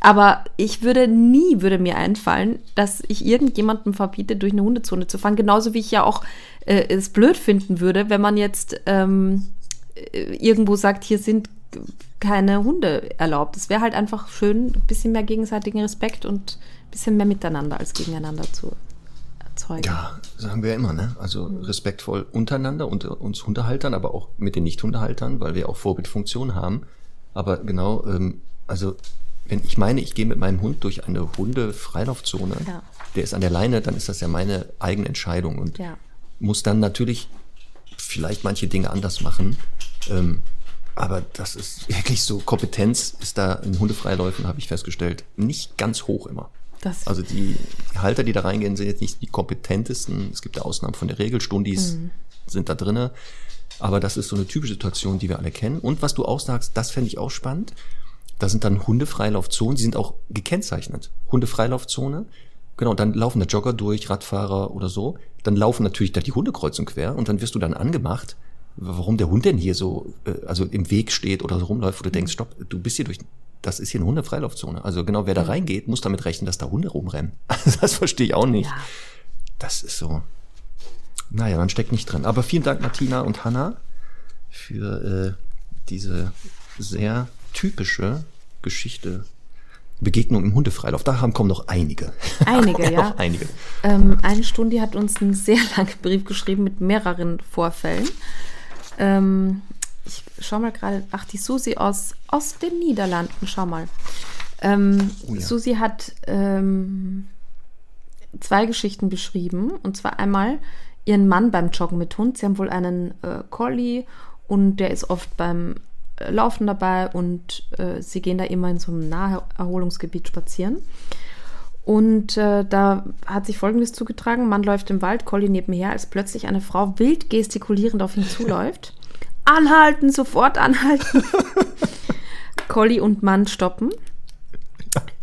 Aber 0.00 0.42
ich 0.56 0.82
würde 0.82 1.06
nie, 1.06 1.62
würde 1.62 1.78
mir 1.78 1.96
einfallen, 1.96 2.58
dass 2.74 3.04
ich 3.06 3.24
irgendjemandem 3.24 3.94
verbiete, 3.94 4.34
durch 4.34 4.52
eine 4.52 4.64
Hundezone 4.64 5.06
zu 5.06 5.16
fahren. 5.16 5.36
Genauso 5.36 5.74
wie 5.74 5.78
ich 5.78 5.92
ja 5.92 6.02
auch 6.02 6.24
äh, 6.66 6.86
es 6.88 7.08
blöd 7.08 7.36
finden 7.36 7.80
würde, 7.80 8.10
wenn 8.10 8.20
man 8.20 8.36
jetzt 8.36 8.80
ähm, 8.86 9.46
äh, 9.94 10.36
irgendwo 10.36 10.76
sagt, 10.76 11.04
hier 11.04 11.18
sind 11.18 11.48
keine 12.20 12.62
Hunde 12.62 13.18
erlaubt. 13.18 13.56
Es 13.56 13.68
wäre 13.68 13.80
halt 13.80 13.94
einfach 13.94 14.28
schön, 14.28 14.66
ein 14.66 14.82
bisschen 14.86 15.12
mehr 15.12 15.22
gegenseitigen 15.22 15.80
Respekt 15.80 16.24
und 16.24 16.58
ein 16.86 16.90
bisschen 16.90 17.16
mehr 17.16 17.26
miteinander 17.26 17.80
als 17.80 17.94
gegeneinander 17.94 18.44
zu 18.52 18.72
erzeugen. 19.38 19.82
Ja, 19.84 20.18
sagen 20.36 20.62
wir 20.62 20.70
ja 20.70 20.76
immer, 20.76 20.92
ne? 20.92 21.16
Also 21.18 21.46
respektvoll 21.62 22.26
untereinander, 22.32 22.88
unter 22.88 23.20
uns 23.20 23.46
Hundehaltern, 23.46 23.94
aber 23.94 24.14
auch 24.14 24.28
mit 24.38 24.56
den 24.56 24.64
Nicht-Hundehaltern, 24.64 25.40
weil 25.40 25.54
wir 25.54 25.68
auch 25.68 25.76
Vorbildfunktion 25.76 26.54
haben. 26.54 26.82
Aber 27.34 27.58
genau, 27.58 28.04
ähm, 28.06 28.40
also 28.66 28.96
wenn 29.46 29.60
ich 29.64 29.76
meine, 29.76 30.00
ich 30.00 30.14
gehe 30.14 30.26
mit 30.26 30.38
meinem 30.38 30.60
Hund 30.60 30.84
durch 30.84 31.06
eine 31.06 31.28
Hunde-Freilaufzone, 31.36 32.56
ja. 32.66 32.82
der 33.16 33.24
ist 33.24 33.34
an 33.34 33.40
der 33.40 33.50
Leine, 33.50 33.80
dann 33.80 33.96
ist 33.96 34.08
das 34.08 34.20
ja 34.20 34.28
meine 34.28 34.66
eigene 34.78 35.08
Entscheidung 35.08 35.58
und 35.58 35.78
ja. 35.78 35.96
Muss 36.42 36.62
dann 36.62 36.80
natürlich 36.80 37.28
vielleicht 37.96 38.44
manche 38.44 38.66
Dinge 38.66 38.90
anders 38.90 39.20
machen. 39.20 39.56
Ähm, 40.10 40.42
aber 40.94 41.22
das 41.32 41.56
ist 41.56 41.88
wirklich 41.88 42.22
so, 42.22 42.38
Kompetenz 42.38 43.16
ist 43.20 43.38
da 43.38 43.54
in 43.54 43.78
Hundefreiläufen, 43.78 44.46
habe 44.46 44.58
ich 44.58 44.68
festgestellt, 44.68 45.24
nicht 45.36 45.78
ganz 45.78 46.02
hoch 46.02 46.26
immer. 46.26 46.50
Das 46.82 47.06
also 47.06 47.22
die 47.22 47.56
Halter, 47.94 48.24
die 48.24 48.32
da 48.32 48.40
reingehen, 48.40 48.76
sind 48.76 48.88
jetzt 48.88 49.00
nicht 49.00 49.22
die 49.22 49.28
kompetentesten. 49.28 50.30
Es 50.32 50.42
gibt 50.42 50.56
ja 50.56 50.62
Ausnahmen 50.62 50.94
von 50.94 51.08
der 51.08 51.18
Regel. 51.18 51.40
Stundis 51.40 51.92
mhm. 51.92 52.10
sind 52.46 52.68
da 52.68 52.74
drinne. 52.74 53.12
Aber 53.78 54.00
das 54.00 54.16
ist 54.16 54.28
so 54.28 54.36
eine 54.36 54.46
typische 54.46 54.74
Situation, 54.74 55.18
die 55.18 55.28
wir 55.28 55.38
alle 55.38 55.52
kennen. 55.52 55.78
Und 55.78 56.02
was 56.02 56.14
du 56.14 56.24
auch 56.24 56.40
sagst, 56.40 56.76
das 56.76 56.90
fände 56.90 57.06
ich 57.06 57.18
auch 57.18 57.30
spannend. 57.30 57.72
Da 58.38 58.48
sind 58.48 58.64
dann 58.64 58.86
Hundefreilaufzonen, 58.86 59.76
die 59.76 59.82
sind 59.82 59.96
auch 59.96 60.14
gekennzeichnet. 60.28 61.10
Hundefreilaufzone. 61.30 62.26
Genau, 62.76 62.94
dann 62.94 63.12
laufen 63.14 63.40
da 63.40 63.46
Jogger 63.46 63.72
durch, 63.72 64.08
Radfahrer 64.08 64.72
oder 64.72 64.88
so. 64.88 65.18
Dann 65.42 65.56
laufen 65.56 65.82
natürlich 65.82 66.12
da 66.12 66.20
die 66.20 66.32
Hunde 66.32 66.52
kreuz 66.52 66.78
und 66.78 66.86
quer 66.86 67.16
und 67.16 67.28
dann 67.28 67.40
wirst 67.40 67.54
du 67.54 67.58
dann 67.58 67.74
angemacht, 67.74 68.36
warum 68.76 69.18
der 69.18 69.28
Hund 69.28 69.44
denn 69.44 69.58
hier 69.58 69.74
so, 69.74 70.14
äh, 70.24 70.46
also 70.46 70.64
im 70.64 70.90
Weg 70.90 71.12
steht 71.12 71.42
oder 71.42 71.58
so 71.58 71.66
rumläuft, 71.66 72.00
wo 72.00 72.04
du 72.04 72.10
denkst, 72.10 72.32
stopp, 72.32 72.56
du 72.68 72.78
bist 72.78 72.96
hier 72.96 73.04
durch 73.04 73.18
das 73.62 73.78
ist 73.78 73.90
hier 73.90 74.00
eine 74.00 74.08
Hundefreilaufzone. 74.08 74.84
Also 74.84 75.04
genau, 75.04 75.26
wer 75.26 75.34
da 75.34 75.42
reingeht, 75.42 75.86
muss 75.86 76.00
damit 76.00 76.24
rechnen, 76.24 76.46
dass 76.46 76.58
da 76.58 76.66
Hunde 76.66 76.88
rumrennen. 76.88 77.32
Also 77.48 77.78
das 77.80 77.94
verstehe 77.94 78.26
ich 78.26 78.34
auch 78.34 78.46
nicht. 78.46 78.68
Ja. 78.68 78.76
Das 79.58 79.84
ist 79.84 79.98
so. 79.98 80.22
Naja, 81.30 81.56
man 81.56 81.68
steckt 81.68 81.92
nicht 81.92 82.06
drin. 82.06 82.26
Aber 82.26 82.42
vielen 82.42 82.64
Dank, 82.64 82.80
Martina 82.80 83.20
und 83.20 83.44
Hanna, 83.44 83.76
für 84.50 85.36
äh, 85.38 85.42
diese 85.88 86.32
sehr 86.78 87.28
typische 87.52 88.24
Geschichte. 88.60 89.24
Begegnung 90.00 90.44
im 90.44 90.54
Hundefreilauf. 90.54 91.04
Da 91.04 91.20
haben 91.20 91.32
kommen 91.32 91.48
noch 91.48 91.68
einige. 91.68 92.12
Einige, 92.46 92.92
ja. 92.92 93.14
einige. 93.16 93.48
Ähm, 93.82 94.18
eine 94.22 94.44
Stunde 94.44 94.80
hat 94.80 94.96
uns 94.96 95.20
einen 95.20 95.34
sehr 95.34 95.58
langen 95.76 95.94
Brief 96.02 96.24
geschrieben 96.24 96.64
mit 96.64 96.80
mehreren 96.80 97.38
Vorfällen. 97.40 98.08
Ähm, 98.98 99.62
ich 100.04 100.24
schau 100.40 100.58
mal 100.58 100.72
gerade, 100.72 101.04
ach, 101.12 101.24
die 101.24 101.38
Susi 101.38 101.76
aus, 101.76 102.14
aus 102.26 102.58
den 102.58 102.78
Niederlanden, 102.80 103.46
schau 103.46 103.66
mal. 103.66 103.86
Ähm, 104.60 105.10
oh 105.28 105.34
ja. 105.34 105.40
Susi 105.40 105.74
hat 105.74 106.12
ähm, 106.26 107.28
zwei 108.40 108.66
Geschichten 108.66 109.08
beschrieben. 109.08 109.72
Und 109.82 109.96
zwar 109.96 110.18
einmal 110.18 110.58
ihren 111.04 111.28
Mann 111.28 111.50
beim 111.50 111.70
Joggen 111.70 111.98
mit 111.98 112.16
Hund. 112.18 112.38
Sie 112.38 112.46
haben 112.46 112.58
wohl 112.58 112.70
einen 112.70 113.12
äh, 113.22 113.42
Collie 113.50 114.04
und 114.46 114.76
der 114.76 114.90
ist 114.90 115.10
oft 115.10 115.36
beim 115.36 115.76
Laufen 116.30 116.66
dabei 116.66 117.08
und 117.08 117.64
äh, 117.78 118.02
sie 118.02 118.22
gehen 118.22 118.38
da 118.38 118.44
immer 118.44 118.68
in 118.68 118.78
so 118.78 118.92
einem 118.92 119.08
Naherholungsgebiet 119.08 120.28
spazieren. 120.28 120.78
Und 121.84 122.36
äh, 122.36 122.64
da 122.64 123.04
hat 123.26 123.46
sich 123.46 123.58
Folgendes 123.58 123.92
zugetragen. 123.92 124.48
Man 124.48 124.62
läuft 124.62 124.90
im 124.90 125.02
Wald, 125.02 125.24
Collie 125.24 125.48
nebenher, 125.48 125.90
als 125.90 126.06
plötzlich 126.06 126.46
eine 126.46 126.60
Frau 126.60 126.98
wild 126.98 127.28
gestikulierend 127.28 128.02
auf 128.02 128.16
ihn 128.16 128.28
zuläuft. 128.28 128.94
Anhalten, 129.44 130.12
sofort 130.12 130.58
anhalten. 130.58 131.24
Collie 132.68 133.02
und 133.02 133.24
Mann 133.24 133.48
stoppen. 133.48 133.90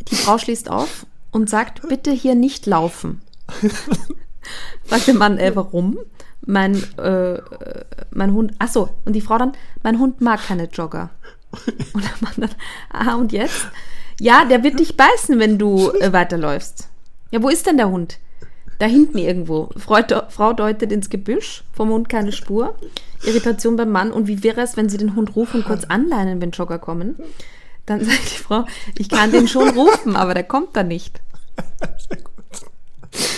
Die 0.10 0.16
Frau 0.16 0.38
schließt 0.38 0.70
auf 0.70 1.06
und 1.32 1.50
sagt, 1.50 1.88
bitte 1.88 2.12
hier 2.12 2.36
nicht 2.36 2.66
laufen. 2.66 3.22
Sagt 4.86 5.08
der 5.08 5.14
Mann, 5.14 5.38
äh, 5.38 5.56
warum? 5.56 5.98
Mein, 6.50 6.76
äh, 6.98 7.40
mein 8.10 8.34
Hund, 8.34 8.54
ach 8.58 8.70
so, 8.70 8.90
und 9.06 9.14
die 9.14 9.22
Frau 9.22 9.38
dann, 9.38 9.52
mein 9.84 10.00
Hund 10.00 10.20
mag 10.20 10.42
keine 10.48 10.66
Jogger. 10.66 11.12
Und 11.94 12.04
der 12.04 12.12
Mann 12.22 12.34
dann, 12.38 12.50
aha, 12.92 13.16
und 13.16 13.32
jetzt? 13.32 13.68
Ja, 14.20 14.46
der 14.46 14.64
wird 14.64 14.80
dich 14.80 14.96
beißen, 14.96 15.40
wenn 15.40 15.58
du 15.58 15.90
äh, 16.00 16.14
weiterläufst. 16.14 16.90
Ja, 17.32 17.42
wo 17.42 17.50
ist 17.50 17.66
denn 17.66 17.78
der 17.78 17.90
Hund? 17.90 18.20
Da 18.80 18.86
hinten 18.86 19.18
irgendwo. 19.18 19.70
Frau, 19.78 20.02
Frau 20.30 20.54
deutet 20.54 20.92
ins 20.92 21.10
Gebüsch, 21.10 21.64
vom 21.74 21.90
Hund 21.90 22.08
keine 22.08 22.32
Spur. 22.32 22.76
Irritation 23.24 23.76
beim 23.76 23.92
Mann. 23.92 24.12
Und 24.12 24.28
wie 24.28 24.44
wäre 24.44 24.62
es, 24.62 24.78
wenn 24.78 24.90
sie 24.90 24.98
den 24.98 25.16
Hund 25.16 25.36
rufen 25.36 25.62
und 25.62 25.66
kurz 25.66 25.86
anleinen, 25.86 26.42
wenn 26.42 26.52
Jogger 26.52 26.80
kommen? 26.80 27.16
Dann 27.86 28.04
sagt 28.06 28.32
die 28.32 28.44
Frau, 28.44 28.66
ich 28.96 29.10
kann 29.10 29.32
den 29.32 29.48
schon 29.48 29.70
rufen, 29.70 30.16
aber 30.16 30.34
der 30.34 30.44
kommt 30.44 30.76
da 30.76 30.84
nicht. 30.84 31.22
Sehr 32.10 32.18
gut. 32.18 32.39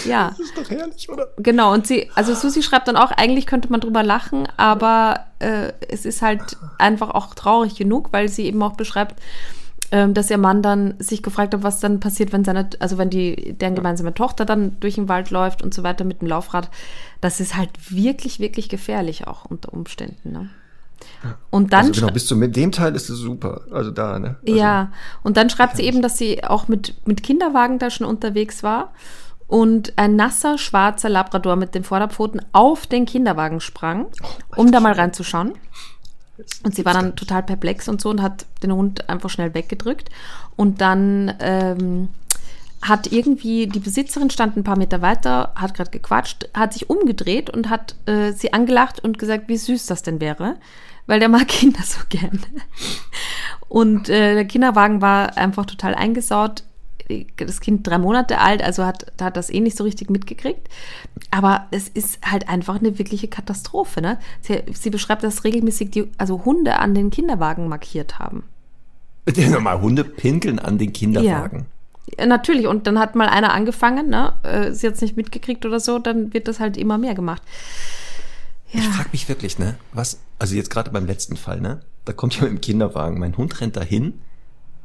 Ja. 0.06 0.30
Das 0.30 0.40
ist 0.40 0.58
doch 0.58 0.70
herrlich, 0.70 1.10
oder? 1.10 1.28
Genau, 1.38 1.74
und 1.74 1.88
sie, 1.88 2.10
also 2.16 2.34
Susi 2.34 2.64
schreibt 2.64 2.88
dann 2.88 2.98
auch, 2.98 3.12
eigentlich 3.12 3.46
könnte 3.46 3.70
man 3.70 3.82
drüber 3.82 4.04
lachen, 4.04 4.48
aber 4.58 5.26
äh, 5.40 5.74
es 5.90 6.06
ist 6.06 6.22
halt 6.22 6.58
einfach 6.78 7.10
auch 7.10 7.34
traurig 7.34 7.76
genug, 7.76 8.10
weil 8.12 8.30
sie 8.30 8.46
eben 8.46 8.62
auch 8.64 8.74
beschreibt, 8.74 9.16
ähm, 9.92 10.14
dass 10.14 10.30
ihr 10.30 10.38
Mann 10.38 10.62
dann 10.62 10.96
sich 11.00 11.22
gefragt 11.22 11.54
hat, 11.54 11.64
was 11.64 11.80
dann 11.80 12.00
passiert, 12.00 12.32
wenn 12.32 12.46
seine, 12.46 12.70
also 12.80 12.98
wenn 12.98 13.10
die, 13.10 13.54
deren 13.54 13.76
gemeinsame 13.76 14.14
Tochter 14.14 14.46
dann 14.46 14.80
durch 14.80 14.96
den 14.96 15.10
Wald 15.10 15.32
läuft 15.32 15.62
und 15.62 15.74
so 15.74 15.84
weiter 15.84 16.06
mit 16.06 16.22
dem 16.22 16.30
Laufrad. 16.30 16.70
Das 17.20 17.40
ist 17.40 17.58
halt 17.58 17.70
wirklich, 17.90 18.40
wirklich 18.40 18.70
gefährlich 18.70 19.28
auch 19.28 19.46
unter 19.46 19.74
Umständen. 19.74 20.32
Ne? 20.32 20.50
Und 21.50 21.74
dann 21.74 21.88
also 21.88 22.00
genau, 22.00 22.14
bis 22.14 22.26
zu 22.26 22.36
dem 22.36 22.72
Teil 22.72 22.96
ist 22.96 23.10
es 23.10 23.18
super. 23.18 23.62
Also 23.72 23.92
da, 23.92 24.18
ne? 24.18 24.38
Also, 24.48 24.58
ja, 24.58 24.92
und 25.24 25.36
dann 25.36 25.50
schreibt 25.50 25.76
sie 25.76 25.84
eben, 25.84 26.02
dass 26.02 26.18
sie 26.18 26.44
auch 26.44 26.68
mit, 26.68 26.96
mit 27.06 27.22
Kinderwagen 27.22 27.80
da 27.80 27.90
schon 27.90 28.08
unterwegs 28.08 28.64
war 28.64 28.94
und 29.52 29.92
ein 29.98 30.16
nasser, 30.16 30.58
schwarzer 30.58 31.10
Labrador 31.10 31.58
mit 31.58 31.76
den 31.76 31.84
Vorderpfoten 31.84 32.42
auf 32.54 32.88
den 32.88 33.06
Kinderwagen 33.06 33.60
sprang, 33.60 34.06
oh, 34.56 34.62
um 34.62 34.72
da 34.72 34.80
mal 34.80 34.94
reinzuschauen. 34.94 35.52
Und 36.64 36.74
sie 36.74 36.86
war 36.86 36.94
dann 36.94 37.18
total 37.18 37.44
perplex 37.44 37.90
und 37.90 38.00
so 38.00 38.10
und 38.10 38.22
hat 38.22 38.46
den 38.64 38.72
Hund 38.72 39.10
einfach 39.10 39.30
schnell 39.30 39.54
weggedrückt. 39.54 40.10
Und 40.56 40.80
dann 40.80 41.36
ähm, 41.42 42.08
hat 42.82 43.12
irgendwie 43.12 43.68
die 43.68 43.82
Besitzerin 43.82 44.30
stand 44.30 44.56
ein 44.56 44.64
paar 44.64 44.78
Meter 44.78 45.02
weiter, 45.02 45.52
hat 45.56 45.74
gerade 45.74 45.92
gequatscht, 45.92 46.48
hat 46.54 46.72
sich 46.72 46.90
umgedreht 46.90 47.50
und 47.50 47.70
hat 47.70 47.96
äh, 48.06 48.32
sie 48.32 48.54
angelacht 48.54 49.04
und 49.04 49.20
gesagt, 49.20 49.50
wie 49.50 49.58
süß 49.58 49.86
das 49.86 50.02
denn 50.02 50.22
wäre, 50.22 50.56
weil 51.08 51.20
der 51.20 51.28
mag 51.28 51.48
Kinder 51.50 51.84
so 51.84 52.00
gerne. 52.08 52.40
Und 53.68 54.08
äh, 54.08 54.34
der 54.34 54.46
Kinderwagen 54.46 55.02
war 55.02 55.36
einfach 55.38 55.66
total 55.66 55.94
eingesaut 55.94 56.64
das 57.38 57.60
Kind 57.60 57.86
drei 57.88 57.98
Monate 57.98 58.40
alt, 58.40 58.64
also 58.64 58.86
hat, 58.86 59.12
hat 59.20 59.38
das 59.38 59.50
eh 59.50 59.60
nicht 59.60 59.78
so 59.78 59.84
richtig 59.84 60.10
mitgekriegt. 60.10 60.68
Aber 61.30 61.68
es 61.72 61.88
ist 61.88 62.20
halt 62.26 62.50
einfach 62.50 62.80
eine 62.80 62.98
wirkliche 63.00 63.28
Katastrophe. 63.28 64.02
Ne? 64.02 64.20
Sie, 64.42 64.62
sie 64.74 64.90
beschreibt, 64.90 65.24
dass 65.24 65.44
regelmäßig 65.44 65.92
die, 65.92 66.10
also 66.18 66.46
Hunde 66.46 66.80
an 66.80 66.94
den 66.94 67.10
Kinderwagen 67.10 67.68
markiert 67.68 68.20
haben. 68.20 68.44
Bitte 69.26 69.50
nochmal, 69.50 69.82
Hunde 69.82 70.04
pinkeln 70.04 70.60
an 70.60 70.78
den 70.78 70.94
Kinderwagen. 70.94 71.66
Ja. 72.18 72.26
Natürlich, 72.26 72.68
und 72.68 72.88
dann 72.88 73.00
hat 73.00 73.16
mal 73.16 73.30
einer 73.30 73.54
angefangen, 73.54 74.10
ne? 74.10 74.34
Äh, 74.44 74.72
sie 74.74 74.88
hat 74.88 74.96
es 74.96 75.02
nicht 75.02 75.16
mitgekriegt 75.16 75.66
oder 75.66 75.80
so, 75.80 76.00
dann 76.00 76.34
wird 76.34 76.48
das 76.48 76.60
halt 76.60 76.76
immer 76.76 76.98
mehr 76.98 77.16
gemacht. 77.16 77.42
Ja. 78.72 78.80
Ich 78.80 78.88
frage 78.88 79.10
mich 79.12 79.30
wirklich, 79.30 79.60
ne? 79.60 79.76
Was, 79.94 80.20
also 80.40 80.56
jetzt 80.56 80.70
gerade 80.70 80.92
beim 80.92 81.06
letzten 81.06 81.38
Fall, 81.38 81.62
ne? 81.62 81.82
Da 82.04 82.14
kommt 82.14 82.34
jemand 82.36 82.54
im 82.54 82.62
Kinderwagen, 82.62 83.20
mein 83.20 83.38
Hund 83.38 83.62
rennt 83.62 83.78
dahin, 83.78 84.20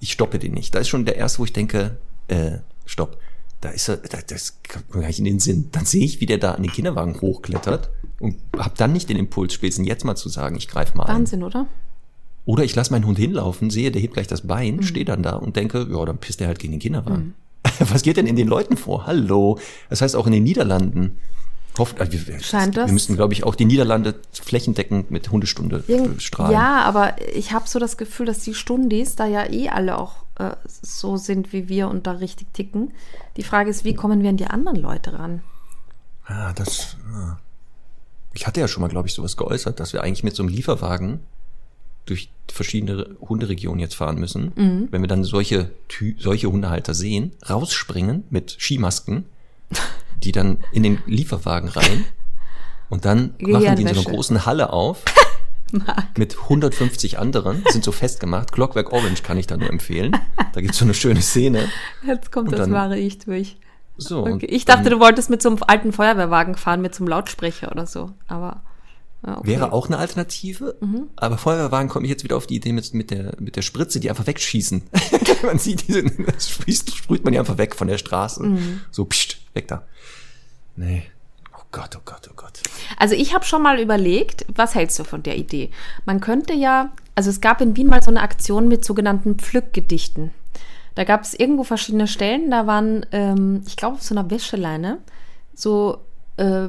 ich 0.01 0.13
stoppe 0.13 0.39
den 0.39 0.53
nicht. 0.53 0.75
Da 0.75 0.81
ist 0.81 0.89
schon 0.89 1.05
der 1.05 1.17
erste, 1.17 1.41
wo 1.41 1.45
ich 1.45 1.53
denke, 1.53 1.97
äh, 2.29 2.59
stopp, 2.85 3.19
da 3.61 3.71
ist 3.71 3.89
er, 3.89 3.97
da, 3.99 4.19
das 4.27 4.59
kommt 4.71 4.95
mir 4.95 5.01
gar 5.03 5.07
nicht 5.09 5.19
in 5.19 5.25
den 5.25 5.41
Sinn. 5.41 5.69
Dann 5.73 5.85
sehe 5.87 6.05
ich, 6.05 6.21
wie 6.21 6.27
der 6.27 6.39
da 6.39 6.53
an 6.53 6.63
den 6.63 6.73
Kinderwagen 6.73 7.21
hochklettert, 7.21 7.91
und 8.21 8.37
habe 8.57 8.73
dann 8.77 8.93
nicht 8.93 9.09
den 9.11 9.17
Impuls, 9.19 9.53
spätestens 9.55 9.87
jetzt 9.87 10.05
mal 10.05 10.15
zu 10.17 10.29
sagen, 10.29 10.57
ich 10.57 10.69
greife 10.69 10.97
mal 10.97 11.05
ein. 11.05 11.15
Wahnsinn, 11.17 11.43
oder? 11.43 11.67
Oder 12.47 12.65
ich 12.65 12.75
lasse 12.75 12.93
meinen 12.93 13.07
Hund 13.07 13.19
hinlaufen, 13.19 13.71
sehe, 13.71 13.91
der 13.91 14.01
hebt 14.01 14.15
gleich 14.15 14.27
das 14.29 14.45
Mhm. 14.45 14.49
Bein, 14.49 14.83
stehe 14.83 15.05
dann 15.05 15.23
da 15.23 15.35
und 15.37 15.57
denke, 15.57 15.87
ja, 15.91 16.05
dann 16.05 16.19
pisst 16.19 16.41
er 16.41 16.47
halt 16.47 16.59
gegen 16.59 16.73
den 16.75 16.81
Kinderwagen. 16.81 17.35
Was 17.81 18.03
geht 18.03 18.17
denn 18.17 18.27
in 18.27 18.37
den 18.37 18.47
Leuten 18.49 18.77
vor? 18.77 19.07
Hallo. 19.07 19.59
Das 19.91 20.01
heißt 20.01 20.15
auch 20.17 20.27
in 20.27 20.33
den 20.33 20.45
Niederlanden. 20.45 21.19
Hofft, 21.77 21.99
äh, 22.01 22.09
wir, 22.11 22.41
Scheint 22.41 22.77
das- 22.77 22.87
wir 22.89 22.93
müssten, 22.95 23.17
glaube 23.17 23.35
ich, 23.35 23.45
auch 23.45 23.55
die 23.55 23.65
Niederlande 23.67 24.15
flächendeckend 24.33 25.11
mit 25.11 25.31
Hundestunde 25.31 25.83
Irgend- 25.89 26.23
strahlen. 26.23 26.53
Ja, 26.53 26.83
aber 26.85 27.17
ich 27.35 27.53
habe 27.53 27.69
so 27.69 27.79
das 27.79 27.97
Gefühl, 27.99 28.25
dass 28.27 28.39
die 28.39 28.55
Stundis 28.55 29.17
da 29.17 29.27
ja 29.27 29.45
eh 29.51 29.69
alle 29.69 29.99
auch 29.99 30.25
äh, 30.39 30.57
so 30.67 31.17
sind 31.17 31.53
wie 31.53 31.69
wir 31.69 31.89
und 31.89 32.07
da 32.07 32.13
richtig 32.13 32.53
ticken. 32.53 32.93
Die 33.37 33.43
Frage 33.43 33.71
ist, 33.71 33.85
wie 33.85 33.95
kommen 33.95 34.23
wir 34.23 34.31
an 34.31 34.37
die 34.37 34.47
anderen 34.47 34.77
Leute 34.77 35.19
ran? 35.19 35.43
Ah, 36.27 36.53
das. 36.53 36.97
ah. 37.13 37.39
Ich 38.33 38.47
hatte 38.47 38.61
ja 38.61 38.69
schon 38.69 38.83
mal, 38.83 38.89
glaube 38.89 39.09
ich, 39.09 39.15
sowas 39.15 39.37
geäußert, 39.37 39.81
dass 39.81 39.93
wir 39.93 40.03
eigentlich 40.03 40.25
mit 40.25 40.37
so 40.37 40.43
einem 40.43 40.53
Lieferwagen 40.53 41.21
durch 42.05 42.31
verschiedene 42.49 43.17
Hunderegionen 43.21 43.81
jetzt 43.81 43.95
fahren 43.95 44.19
müssen. 44.19 44.53
Mhm. 44.55 44.89
Wenn 44.91 45.03
wir 45.03 45.09
dann 45.09 45.25
solche, 45.25 45.71
solche 46.19 46.51
Hundehalter 46.51 46.95
sehen, 46.95 47.33
rausspringen 47.49 48.25
mit 48.31 48.57
Skimasken, 48.59 49.25
die 50.23 50.33
dann 50.33 50.59
in 50.73 50.83
den 50.83 50.99
Lieferwagen 51.07 51.69
rein 51.69 52.05
und 52.89 53.05
dann 53.05 53.35
machen 53.41 53.77
die 53.77 53.83
in 53.83 53.95
so 53.95 54.01
einer 54.01 54.11
großen 54.11 54.47
Halle 54.47 54.73
auf 54.73 55.03
mit 56.17 56.39
150 56.43 57.19
anderen, 57.19 57.65
sind 57.71 57.85
so 57.85 57.93
festgemacht. 57.93 58.53
Clockwork 58.53 58.93
Orange 58.93 59.23
kann 59.23 59.39
ich 59.39 59.47
da 59.47 59.57
nur 59.57 59.69
empfehlen. 59.69 60.17
Da 60.53 60.61
gibt's 60.61 60.79
so 60.79 60.85
eine 60.85 60.95
schöne 60.95 61.23
Szene. 61.23 61.69
Jetzt 62.07 62.31
kommt 62.33 62.49
Und 62.49 62.59
das 62.59 62.71
wahre 62.71 62.99
Ich 62.99 63.19
durch. 63.19 63.57
So, 63.97 64.27
Okay. 64.27 64.47
Ich 64.47 64.65
dachte, 64.65 64.91
du 64.91 65.01
wolltest 65.01 65.31
mit 65.31 65.43
so 65.43 65.49
einem 65.49 65.59
alten 65.67 65.93
Feuerwehrwagen 65.93 66.55
fahren, 66.55 66.83
mit 66.83 66.95
so 66.95 67.03
einem 67.03 67.09
Lautsprecher 67.09 67.73
oder 67.73 67.87
so. 67.87 68.13
Aber 68.29 68.63
ja, 69.27 69.39
okay. 69.39 69.47
Wäre 69.49 69.73
auch 69.73 69.87
eine 69.87 69.99
Alternative, 69.99 70.77
aber 71.17 71.39
Feuerwehrwagen 71.39 71.89
komme 71.89 72.05
ich 72.05 72.11
jetzt 72.11 72.23
wieder 72.23 72.37
auf 72.37 72.47
die 72.47 72.57
Idee 72.57 72.73
mit, 72.73 72.93
mit, 72.95 73.11
der, 73.11 73.35
mit 73.41 73.57
der 73.57 73.63
Spritze, 73.63 73.99
die 73.99 74.11
einfach 74.11 74.27
wegschießen. 74.27 74.83
man 75.43 75.59
sieht 75.59 75.89
diese, 75.89 76.05
das 76.05 76.51
sprüht, 76.51 76.91
sprüht 76.95 77.25
man 77.25 77.33
die 77.33 77.39
einfach 77.39 77.59
weg 77.59 77.75
von 77.75 77.89
der 77.89 77.99
Straße. 77.99 78.57
So, 78.91 79.07
pst, 79.07 79.39
weg 79.55 79.67
da. 79.69 79.85
Nee. 80.77 81.05
Oh 81.77 81.81
Gott, 81.83 81.97
oh 81.97 82.01
Gott, 82.05 82.29
oh 82.31 82.35
Gott. 82.37 82.63
Also 82.99 83.15
ich 83.15 83.35
habe 83.35 83.45
schon 83.45 83.63
mal 83.63 83.79
überlegt, 83.79 84.47
was 84.55 84.75
hältst 84.75 84.99
du 84.99 85.05
von 85.05 85.23
der 85.23 85.37
Idee? 85.37 85.71
Man 86.05 86.21
könnte 86.21 86.55
ja, 86.55 86.91
also 87.15 87.29
es 87.31 87.41
gab 87.41 87.61
in 87.61 87.77
Wien 87.77 87.87
mal 87.89 88.03
so 88.03 88.11
eine 88.11 88.23
Aktion 88.23 88.69
mit 88.69 88.85
sogenannten 88.85 89.37
Pflückgedichten. 89.39 90.31
Da 90.95 91.05
gab 91.05 91.23
es 91.23 91.35
irgendwo 91.35 91.65
verschiedene 91.65 92.07
Stellen, 92.07 92.51
da 92.51 92.67
waren, 92.67 93.05
ähm, 93.13 93.63
ich 93.67 93.77
glaube, 93.77 93.97
auf 93.97 94.03
so 94.03 94.15
einer 94.15 94.31
Wäscheleine 94.31 94.99
so 95.55 95.99
äh, 96.39 96.69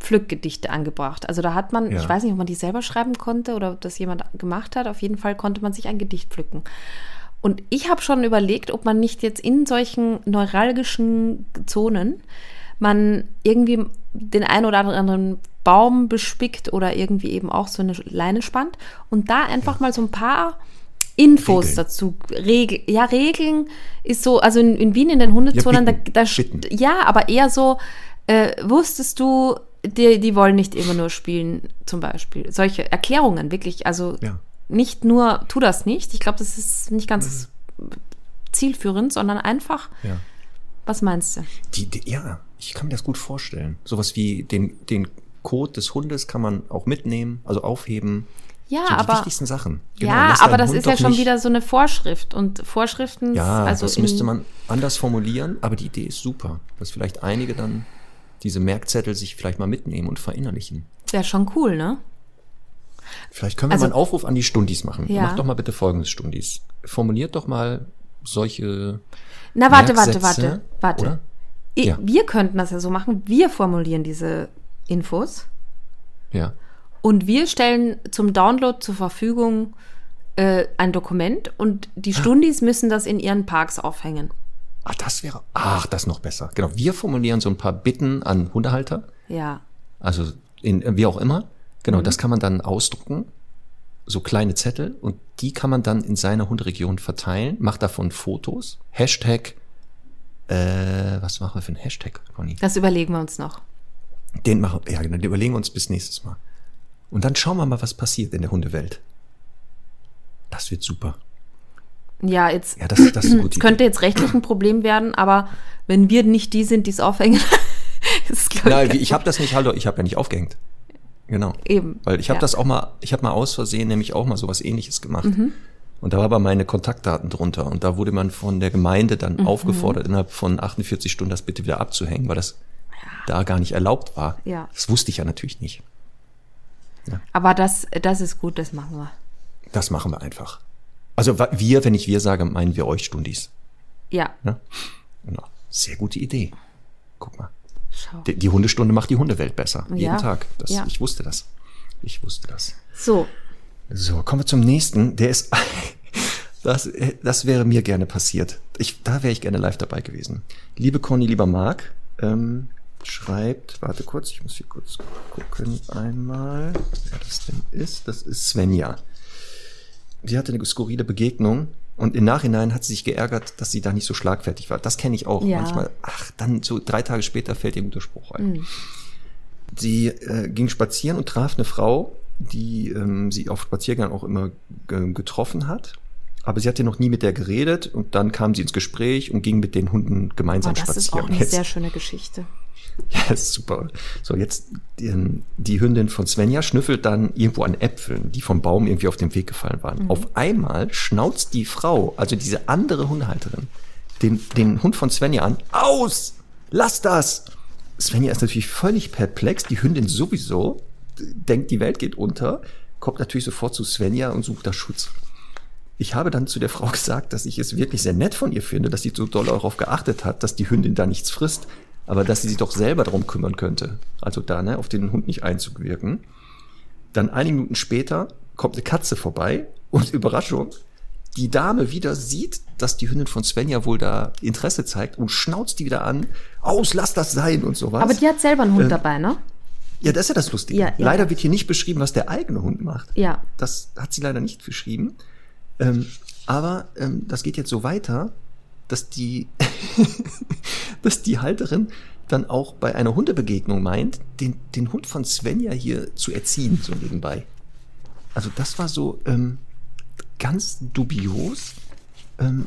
Pflückgedichte 0.00 0.70
angebracht. 0.70 1.28
Also 1.28 1.40
da 1.40 1.54
hat 1.54 1.72
man, 1.72 1.90
Ja. 1.92 2.00
ich 2.00 2.08
weiß 2.08 2.24
nicht, 2.24 2.32
ob 2.32 2.38
man 2.38 2.46
die 2.46 2.56
selber 2.56 2.82
schreiben 2.82 3.14
konnte 3.16 3.54
oder 3.54 3.70
ob 3.72 3.80
das 3.80 3.98
jemand 3.98 4.24
gemacht 4.36 4.74
hat. 4.74 4.88
Auf 4.88 5.00
jeden 5.02 5.16
Fall 5.16 5.36
konnte 5.36 5.62
man 5.62 5.72
sich 5.72 5.86
ein 5.86 5.98
Gedicht 5.98 6.30
pflücken. 6.30 6.64
Und 7.40 7.62
ich 7.70 7.88
habe 7.88 8.02
schon 8.02 8.24
überlegt, 8.24 8.70
ob 8.72 8.84
man 8.84 8.98
nicht 8.98 9.22
jetzt 9.22 9.40
in 9.40 9.66
solchen 9.66 10.18
neuralgischen 10.24 11.46
Zonen 11.66 12.22
man 12.78 13.24
irgendwie 13.42 13.84
den 14.12 14.44
einen 14.44 14.66
oder 14.66 14.78
anderen 14.80 15.38
Baum 15.64 16.08
bespickt 16.08 16.72
oder 16.72 16.94
irgendwie 16.96 17.30
eben 17.30 17.50
auch 17.50 17.68
so 17.68 17.82
eine 17.82 17.94
Leine 18.04 18.42
spannt 18.42 18.76
und 19.10 19.30
da 19.30 19.44
einfach 19.44 19.80
mal 19.80 19.92
so 19.92 20.02
ein 20.02 20.10
paar 20.10 20.58
Infos 21.16 21.64
Regeln. 21.64 21.76
dazu. 21.76 22.14
Regel, 22.30 22.80
ja, 22.86 23.04
Regeln 23.04 23.68
ist 24.02 24.22
so, 24.24 24.40
also 24.40 24.58
in, 24.60 24.76
in 24.76 24.94
Wien 24.94 25.10
in 25.10 25.20
den 25.20 25.32
Hundezonen, 25.32 25.86
Ja, 25.86 25.92
da, 25.92 25.98
bitten, 25.98 26.12
da 26.12 26.24
bitten. 26.36 26.60
ja, 26.76 27.06
aber 27.06 27.28
eher 27.28 27.48
so, 27.50 27.78
äh, 28.26 28.52
wusstest 28.64 29.20
du, 29.20 29.54
die, 29.86 30.18
die 30.18 30.34
wollen 30.34 30.56
nicht 30.56 30.74
immer 30.74 30.92
nur 30.94 31.10
spielen, 31.10 31.62
zum 31.86 32.00
Beispiel. 32.00 32.50
Solche 32.52 32.90
Erklärungen, 32.90 33.52
wirklich, 33.52 33.86
also 33.86 34.16
Ja. 34.22 34.38
nicht 34.68 35.04
nur, 35.04 35.44
tu 35.48 35.60
das 35.60 35.86
nicht. 35.86 36.14
Ich 36.14 36.20
glaube, 36.20 36.38
das 36.38 36.58
ist 36.58 36.90
nicht 36.90 37.08
ganz 37.08 37.48
zielführend, 38.52 39.12
sondern 39.12 39.38
einfach, 39.38 39.88
Ja. 40.02 40.16
Was 40.86 41.02
meinst 41.02 41.36
du? 41.36 41.44
Die, 41.74 41.86
die, 41.86 42.08
ja, 42.10 42.40
ich 42.58 42.74
kann 42.74 42.86
mir 42.86 42.92
das 42.92 43.04
gut 43.04 43.18
vorstellen. 43.18 43.76
Sowas 43.84 44.16
wie 44.16 44.42
den, 44.44 44.76
den 44.86 45.08
Code 45.42 45.72
des 45.72 45.94
Hundes 45.94 46.26
kann 46.26 46.40
man 46.40 46.62
auch 46.70 46.86
mitnehmen, 46.86 47.40
also 47.44 47.62
aufheben. 47.62 48.26
Ja, 48.68 48.80
so 48.82 48.88
die 48.88 49.00
aber, 49.00 49.12
wichtigsten 49.14 49.44
Sachen. 49.46 49.80
Genau, 49.98 50.12
ja, 50.12 50.36
aber 50.40 50.56
das 50.56 50.70
Hund 50.70 50.78
ist 50.78 50.86
ja 50.86 50.96
schon 50.96 51.16
wieder 51.18 51.38
so 51.38 51.48
eine 51.48 51.60
Vorschrift 51.60 52.32
und 52.32 52.66
Vorschriften, 52.66 53.34
Ja, 53.34 53.64
also 53.64 53.84
das 53.84 53.98
müsste 53.98 54.24
man 54.24 54.44
anders 54.68 54.96
formulieren, 54.96 55.58
aber 55.60 55.76
die 55.76 55.86
Idee 55.86 56.04
ist 56.04 56.20
super, 56.22 56.60
dass 56.78 56.90
vielleicht 56.90 57.22
einige 57.22 57.54
dann 57.54 57.84
diese 58.42 58.60
Merkzettel 58.60 59.14
sich 59.14 59.36
vielleicht 59.36 59.58
mal 59.58 59.66
mitnehmen 59.66 60.08
und 60.08 60.18
verinnerlichen. 60.18 60.86
wäre 61.10 61.24
schon 61.24 61.50
cool, 61.54 61.76
ne? 61.76 61.98
Vielleicht 63.30 63.58
können 63.58 63.70
wir 63.70 63.74
Also- 63.74 63.84
mal 63.84 63.92
einen 63.92 64.00
Aufruf 64.00 64.24
an 64.24 64.34
die 64.34 64.42
Stundis 64.42 64.82
machen. 64.84 65.06
Ja. 65.12 65.22
Macht 65.22 65.38
doch 65.38 65.44
mal 65.44 65.54
bitte 65.54 65.72
folgendes, 65.72 66.08
Stundis. 66.08 66.62
Formuliert 66.84 67.36
doch 67.36 67.46
mal 67.46 67.86
solche 68.24 69.00
Na, 69.54 69.70
warte, 69.70 69.96
warte, 69.96 70.22
warte, 70.22 70.60
warte. 70.80 71.18
Ja. 71.76 71.98
Wir 72.00 72.24
könnten 72.26 72.58
das 72.58 72.70
ja 72.70 72.80
so 72.80 72.90
machen, 72.90 73.22
wir 73.26 73.48
formulieren 73.50 74.02
diese 74.04 74.48
Infos 74.86 75.46
Ja. 76.32 76.52
und 77.02 77.26
wir 77.26 77.46
stellen 77.46 77.96
zum 78.10 78.32
Download 78.32 78.78
zur 78.80 78.94
Verfügung 78.94 79.74
äh, 80.36 80.66
ein 80.76 80.92
Dokument 80.92 81.52
und 81.58 81.88
die 81.96 82.14
Stundis 82.14 82.60
müssen 82.60 82.88
das 82.90 83.06
in 83.06 83.18
ihren 83.20 83.46
Parks 83.46 83.78
aufhängen. 83.78 84.30
Ach, 84.84 84.94
das 84.96 85.22
wäre, 85.22 85.40
ach, 85.54 85.86
das 85.86 86.06
noch 86.06 86.18
besser. 86.20 86.50
Genau, 86.54 86.70
wir 86.74 86.92
formulieren 86.92 87.40
so 87.40 87.48
ein 87.48 87.56
paar 87.56 87.72
Bitten 87.72 88.22
an 88.22 88.50
Hundehalter, 88.52 89.04
Ja. 89.28 89.60
also 90.00 90.24
in, 90.62 90.96
wie 90.96 91.06
auch 91.06 91.16
immer. 91.16 91.44
Genau, 91.84 91.98
Mhm. 91.98 92.04
das 92.04 92.18
kann 92.18 92.30
man 92.30 92.38
dann 92.40 92.60
ausdrucken, 92.60 93.26
so 94.06 94.20
kleine 94.20 94.54
Zettel, 94.54 94.96
und 95.00 95.16
die 95.40 95.52
kann 95.52 95.70
man 95.70 95.82
dann 95.82 96.02
in 96.02 96.16
seiner 96.16 96.48
Hunderegion 96.48 96.98
verteilen, 96.98 97.56
macht 97.58 97.82
davon 97.82 98.10
Fotos, 98.10 98.78
Hashtag, 98.90 99.54
äh, 100.48 101.20
was 101.20 101.40
machen 101.40 101.56
wir 101.56 101.62
für 101.62 101.72
ein 101.72 101.76
Hashtag, 101.76 102.20
Conny? 102.34 102.56
Das 102.60 102.76
überlegen 102.76 103.14
wir 103.14 103.20
uns 103.20 103.38
noch. 103.38 103.60
Den 104.44 104.60
machen, 104.60 104.80
ja, 104.88 105.00
genau, 105.00 105.16
den 105.16 105.24
überlegen 105.24 105.54
wir 105.54 105.58
uns 105.58 105.70
bis 105.70 105.90
nächstes 105.90 106.24
Mal. 106.24 106.36
Und 107.10 107.24
dann 107.24 107.36
schauen 107.36 107.56
wir 107.56 107.66
mal, 107.66 107.80
was 107.80 107.94
passiert 107.94 108.34
in 108.34 108.42
der 108.42 108.50
Hundewelt. 108.50 109.00
Das 110.50 110.70
wird 110.70 110.82
super. 110.82 111.16
Ja, 112.22 112.50
jetzt 112.50 112.78
Ja, 112.78 112.88
das, 112.88 113.12
das 113.12 113.26
könnte 113.58 113.84
jetzt 113.84 114.02
rechtlich 114.02 114.34
ein 114.34 114.42
Problem 114.42 114.82
werden, 114.82 115.14
aber 115.14 115.48
wenn 115.86 116.10
wir 116.10 116.24
nicht 116.24 116.52
die 116.52 116.64
sind, 116.64 116.86
die 116.86 116.90
es 116.90 117.00
aufhängen, 117.00 117.40
ist 118.28 118.64
Nein, 118.64 118.90
ich, 118.90 119.00
ich 119.00 119.12
habe 119.12 119.24
das 119.24 119.38
nicht, 119.38 119.54
hallo, 119.54 119.72
ich 119.72 119.86
habe 119.86 119.98
ja 119.98 120.02
nicht 120.02 120.16
aufgehängt. 120.16 120.56
Genau. 121.26 121.54
eben. 121.64 122.00
Weil 122.04 122.20
ich 122.20 122.28
habe 122.30 122.36
ja. 122.36 122.40
das 122.42 122.54
auch 122.54 122.64
mal, 122.64 122.92
ich 123.00 123.12
habe 123.12 123.22
mal 123.22 123.30
aus 123.30 123.54
Versehen 123.54 123.88
nämlich 123.88 124.12
auch 124.14 124.26
mal 124.26 124.36
sowas 124.36 124.60
ähnliches 124.60 125.00
gemacht. 125.00 125.24
Mhm. 125.24 125.52
Und 126.00 126.12
da 126.12 126.18
war 126.18 126.24
aber 126.24 126.38
meine 126.38 126.66
Kontaktdaten 126.66 127.30
drunter. 127.30 127.66
Und 127.66 127.82
da 127.82 127.96
wurde 127.96 128.12
man 128.12 128.30
von 128.30 128.60
der 128.60 128.70
Gemeinde 128.70 129.16
dann 129.16 129.36
Mhm. 129.36 129.46
aufgefordert, 129.46 130.06
innerhalb 130.06 130.30
von 130.30 130.62
48 130.62 131.10
Stunden 131.10 131.30
das 131.30 131.42
bitte 131.42 131.64
wieder 131.64 131.80
abzuhängen, 131.80 132.28
weil 132.28 132.36
das 132.36 132.56
da 133.26 133.42
gar 133.42 133.58
nicht 133.58 133.72
erlaubt 133.72 134.16
war. 134.16 134.38
Ja. 134.44 134.68
Das 134.74 134.88
wusste 134.90 135.10
ich 135.10 135.16
ja 135.16 135.24
natürlich 135.24 135.60
nicht. 135.60 135.82
Aber 137.32 137.54
das, 137.54 137.86
das 138.02 138.20
ist 138.20 138.38
gut, 138.38 138.58
das 138.58 138.72
machen 138.72 138.96
wir. 138.98 139.10
Das 139.72 139.90
machen 139.90 140.10
wir 140.12 140.20
einfach. 140.22 140.60
Also 141.16 141.38
wir, 141.38 141.84
wenn 141.84 141.94
ich 141.94 142.06
wir 142.06 142.20
sage, 142.20 142.44
meinen 142.44 142.76
wir 142.76 142.86
euch 142.86 143.04
Stundis. 143.04 143.50
Ja, 144.10 144.30
Ne? 144.42 144.58
Genau. 145.24 145.44
Sehr 145.70 145.96
gute 145.96 146.18
Idee. 146.18 146.50
Guck 147.18 147.38
mal. 147.38 147.48
Schau. 147.96 148.22
Die, 148.26 148.36
die 148.36 148.48
Hundestunde 148.48 148.92
macht 148.94 149.10
die 149.10 149.16
Hundewelt 149.16 149.56
besser. 149.56 149.86
Ja. 149.90 149.96
Jeden 149.96 150.18
Tag. 150.18 150.46
Das, 150.58 150.70
Ja. 150.70 150.84
Ich 150.86 151.00
wusste 151.00 151.22
das. 151.22 151.46
Ich 152.02 152.22
wusste 152.22 152.48
das. 152.48 152.74
So, 152.94 153.26
So, 153.90 154.22
kommen 154.22 154.42
wir 154.42 154.46
zum 154.46 154.60
nächsten. 154.60 155.16
Der 155.16 155.30
ist, 155.30 155.50
das, 156.62 156.88
das 157.22 157.44
wäre 157.44 157.64
mir 157.64 157.82
gerne 157.82 158.06
passiert. 158.06 158.60
Ich, 158.78 159.02
da 159.02 159.22
wäre 159.22 159.32
ich 159.32 159.40
gerne 159.40 159.58
live 159.58 159.76
dabei 159.76 160.00
gewesen. 160.00 160.42
Liebe 160.76 161.00
Conny, 161.00 161.26
lieber 161.26 161.46
Marc, 161.46 161.92
ähm, 162.20 162.68
schreibt, 163.02 163.80
warte 163.82 164.02
kurz, 164.02 164.30
ich 164.30 164.42
muss 164.42 164.56
hier 164.56 164.66
kurz 164.66 164.96
gucken 165.30 165.80
einmal, 165.88 166.72
wer 167.10 167.18
das 167.18 167.46
denn 167.46 167.62
ist. 167.72 168.08
Das 168.08 168.22
ist 168.22 168.48
Svenja. 168.48 168.96
Sie 170.22 170.38
hatte 170.38 170.52
eine 170.52 170.64
skurrile 170.64 171.04
Begegnung 171.04 171.68
und 171.96 172.16
im 172.16 172.24
Nachhinein 172.24 172.74
hat 172.74 172.84
sie 172.84 172.94
sich 172.94 173.04
geärgert, 173.04 173.60
dass 173.60 173.70
sie 173.70 173.80
da 173.80 173.92
nicht 173.92 174.04
so 174.06 174.14
schlagfertig 174.14 174.68
war. 174.70 174.78
Das 174.78 174.96
kenne 174.96 175.14
ich 175.14 175.26
auch. 175.26 175.44
Ja. 175.44 175.60
Manchmal, 175.60 175.90
ach, 176.02 176.30
dann 176.36 176.62
so 176.62 176.80
drei 176.84 177.02
Tage 177.02 177.22
später 177.22 177.54
fällt 177.54 177.76
ihr 177.76 177.82
guter 177.82 178.00
Spruch 178.00 178.32
ein. 178.32 178.66
Sie 179.76 180.08
äh, 180.08 180.48
ging 180.48 180.68
spazieren 180.68 181.16
und 181.18 181.28
traf 181.28 181.54
eine 181.56 181.64
Frau, 181.64 182.16
die 182.38 182.88
ähm, 182.90 183.30
sie 183.30 183.48
auf 183.48 183.62
Spaziergang 183.62 184.12
auch 184.12 184.24
immer 184.24 184.50
äh, 184.90 185.12
getroffen 185.12 185.68
hat. 185.68 185.94
Aber 186.42 186.60
sie 186.60 186.68
hatte 186.68 186.84
noch 186.84 186.98
nie 186.98 187.08
mit 187.08 187.22
der 187.22 187.32
geredet 187.32 187.86
und 187.86 188.14
dann 188.14 188.30
kam 188.30 188.54
sie 188.54 188.62
ins 188.62 188.72
Gespräch 188.72 189.32
und 189.32 189.42
ging 189.42 189.60
mit 189.60 189.74
den 189.74 189.92
Hunden 189.92 190.28
oh, 190.30 190.34
gemeinsam 190.36 190.74
das 190.74 190.96
ist 190.96 191.06
spazieren. 191.06 191.24
auch 191.24 191.28
eine 191.30 191.38
Jetzt- 191.38 191.52
sehr 191.52 191.64
schöne 191.64 191.90
Geschichte. 191.90 192.44
Ja, 193.10 193.32
ist 193.32 193.52
super. 193.52 193.88
So, 194.22 194.36
jetzt 194.36 194.68
die, 194.98 195.06
ähm, 195.06 195.42
die 195.56 195.80
Hündin 195.80 196.08
von 196.08 196.26
Svenja 196.26 196.62
schnüffelt 196.62 197.04
dann 197.04 197.32
irgendwo 197.34 197.64
an 197.64 197.74
Äpfeln, 197.74 198.32
die 198.32 198.40
vom 198.40 198.62
Baum 198.62 198.86
irgendwie 198.86 199.08
auf 199.08 199.16
den 199.16 199.34
Weg 199.34 199.46
gefallen 199.46 199.82
waren. 199.82 200.08
Auf 200.10 200.36
einmal 200.36 200.92
schnauzt 200.92 201.54
die 201.54 201.64
Frau, 201.64 202.14
also 202.16 202.36
diese 202.36 202.68
andere 202.68 203.08
Hundehalterin, 203.08 203.68
den, 204.22 204.40
den 204.56 204.82
Hund 204.82 204.96
von 204.96 205.10
Svenja 205.10 205.42
an. 205.42 205.58
Aus! 205.72 206.34
Lass 206.70 207.00
das! 207.00 207.44
Svenja 208.00 208.32
ist 208.32 208.42
natürlich 208.42 208.66
völlig 208.66 209.12
perplex, 209.12 209.64
die 209.64 209.80
Hündin 209.80 210.08
sowieso, 210.08 210.82
denkt, 211.18 211.70
die 211.70 211.80
Welt 211.80 211.98
geht 211.98 212.16
unter, 212.16 212.62
kommt 212.98 213.18
natürlich 213.18 213.44
sofort 213.44 213.74
zu 213.74 213.84
Svenja 213.84 214.30
und 214.30 214.44
sucht 214.44 214.66
da 214.66 214.72
Schutz. 214.72 215.10
Ich 215.96 216.14
habe 216.14 216.30
dann 216.30 216.46
zu 216.46 216.58
der 216.58 216.68
Frau 216.68 216.86
gesagt, 216.92 217.32
dass 217.32 217.46
ich 217.46 217.58
es 217.58 217.76
wirklich 217.76 218.02
sehr 218.02 218.12
nett 218.12 218.34
von 218.34 218.52
ihr 218.52 218.62
finde, 218.62 218.88
dass 218.88 219.02
sie 219.02 219.12
so 219.14 219.26
doll 219.26 219.46
darauf 219.46 219.76
geachtet 219.76 220.24
hat, 220.24 220.42
dass 220.42 220.56
die 220.56 220.68
Hündin 220.68 220.94
da 220.94 221.06
nichts 221.06 221.30
frisst, 221.30 221.66
aber 222.06 222.24
dass 222.24 222.42
sie 222.42 222.48
sich 222.48 222.56
doch 222.56 222.70
selber 222.72 223.04
darum 223.04 223.26
kümmern 223.26 223.56
könnte. 223.56 223.98
Also 224.20 224.40
da, 224.40 224.62
ne, 224.62 224.78
auf 224.78 224.88
den 224.88 225.12
Hund 225.12 225.26
nicht 225.26 225.42
einzuwirken. 225.42 226.20
Dann 227.12 227.30
einige 227.30 227.56
Minuten 227.56 227.74
später 227.74 228.28
kommt 228.56 228.74
eine 228.74 228.82
Katze 228.82 229.16
vorbei 229.16 229.66
und 229.90 230.10
Überraschung, 230.12 230.70
die 231.36 231.50
Dame 231.50 231.90
wieder 231.90 232.14
sieht, 232.14 232.60
dass 232.78 232.96
die 232.96 233.08
Hündin 233.10 233.26
von 233.26 233.42
Svenja 233.42 233.84
wohl 233.84 233.98
da 233.98 234.32
Interesse 234.40 234.84
zeigt 234.84 235.18
und 235.18 235.30
schnauzt 235.30 235.78
die 235.80 235.84
wieder 235.84 236.04
an. 236.04 236.26
Aus, 236.60 236.94
lass 236.94 237.14
das 237.14 237.32
sein 237.32 237.64
und 237.64 237.76
sowas. 237.76 238.02
Aber 238.02 238.14
die 238.14 238.26
hat 238.26 238.40
selber 238.40 238.62
einen 238.62 238.74
Hund 238.74 238.86
Äh, 238.86 238.88
dabei, 238.88 239.18
ne? 239.18 239.36
Ja, 240.00 240.12
das 240.12 240.22
ist 240.26 240.28
ja 240.28 240.34
das 240.34 240.52
Lustige. 240.52 240.78
Ja, 240.78 240.86
ja. 240.86 240.92
Leider 240.98 241.30
wird 241.30 241.40
hier 241.40 241.50
nicht 241.50 241.66
beschrieben, 241.66 241.98
was 242.00 242.12
der 242.12 242.28
eigene 242.28 242.62
Hund 242.62 242.82
macht. 242.82 243.08
Ja. 243.14 243.42
Das 243.56 243.90
hat 243.96 244.12
sie 244.12 244.20
leider 244.20 244.40
nicht 244.40 244.64
beschrieben. 244.64 245.14
Ähm, 245.78 246.06
aber 246.46 246.88
ähm, 246.96 247.22
das 247.26 247.42
geht 247.42 247.56
jetzt 247.56 247.70
so 247.70 247.82
weiter, 247.82 248.32
dass 248.88 249.08
die, 249.10 249.48
dass 251.02 251.22
die 251.22 251.38
Halterin 251.38 251.88
dann 252.28 252.48
auch 252.48 252.74
bei 252.74 252.94
einer 252.94 253.14
Hundebegegnung 253.14 253.82
meint, 253.82 254.20
den, 254.40 254.56
den 254.74 254.92
Hund 254.92 255.06
von 255.06 255.24
Svenja 255.24 255.72
hier 255.72 256.14
zu 256.16 256.32
erziehen, 256.32 256.80
so 256.82 256.94
nebenbei. 256.94 257.44
Also 258.34 258.50
das 258.54 258.78
war 258.78 258.88
so 258.88 259.20
ähm, 259.26 259.58
ganz 260.38 260.78
dubios. 260.80 261.74
Ähm, 262.38 262.66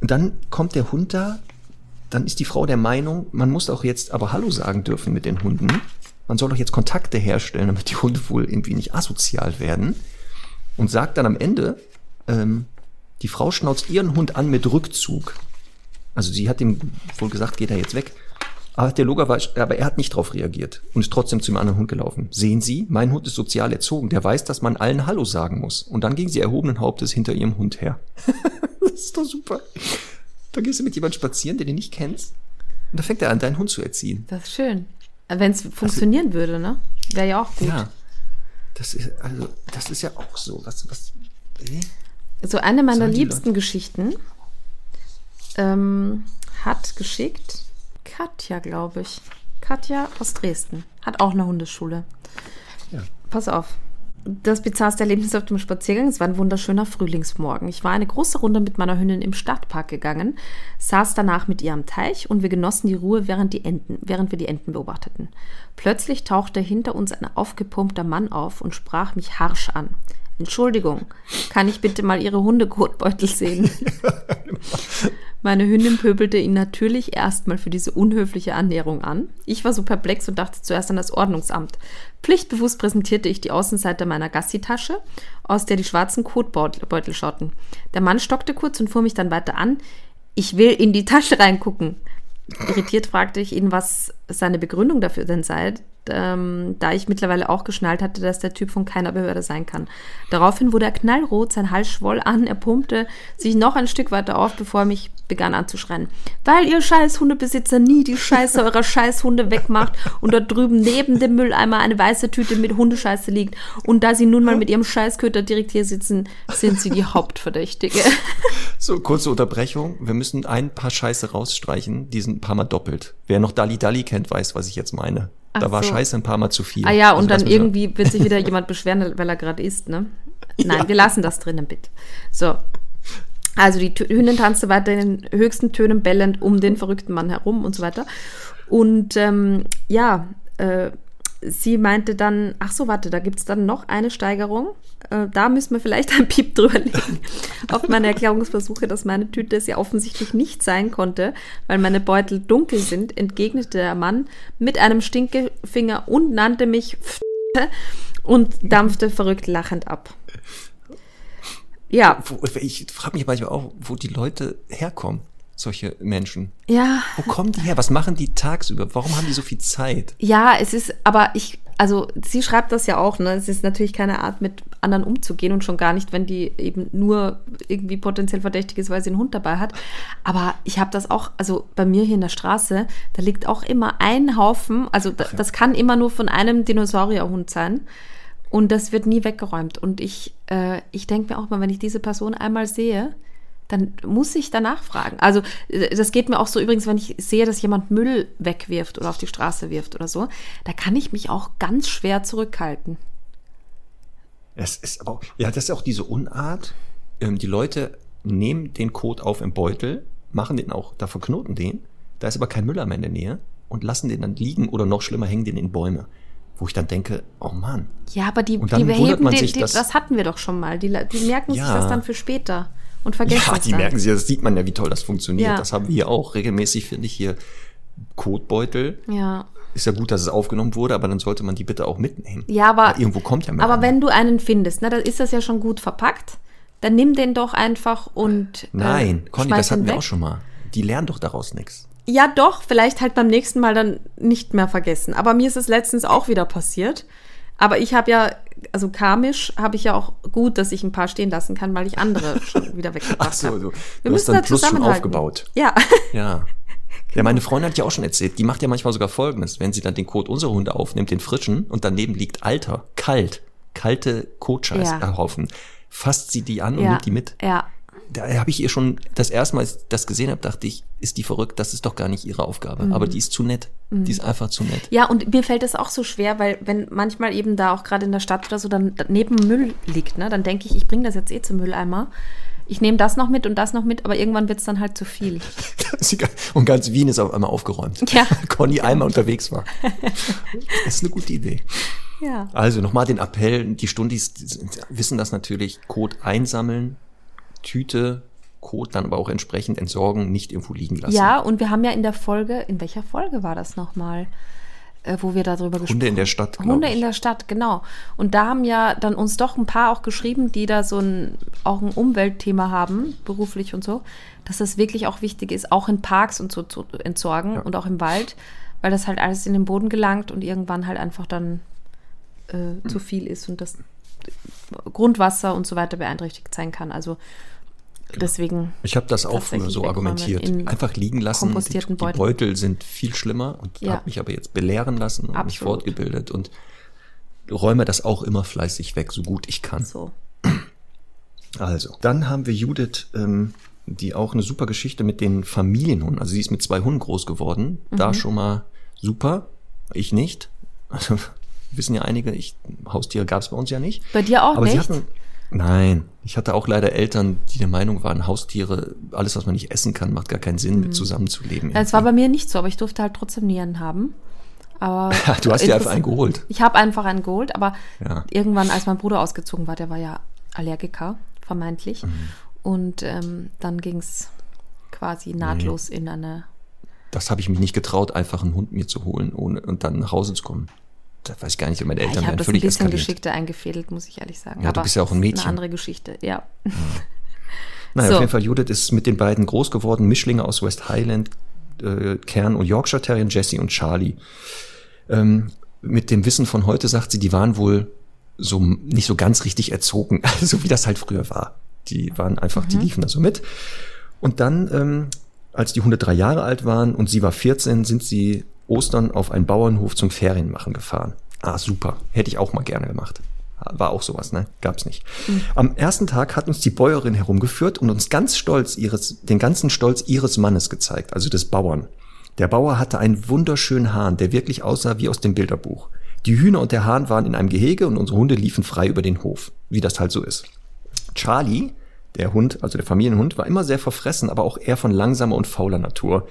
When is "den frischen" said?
261.10-261.64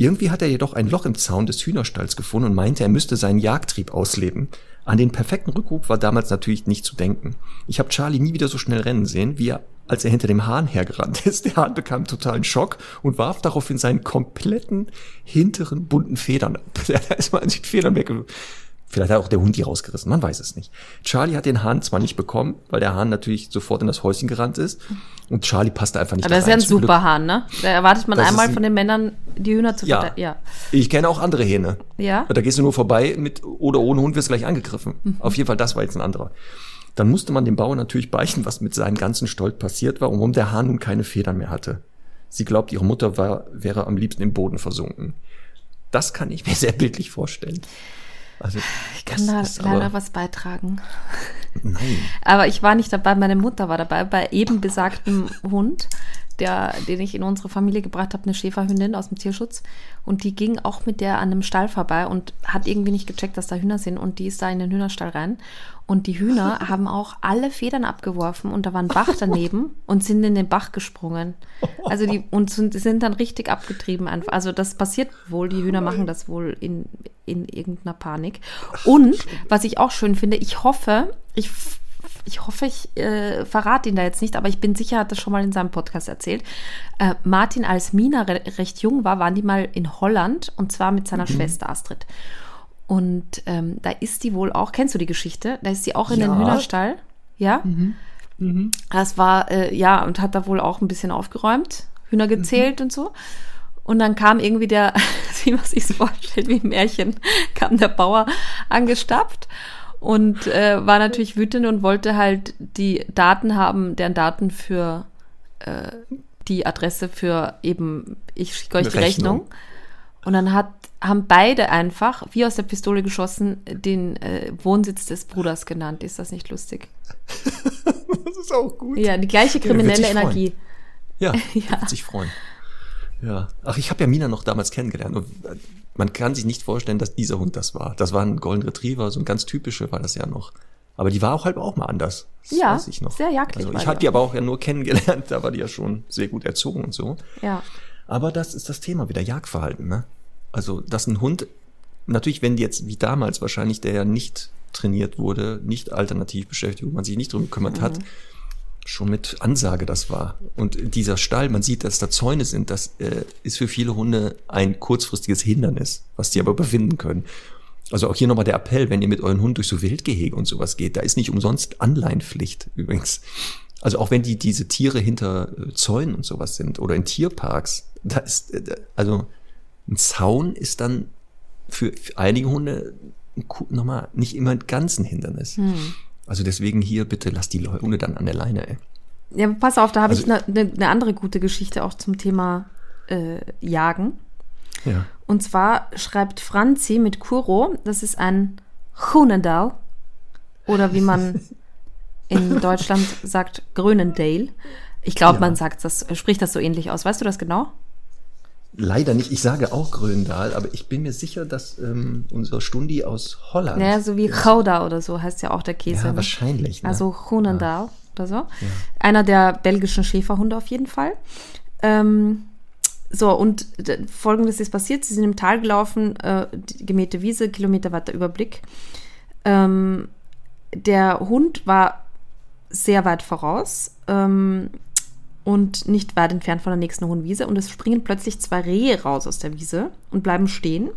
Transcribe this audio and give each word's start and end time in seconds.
Irgendwie 0.00 0.30
hat 0.30 0.42
er 0.42 0.48
jedoch 0.48 0.74
ein 0.74 0.88
Loch 0.88 1.06
im 1.06 1.16
Zaun 1.16 1.46
des 1.46 1.60
Hühnerstalls 1.66 2.14
gefunden 2.14 2.50
und 2.50 2.54
meinte, 2.54 2.84
er 2.84 2.88
müsste 2.88 3.16
seinen 3.16 3.40
Jagdtrieb 3.40 3.92
ausleben. 3.92 4.48
An 4.84 4.96
den 4.96 5.10
perfekten 5.10 5.50
Rückruf 5.50 5.88
war 5.88 5.98
damals 5.98 6.30
natürlich 6.30 6.68
nicht 6.68 6.84
zu 6.84 6.94
denken. 6.94 7.34
Ich 7.66 7.80
habe 7.80 7.88
Charlie 7.88 8.20
nie 8.20 8.32
wieder 8.32 8.46
so 8.46 8.58
schnell 8.58 8.80
rennen 8.80 9.06
sehen, 9.06 9.38
wie 9.38 9.48
er, 9.48 9.64
als 9.88 10.04
er 10.04 10.12
hinter 10.12 10.28
dem 10.28 10.46
Hahn 10.46 10.68
hergerannt 10.68 11.26
ist. 11.26 11.46
Der 11.46 11.56
Hahn 11.56 11.74
bekam 11.74 12.04
totalen 12.04 12.44
Schock 12.44 12.78
und 13.02 13.18
warf 13.18 13.42
daraufhin 13.42 13.76
seinen 13.76 14.04
kompletten 14.04 14.86
hinteren 15.24 15.86
bunten 15.86 16.16
Federn 16.16 16.54
ab. 16.54 16.62
Da 16.86 17.14
ist 17.16 17.32
mal 17.32 17.42
an 17.42 17.48
den 17.48 17.64
Federn 17.64 17.96
wegge... 17.96 18.24
Vielleicht 18.90 19.10
hat 19.12 19.18
auch 19.20 19.28
der 19.28 19.40
Hund 19.40 19.54
die 19.56 19.62
rausgerissen, 19.62 20.08
man 20.08 20.22
weiß 20.22 20.40
es 20.40 20.56
nicht. 20.56 20.72
Charlie 21.04 21.36
hat 21.36 21.44
den 21.44 21.62
Hahn 21.62 21.82
zwar 21.82 22.00
nicht 22.00 22.16
bekommen, 22.16 22.54
weil 22.70 22.80
der 22.80 22.94
Hahn 22.94 23.10
natürlich 23.10 23.50
sofort 23.50 23.82
in 23.82 23.86
das 23.86 24.02
Häuschen 24.02 24.28
gerannt 24.28 24.56
ist. 24.56 24.80
Und 25.28 25.44
Charlie 25.44 25.70
passte 25.70 26.00
einfach 26.00 26.16
nicht 26.16 26.24
Aber 26.24 26.34
das 26.34 26.44
ist 26.44 26.48
ja 26.48 26.54
ein 26.54 26.60
Glück- 26.60 26.80
super 26.82 27.02
Hahn, 27.02 27.26
ne? 27.26 27.44
Da 27.60 27.68
erwartet 27.68 28.08
man 28.08 28.16
Das 28.16 28.28
einmal 28.28 28.48
ein- 28.48 28.54
von 28.54 28.62
den 28.62 28.72
Männern, 28.72 29.12
die 29.36 29.52
Hühner 29.54 29.76
zu 29.76 29.84
Ja. 29.86 30.12
Ja. 30.16 30.36
Ich 30.72 30.88
kenne 30.88 31.06
auch 31.08 31.18
andere 31.18 31.44
Hähne. 31.44 31.76
Ja? 31.98 32.24
Da 32.32 32.40
gehst 32.40 32.56
du 32.56 32.62
nur 32.62 32.72
vorbei 32.72 33.14
mit 33.18 33.42
oder 33.44 33.78
ohne 33.80 34.00
Hund 34.00 34.16
wirst 34.16 34.28
du 34.28 34.32
gleich 34.32 34.46
angegriffen. 34.46 34.94
Mhm. 35.04 35.16
Auf 35.20 35.36
jeden 35.36 35.46
Fall, 35.46 35.58
das 35.58 35.76
war 35.76 35.82
jetzt 35.82 35.94
ein 35.96 36.00
anderer. 36.02 36.30
Dann 36.94 37.10
musste 37.10 37.30
man 37.32 37.44
dem 37.44 37.56
Bauern 37.56 37.76
natürlich 37.76 38.10
beichten, 38.10 38.46
was 38.46 38.62
mit 38.62 38.74
seinem 38.74 38.96
ganzen 38.96 39.28
Stolz 39.28 39.58
passiert 39.58 40.00
war 40.00 40.08
und 40.08 40.16
warum 40.16 40.32
der 40.32 40.50
Hahn 40.50 40.66
nun 40.66 40.78
keine 40.80 41.04
Federn 41.04 41.36
mehr 41.36 41.50
hatte. 41.50 41.82
Sie 42.30 42.46
glaubt, 42.46 42.72
ihre 42.72 42.84
Mutter 42.86 43.18
war, 43.18 43.44
wäre 43.52 43.86
am 43.86 43.98
liebsten 43.98 44.22
im 44.22 44.32
Boden 44.32 44.58
versunken. 44.58 45.12
Das 45.90 46.12
kann 46.14 46.30
ich 46.30 46.46
mir 46.46 46.54
sehr 46.56 46.72
bildlich 46.72 47.10
vorstellen. 47.10 47.60
Also, 48.40 48.58
Ich 48.94 49.04
kann 49.04 49.26
da 49.26 49.42
leider 49.62 49.92
was 49.92 50.10
beitragen. 50.10 50.80
Nein. 51.62 51.98
Aber 52.22 52.46
ich 52.46 52.62
war 52.62 52.74
nicht 52.74 52.92
dabei, 52.92 53.14
meine 53.14 53.36
Mutter 53.36 53.68
war 53.68 53.78
dabei, 53.78 54.04
bei 54.04 54.28
eben 54.30 54.60
besagtem 54.60 55.28
Hund, 55.48 55.88
der, 56.38 56.74
den 56.86 57.00
ich 57.00 57.14
in 57.14 57.22
unsere 57.22 57.48
Familie 57.48 57.82
gebracht 57.82 58.14
habe, 58.14 58.24
eine 58.24 58.34
Schäferhündin 58.34 58.94
aus 58.94 59.08
dem 59.08 59.18
Tierschutz. 59.18 59.62
Und 60.04 60.24
die 60.24 60.34
ging 60.34 60.58
auch 60.60 60.86
mit 60.86 61.00
der 61.00 61.18
an 61.18 61.30
einem 61.30 61.42
Stall 61.42 61.68
vorbei 61.68 62.06
und 62.06 62.32
hat 62.44 62.66
irgendwie 62.66 62.92
nicht 62.92 63.06
gecheckt, 63.06 63.36
dass 63.36 63.48
da 63.48 63.56
Hühner 63.56 63.78
sind. 63.78 63.98
Und 63.98 64.18
die 64.18 64.26
ist 64.26 64.40
da 64.40 64.48
in 64.48 64.58
den 64.58 64.70
Hühnerstall 64.70 65.10
rein. 65.10 65.38
Und 65.86 66.06
die 66.06 66.18
Hühner 66.18 66.58
haben 66.68 66.86
auch 66.86 67.16
alle 67.22 67.50
Federn 67.50 67.84
abgeworfen 67.84 68.52
und 68.52 68.66
da 68.66 68.74
war 68.74 68.82
ein 68.82 68.88
Bach 68.88 69.08
daneben 69.18 69.70
und 69.86 70.04
sind 70.04 70.22
in 70.22 70.34
den 70.34 70.48
Bach 70.48 70.70
gesprungen. 70.70 71.34
Also 71.86 72.06
die 72.06 72.24
und 72.30 72.50
sind, 72.50 72.74
sind 72.74 73.02
dann 73.02 73.14
richtig 73.14 73.48
abgetrieben 73.48 74.06
einfach. 74.06 74.32
Also 74.32 74.52
das 74.52 74.74
passiert 74.74 75.10
wohl, 75.28 75.48
die 75.48 75.62
Hühner 75.62 75.80
machen 75.80 76.06
das 76.06 76.28
wohl 76.28 76.56
in, 76.60 76.84
in 77.24 77.46
irgendeiner 77.46 77.94
Panik. 77.94 78.40
Und 78.84 79.16
was 79.48 79.64
ich 79.64 79.78
auch 79.78 79.90
schön 79.90 80.14
finde, 80.14 80.36
ich 80.36 80.62
hoffe, 80.62 81.10
ich 81.34 81.50
ich 82.24 82.46
hoffe, 82.46 82.66
ich 82.66 82.96
äh, 82.96 83.44
verrate 83.44 83.88
ihn 83.88 83.96
da 83.96 84.02
jetzt 84.02 84.22
nicht, 84.22 84.36
aber 84.36 84.48
ich 84.48 84.60
bin 84.60 84.74
sicher, 84.74 84.96
er 84.96 85.00
hat 85.00 85.12
das 85.12 85.20
schon 85.20 85.32
mal 85.32 85.44
in 85.44 85.52
seinem 85.52 85.70
Podcast 85.70 86.08
erzählt. 86.08 86.42
Äh, 86.98 87.14
Martin, 87.24 87.64
als 87.64 87.92
Mina 87.92 88.22
re 88.22 88.42
recht 88.58 88.80
jung 88.82 89.04
war, 89.04 89.18
waren 89.18 89.34
die 89.34 89.42
mal 89.42 89.68
in 89.72 90.00
Holland 90.00 90.52
und 90.56 90.72
zwar 90.72 90.92
mit 90.92 91.08
seiner 91.08 91.26
Schwester 91.26 91.68
Astrid. 91.68 92.06
Und 92.86 93.42
ähm, 93.46 93.76
da 93.82 93.90
ist 93.90 94.24
die 94.24 94.32
wohl 94.32 94.52
auch, 94.52 94.72
kennst 94.72 94.94
du 94.94 94.98
die 94.98 95.06
Geschichte? 95.06 95.58
Da 95.62 95.70
ist 95.70 95.84
sie 95.84 95.94
auch 95.94 96.10
in 96.10 96.20
den 96.20 96.30
Ja. 96.30 96.38
Hühnerstall. 96.38 96.96
Ja? 97.36 97.62
Das 98.90 99.18
war, 99.18 99.50
äh, 99.50 99.74
ja, 99.74 100.04
und 100.04 100.20
hat 100.20 100.34
da 100.34 100.46
wohl 100.46 100.60
auch 100.60 100.80
ein 100.80 100.88
bisschen 100.88 101.10
aufgeräumt, 101.10 101.84
Hühner 102.08 102.28
gezählt 102.28 102.80
und 102.80 102.92
so. 102.92 103.12
Und 103.84 103.98
dann 103.98 104.14
kam 104.14 104.38
irgendwie 104.38 104.68
der, 104.68 104.94
wie 105.44 105.52
man 105.52 105.64
sich 105.64 105.84
vorstellt, 105.84 106.48
wie 106.48 106.60
ein 106.60 106.68
Märchen, 106.68 107.16
kam 107.54 107.76
der 107.76 107.88
Bauer 107.88 108.26
angestapft 108.68 109.48
und 110.00 110.46
äh, 110.46 110.86
war 110.86 110.98
natürlich 110.98 111.36
wütend 111.36 111.66
und 111.66 111.82
wollte 111.82 112.16
halt 112.16 112.54
die 112.58 113.04
Daten 113.12 113.56
haben, 113.56 113.96
deren 113.96 114.14
Daten 114.14 114.50
für 114.50 115.06
äh, 115.60 115.90
die 116.46 116.66
Adresse 116.66 117.08
für 117.08 117.54
eben, 117.62 118.16
ich 118.34 118.56
schicke 118.56 118.78
euch 118.78 118.88
die 118.88 118.98
Rechnung. 118.98 119.40
Rechnung. 119.40 119.54
Und 120.24 120.32
dann 120.32 120.52
hat, 120.52 120.70
haben 121.00 121.26
beide 121.26 121.70
einfach, 121.70 122.24
wie 122.32 122.44
aus 122.44 122.56
der 122.56 122.62
Pistole 122.62 123.02
geschossen, 123.02 123.62
den 123.66 124.16
äh, 124.16 124.52
Wohnsitz 124.62 125.06
des 125.06 125.24
Bruders 125.24 125.66
genannt. 125.66 126.02
Ist 126.02 126.18
das 126.18 126.32
nicht 126.32 126.48
lustig? 126.50 126.88
das 127.44 128.36
ist 128.36 128.52
auch 128.52 128.78
gut. 128.78 128.98
Ja, 128.98 129.16
die 129.16 129.28
gleiche 129.28 129.60
kriminelle 129.60 130.02
ja, 130.02 130.08
Energie. 130.08 130.52
Ja, 131.18 131.32
ja. 131.54 131.70
wird 131.70 131.90
sich 131.90 132.04
freuen. 132.04 132.30
Ja. 133.22 133.48
Ach, 133.64 133.76
ich 133.76 133.90
habe 133.90 134.00
ja 134.00 134.06
Mina 134.06 134.28
noch 134.28 134.44
damals 134.44 134.70
kennengelernt. 134.70 135.16
Und 135.16 135.26
äh, 135.44 135.56
man 135.96 136.12
kann 136.12 136.34
sich 136.34 136.44
nicht 136.44 136.62
vorstellen, 136.62 136.98
dass 136.98 137.14
dieser 137.14 137.38
Hund 137.38 137.56
das 137.56 137.74
war. 137.74 137.94
Das 137.96 138.12
war 138.12 138.22
ein 138.22 138.36
Golden 138.38 138.62
Retriever, 138.62 139.10
so 139.10 139.20
ein 139.20 139.24
ganz 139.24 139.46
typischer 139.46 139.90
war 139.90 140.00
das 140.00 140.14
ja 140.14 140.26
noch. 140.26 140.52
Aber 140.96 141.10
die 141.10 141.22
war 141.22 141.34
auch 141.34 141.44
halt 141.44 141.56
auch 141.56 141.76
mal 141.76 141.86
anders. 141.86 142.26
Das 142.48 142.58
ja, 142.58 142.74
weiß 142.74 142.88
ich 142.88 143.00
noch. 143.00 143.12
sehr 143.12 143.30
jagdlich. 143.30 143.66
Also 143.66 143.78
ich 143.78 143.86
habe 143.86 144.00
die 144.00 144.08
aber 144.08 144.20
auch 144.20 144.34
ja 144.34 144.40
nur 144.40 144.58
kennengelernt, 144.60 145.26
da 145.28 145.42
war 145.42 145.50
die 145.50 145.60
ja 145.60 145.68
schon 145.68 146.04
sehr 146.08 146.28
gut 146.28 146.44
erzogen 146.44 146.84
und 146.84 146.92
so. 146.92 147.16
Ja. 147.42 147.62
Aber 148.06 148.32
das 148.32 148.54
ist 148.54 148.68
das 148.68 148.80
Thema 148.80 149.08
wieder, 149.08 149.20
Jagdverhalten, 149.20 149.86
ne? 149.86 150.04
Also, 150.50 150.80
dass 150.80 151.06
ein 151.06 151.20
Hund, 151.20 151.46
natürlich, 152.06 152.42
wenn 152.42 152.56
jetzt 152.56 152.86
wie 152.86 152.96
damals 152.96 153.40
wahrscheinlich, 153.40 153.80
der 153.80 153.92
ja 153.92 154.04
nicht 154.04 154.50
trainiert 154.72 155.18
wurde, 155.18 155.60
nicht 155.62 155.92
alternativ 155.92 156.48
beschäftigt, 156.48 156.90
wo 156.90 156.94
man 156.94 157.04
sich 157.04 157.16
nicht 157.16 157.32
drum 157.32 157.42
gekümmert 157.42 157.78
mhm. 157.78 157.82
hat, 157.82 157.98
schon 158.88 159.10
mit 159.10 159.36
Ansage 159.40 159.84
das 159.84 160.08
war. 160.08 160.38
Und 160.56 160.94
dieser 160.94 161.18
Stall, 161.18 161.50
man 161.50 161.60
sieht, 161.60 161.84
dass 161.84 161.98
da 161.98 162.08
Zäune 162.08 162.46
sind, 162.46 162.70
das 162.70 162.94
äh, 162.98 163.24
ist 163.42 163.58
für 163.58 163.68
viele 163.68 163.94
Hunde 163.94 164.36
ein 164.48 164.80
kurzfristiges 164.80 165.42
Hindernis, 165.42 166.04
was 166.16 166.30
die 166.30 166.40
aber 166.40 166.52
überwinden 166.52 166.96
können. 166.96 167.26
Also 167.90 168.08
auch 168.08 168.16
hier 168.16 168.28
nochmal 168.28 168.46
der 168.46 168.54
Appell, 168.54 168.88
wenn 168.88 169.02
ihr 169.02 169.08
mit 169.08 169.20
euren 169.20 169.42
Hund 169.42 169.58
durch 169.58 169.68
so 169.68 169.82
Wildgehege 169.82 170.34
und 170.34 170.46
sowas 170.46 170.78
geht, 170.78 170.96
da 170.96 171.02
ist 171.02 171.18
nicht 171.18 171.28
umsonst 171.28 171.82
Anleihenpflicht 171.82 172.70
übrigens. 172.76 173.20
Also 173.82 173.98
auch 173.98 174.10
wenn 174.10 174.22
die 174.22 174.38
diese 174.38 174.68
Tiere 174.68 175.00
hinter 175.00 175.52
äh, 175.58 175.74
Zäunen 175.74 176.14
und 176.14 176.24
sowas 176.24 176.56
sind 176.56 176.78
oder 176.78 176.94
in 176.94 177.04
Tierparks, 177.04 177.90
da 178.04 178.20
ist 178.20 178.54
äh, 178.54 178.74
also 178.96 179.26
ein 179.86 179.96
Zaun 179.96 180.54
ist 180.54 180.80
dann 180.80 181.08
für, 181.68 181.92
einige 182.16 182.48
Hunde 182.48 182.94
nochmal 183.68 184.08
nicht 184.14 184.34
immer 184.34 184.52
ein 184.52 184.64
ganzen 184.66 185.04
Hindernis. 185.04 185.58
Hm. 185.58 185.94
Also 186.28 186.44
deswegen 186.44 186.82
hier 186.82 187.08
bitte 187.08 187.30
lasst 187.30 187.52
die 187.52 187.66
Hunde 187.66 187.98
dann 187.98 188.16
an 188.16 188.26
der 188.26 188.34
Leine. 188.34 188.68
Ey. 188.68 188.76
Ja, 189.30 189.48
pass 189.48 189.78
auf, 189.78 189.92
da 189.92 190.02
habe 190.02 190.12
also, 190.12 190.22
ich 190.24 190.32
eine 190.32 190.42
ne, 190.46 190.72
ne 190.76 190.88
andere 190.88 191.12
gute 191.12 191.40
Geschichte 191.40 191.84
auch 191.84 191.94
zum 191.94 192.18
Thema 192.18 192.66
äh, 193.08 193.40
Jagen. 193.60 194.18
Ja. 194.84 195.06
Und 195.26 195.42
zwar 195.42 195.90
schreibt 195.96 196.40
Franzi 196.40 196.98
mit 196.98 197.18
Kuro, 197.18 197.76
das 197.84 198.02
ist 198.02 198.18
ein 198.18 198.60
Hunendal 199.12 199.74
oder 200.66 200.92
wie 200.94 201.00
man 201.00 201.40
in 202.28 202.60
Deutschland 202.60 203.06
sagt, 203.22 203.62
Grönendale. 203.74 204.48
Ich 205.02 205.14
glaube, 205.14 205.34
ja. 205.34 205.40
man 205.40 205.56
sagt 205.56 205.84
das, 205.84 206.06
spricht 206.14 206.42
das 206.42 206.52
so 206.52 206.58
ähnlich 206.58 206.90
aus. 206.90 207.04
Weißt 207.04 207.20
du 207.20 207.24
das 207.24 207.38
genau? 207.38 207.72
Leider 208.76 209.14
nicht. 209.14 209.32
Ich 209.32 209.42
sage 209.42 209.72
auch 209.72 209.90
Gröndal, 209.90 210.54
aber 210.54 210.72
ich 210.72 210.88
bin 210.88 211.02
mir 211.02 211.12
sicher, 211.12 211.44
dass 211.44 211.78
ähm, 211.78 212.26
unser 212.30 212.60
Stundi 212.60 213.02
aus 213.02 213.38
Holland. 213.52 213.80
Ja, 213.80 214.00
so 214.00 214.16
wie 214.16 214.28
Gouda 214.28 214.84
oder 214.84 215.00
so 215.00 215.20
heißt 215.20 215.42
ja 215.42 215.50
auch 215.50 215.62
der 215.62 215.74
Käse. 215.74 216.04
Ja, 216.04 216.10
ne? 216.10 216.16
wahrscheinlich. 216.16 216.82
Ne? 216.82 216.88
Also 216.88 217.10
Grönendal 217.10 217.86
ja. 217.86 217.90
oder 218.14 218.26
so. 218.26 218.34
Ja. 218.34 218.46
Einer 219.00 219.24
der 219.24 219.54
belgischen 219.54 220.04
Schäferhunde 220.04 220.56
auf 220.56 220.66
jeden 220.68 220.86
Fall. 220.86 221.12
Ähm, 221.82 222.44
so, 223.10 223.32
und 223.32 223.66
folgendes 224.10 224.60
ist 224.60 224.70
passiert: 224.70 225.04
Sie 225.04 225.14
sind 225.14 225.24
im 225.24 225.36
Tal 225.36 225.60
gelaufen, 225.60 226.14
äh, 226.16 226.46
gemähte 226.78 227.22
Wiese, 227.22 227.48
Kilometer 227.48 227.90
weiter 227.90 228.12
Überblick. 228.12 228.62
Ähm, 229.44 230.08
der 230.74 231.20
Hund 231.20 231.66
war 231.66 232.04
sehr 232.70 233.04
weit 233.04 233.22
voraus 233.22 233.92
ähm, 234.08 234.70
und 235.48 235.88
nicht 235.88 236.14
weit 236.14 236.30
entfernt 236.30 236.60
von 236.60 236.72
der 236.72 236.76
nächsten 236.76 237.06
hohen 237.06 237.24
Wiese. 237.24 237.46
Und 237.46 237.56
es 237.56 237.70
springen 237.70 238.04
plötzlich 238.04 238.38
zwei 238.38 238.60
Rehe 238.60 239.02
raus 239.02 239.26
aus 239.26 239.38
der 239.38 239.54
Wiese 239.54 239.90
und 240.10 240.22
bleiben 240.22 240.46
stehen. 240.46 240.90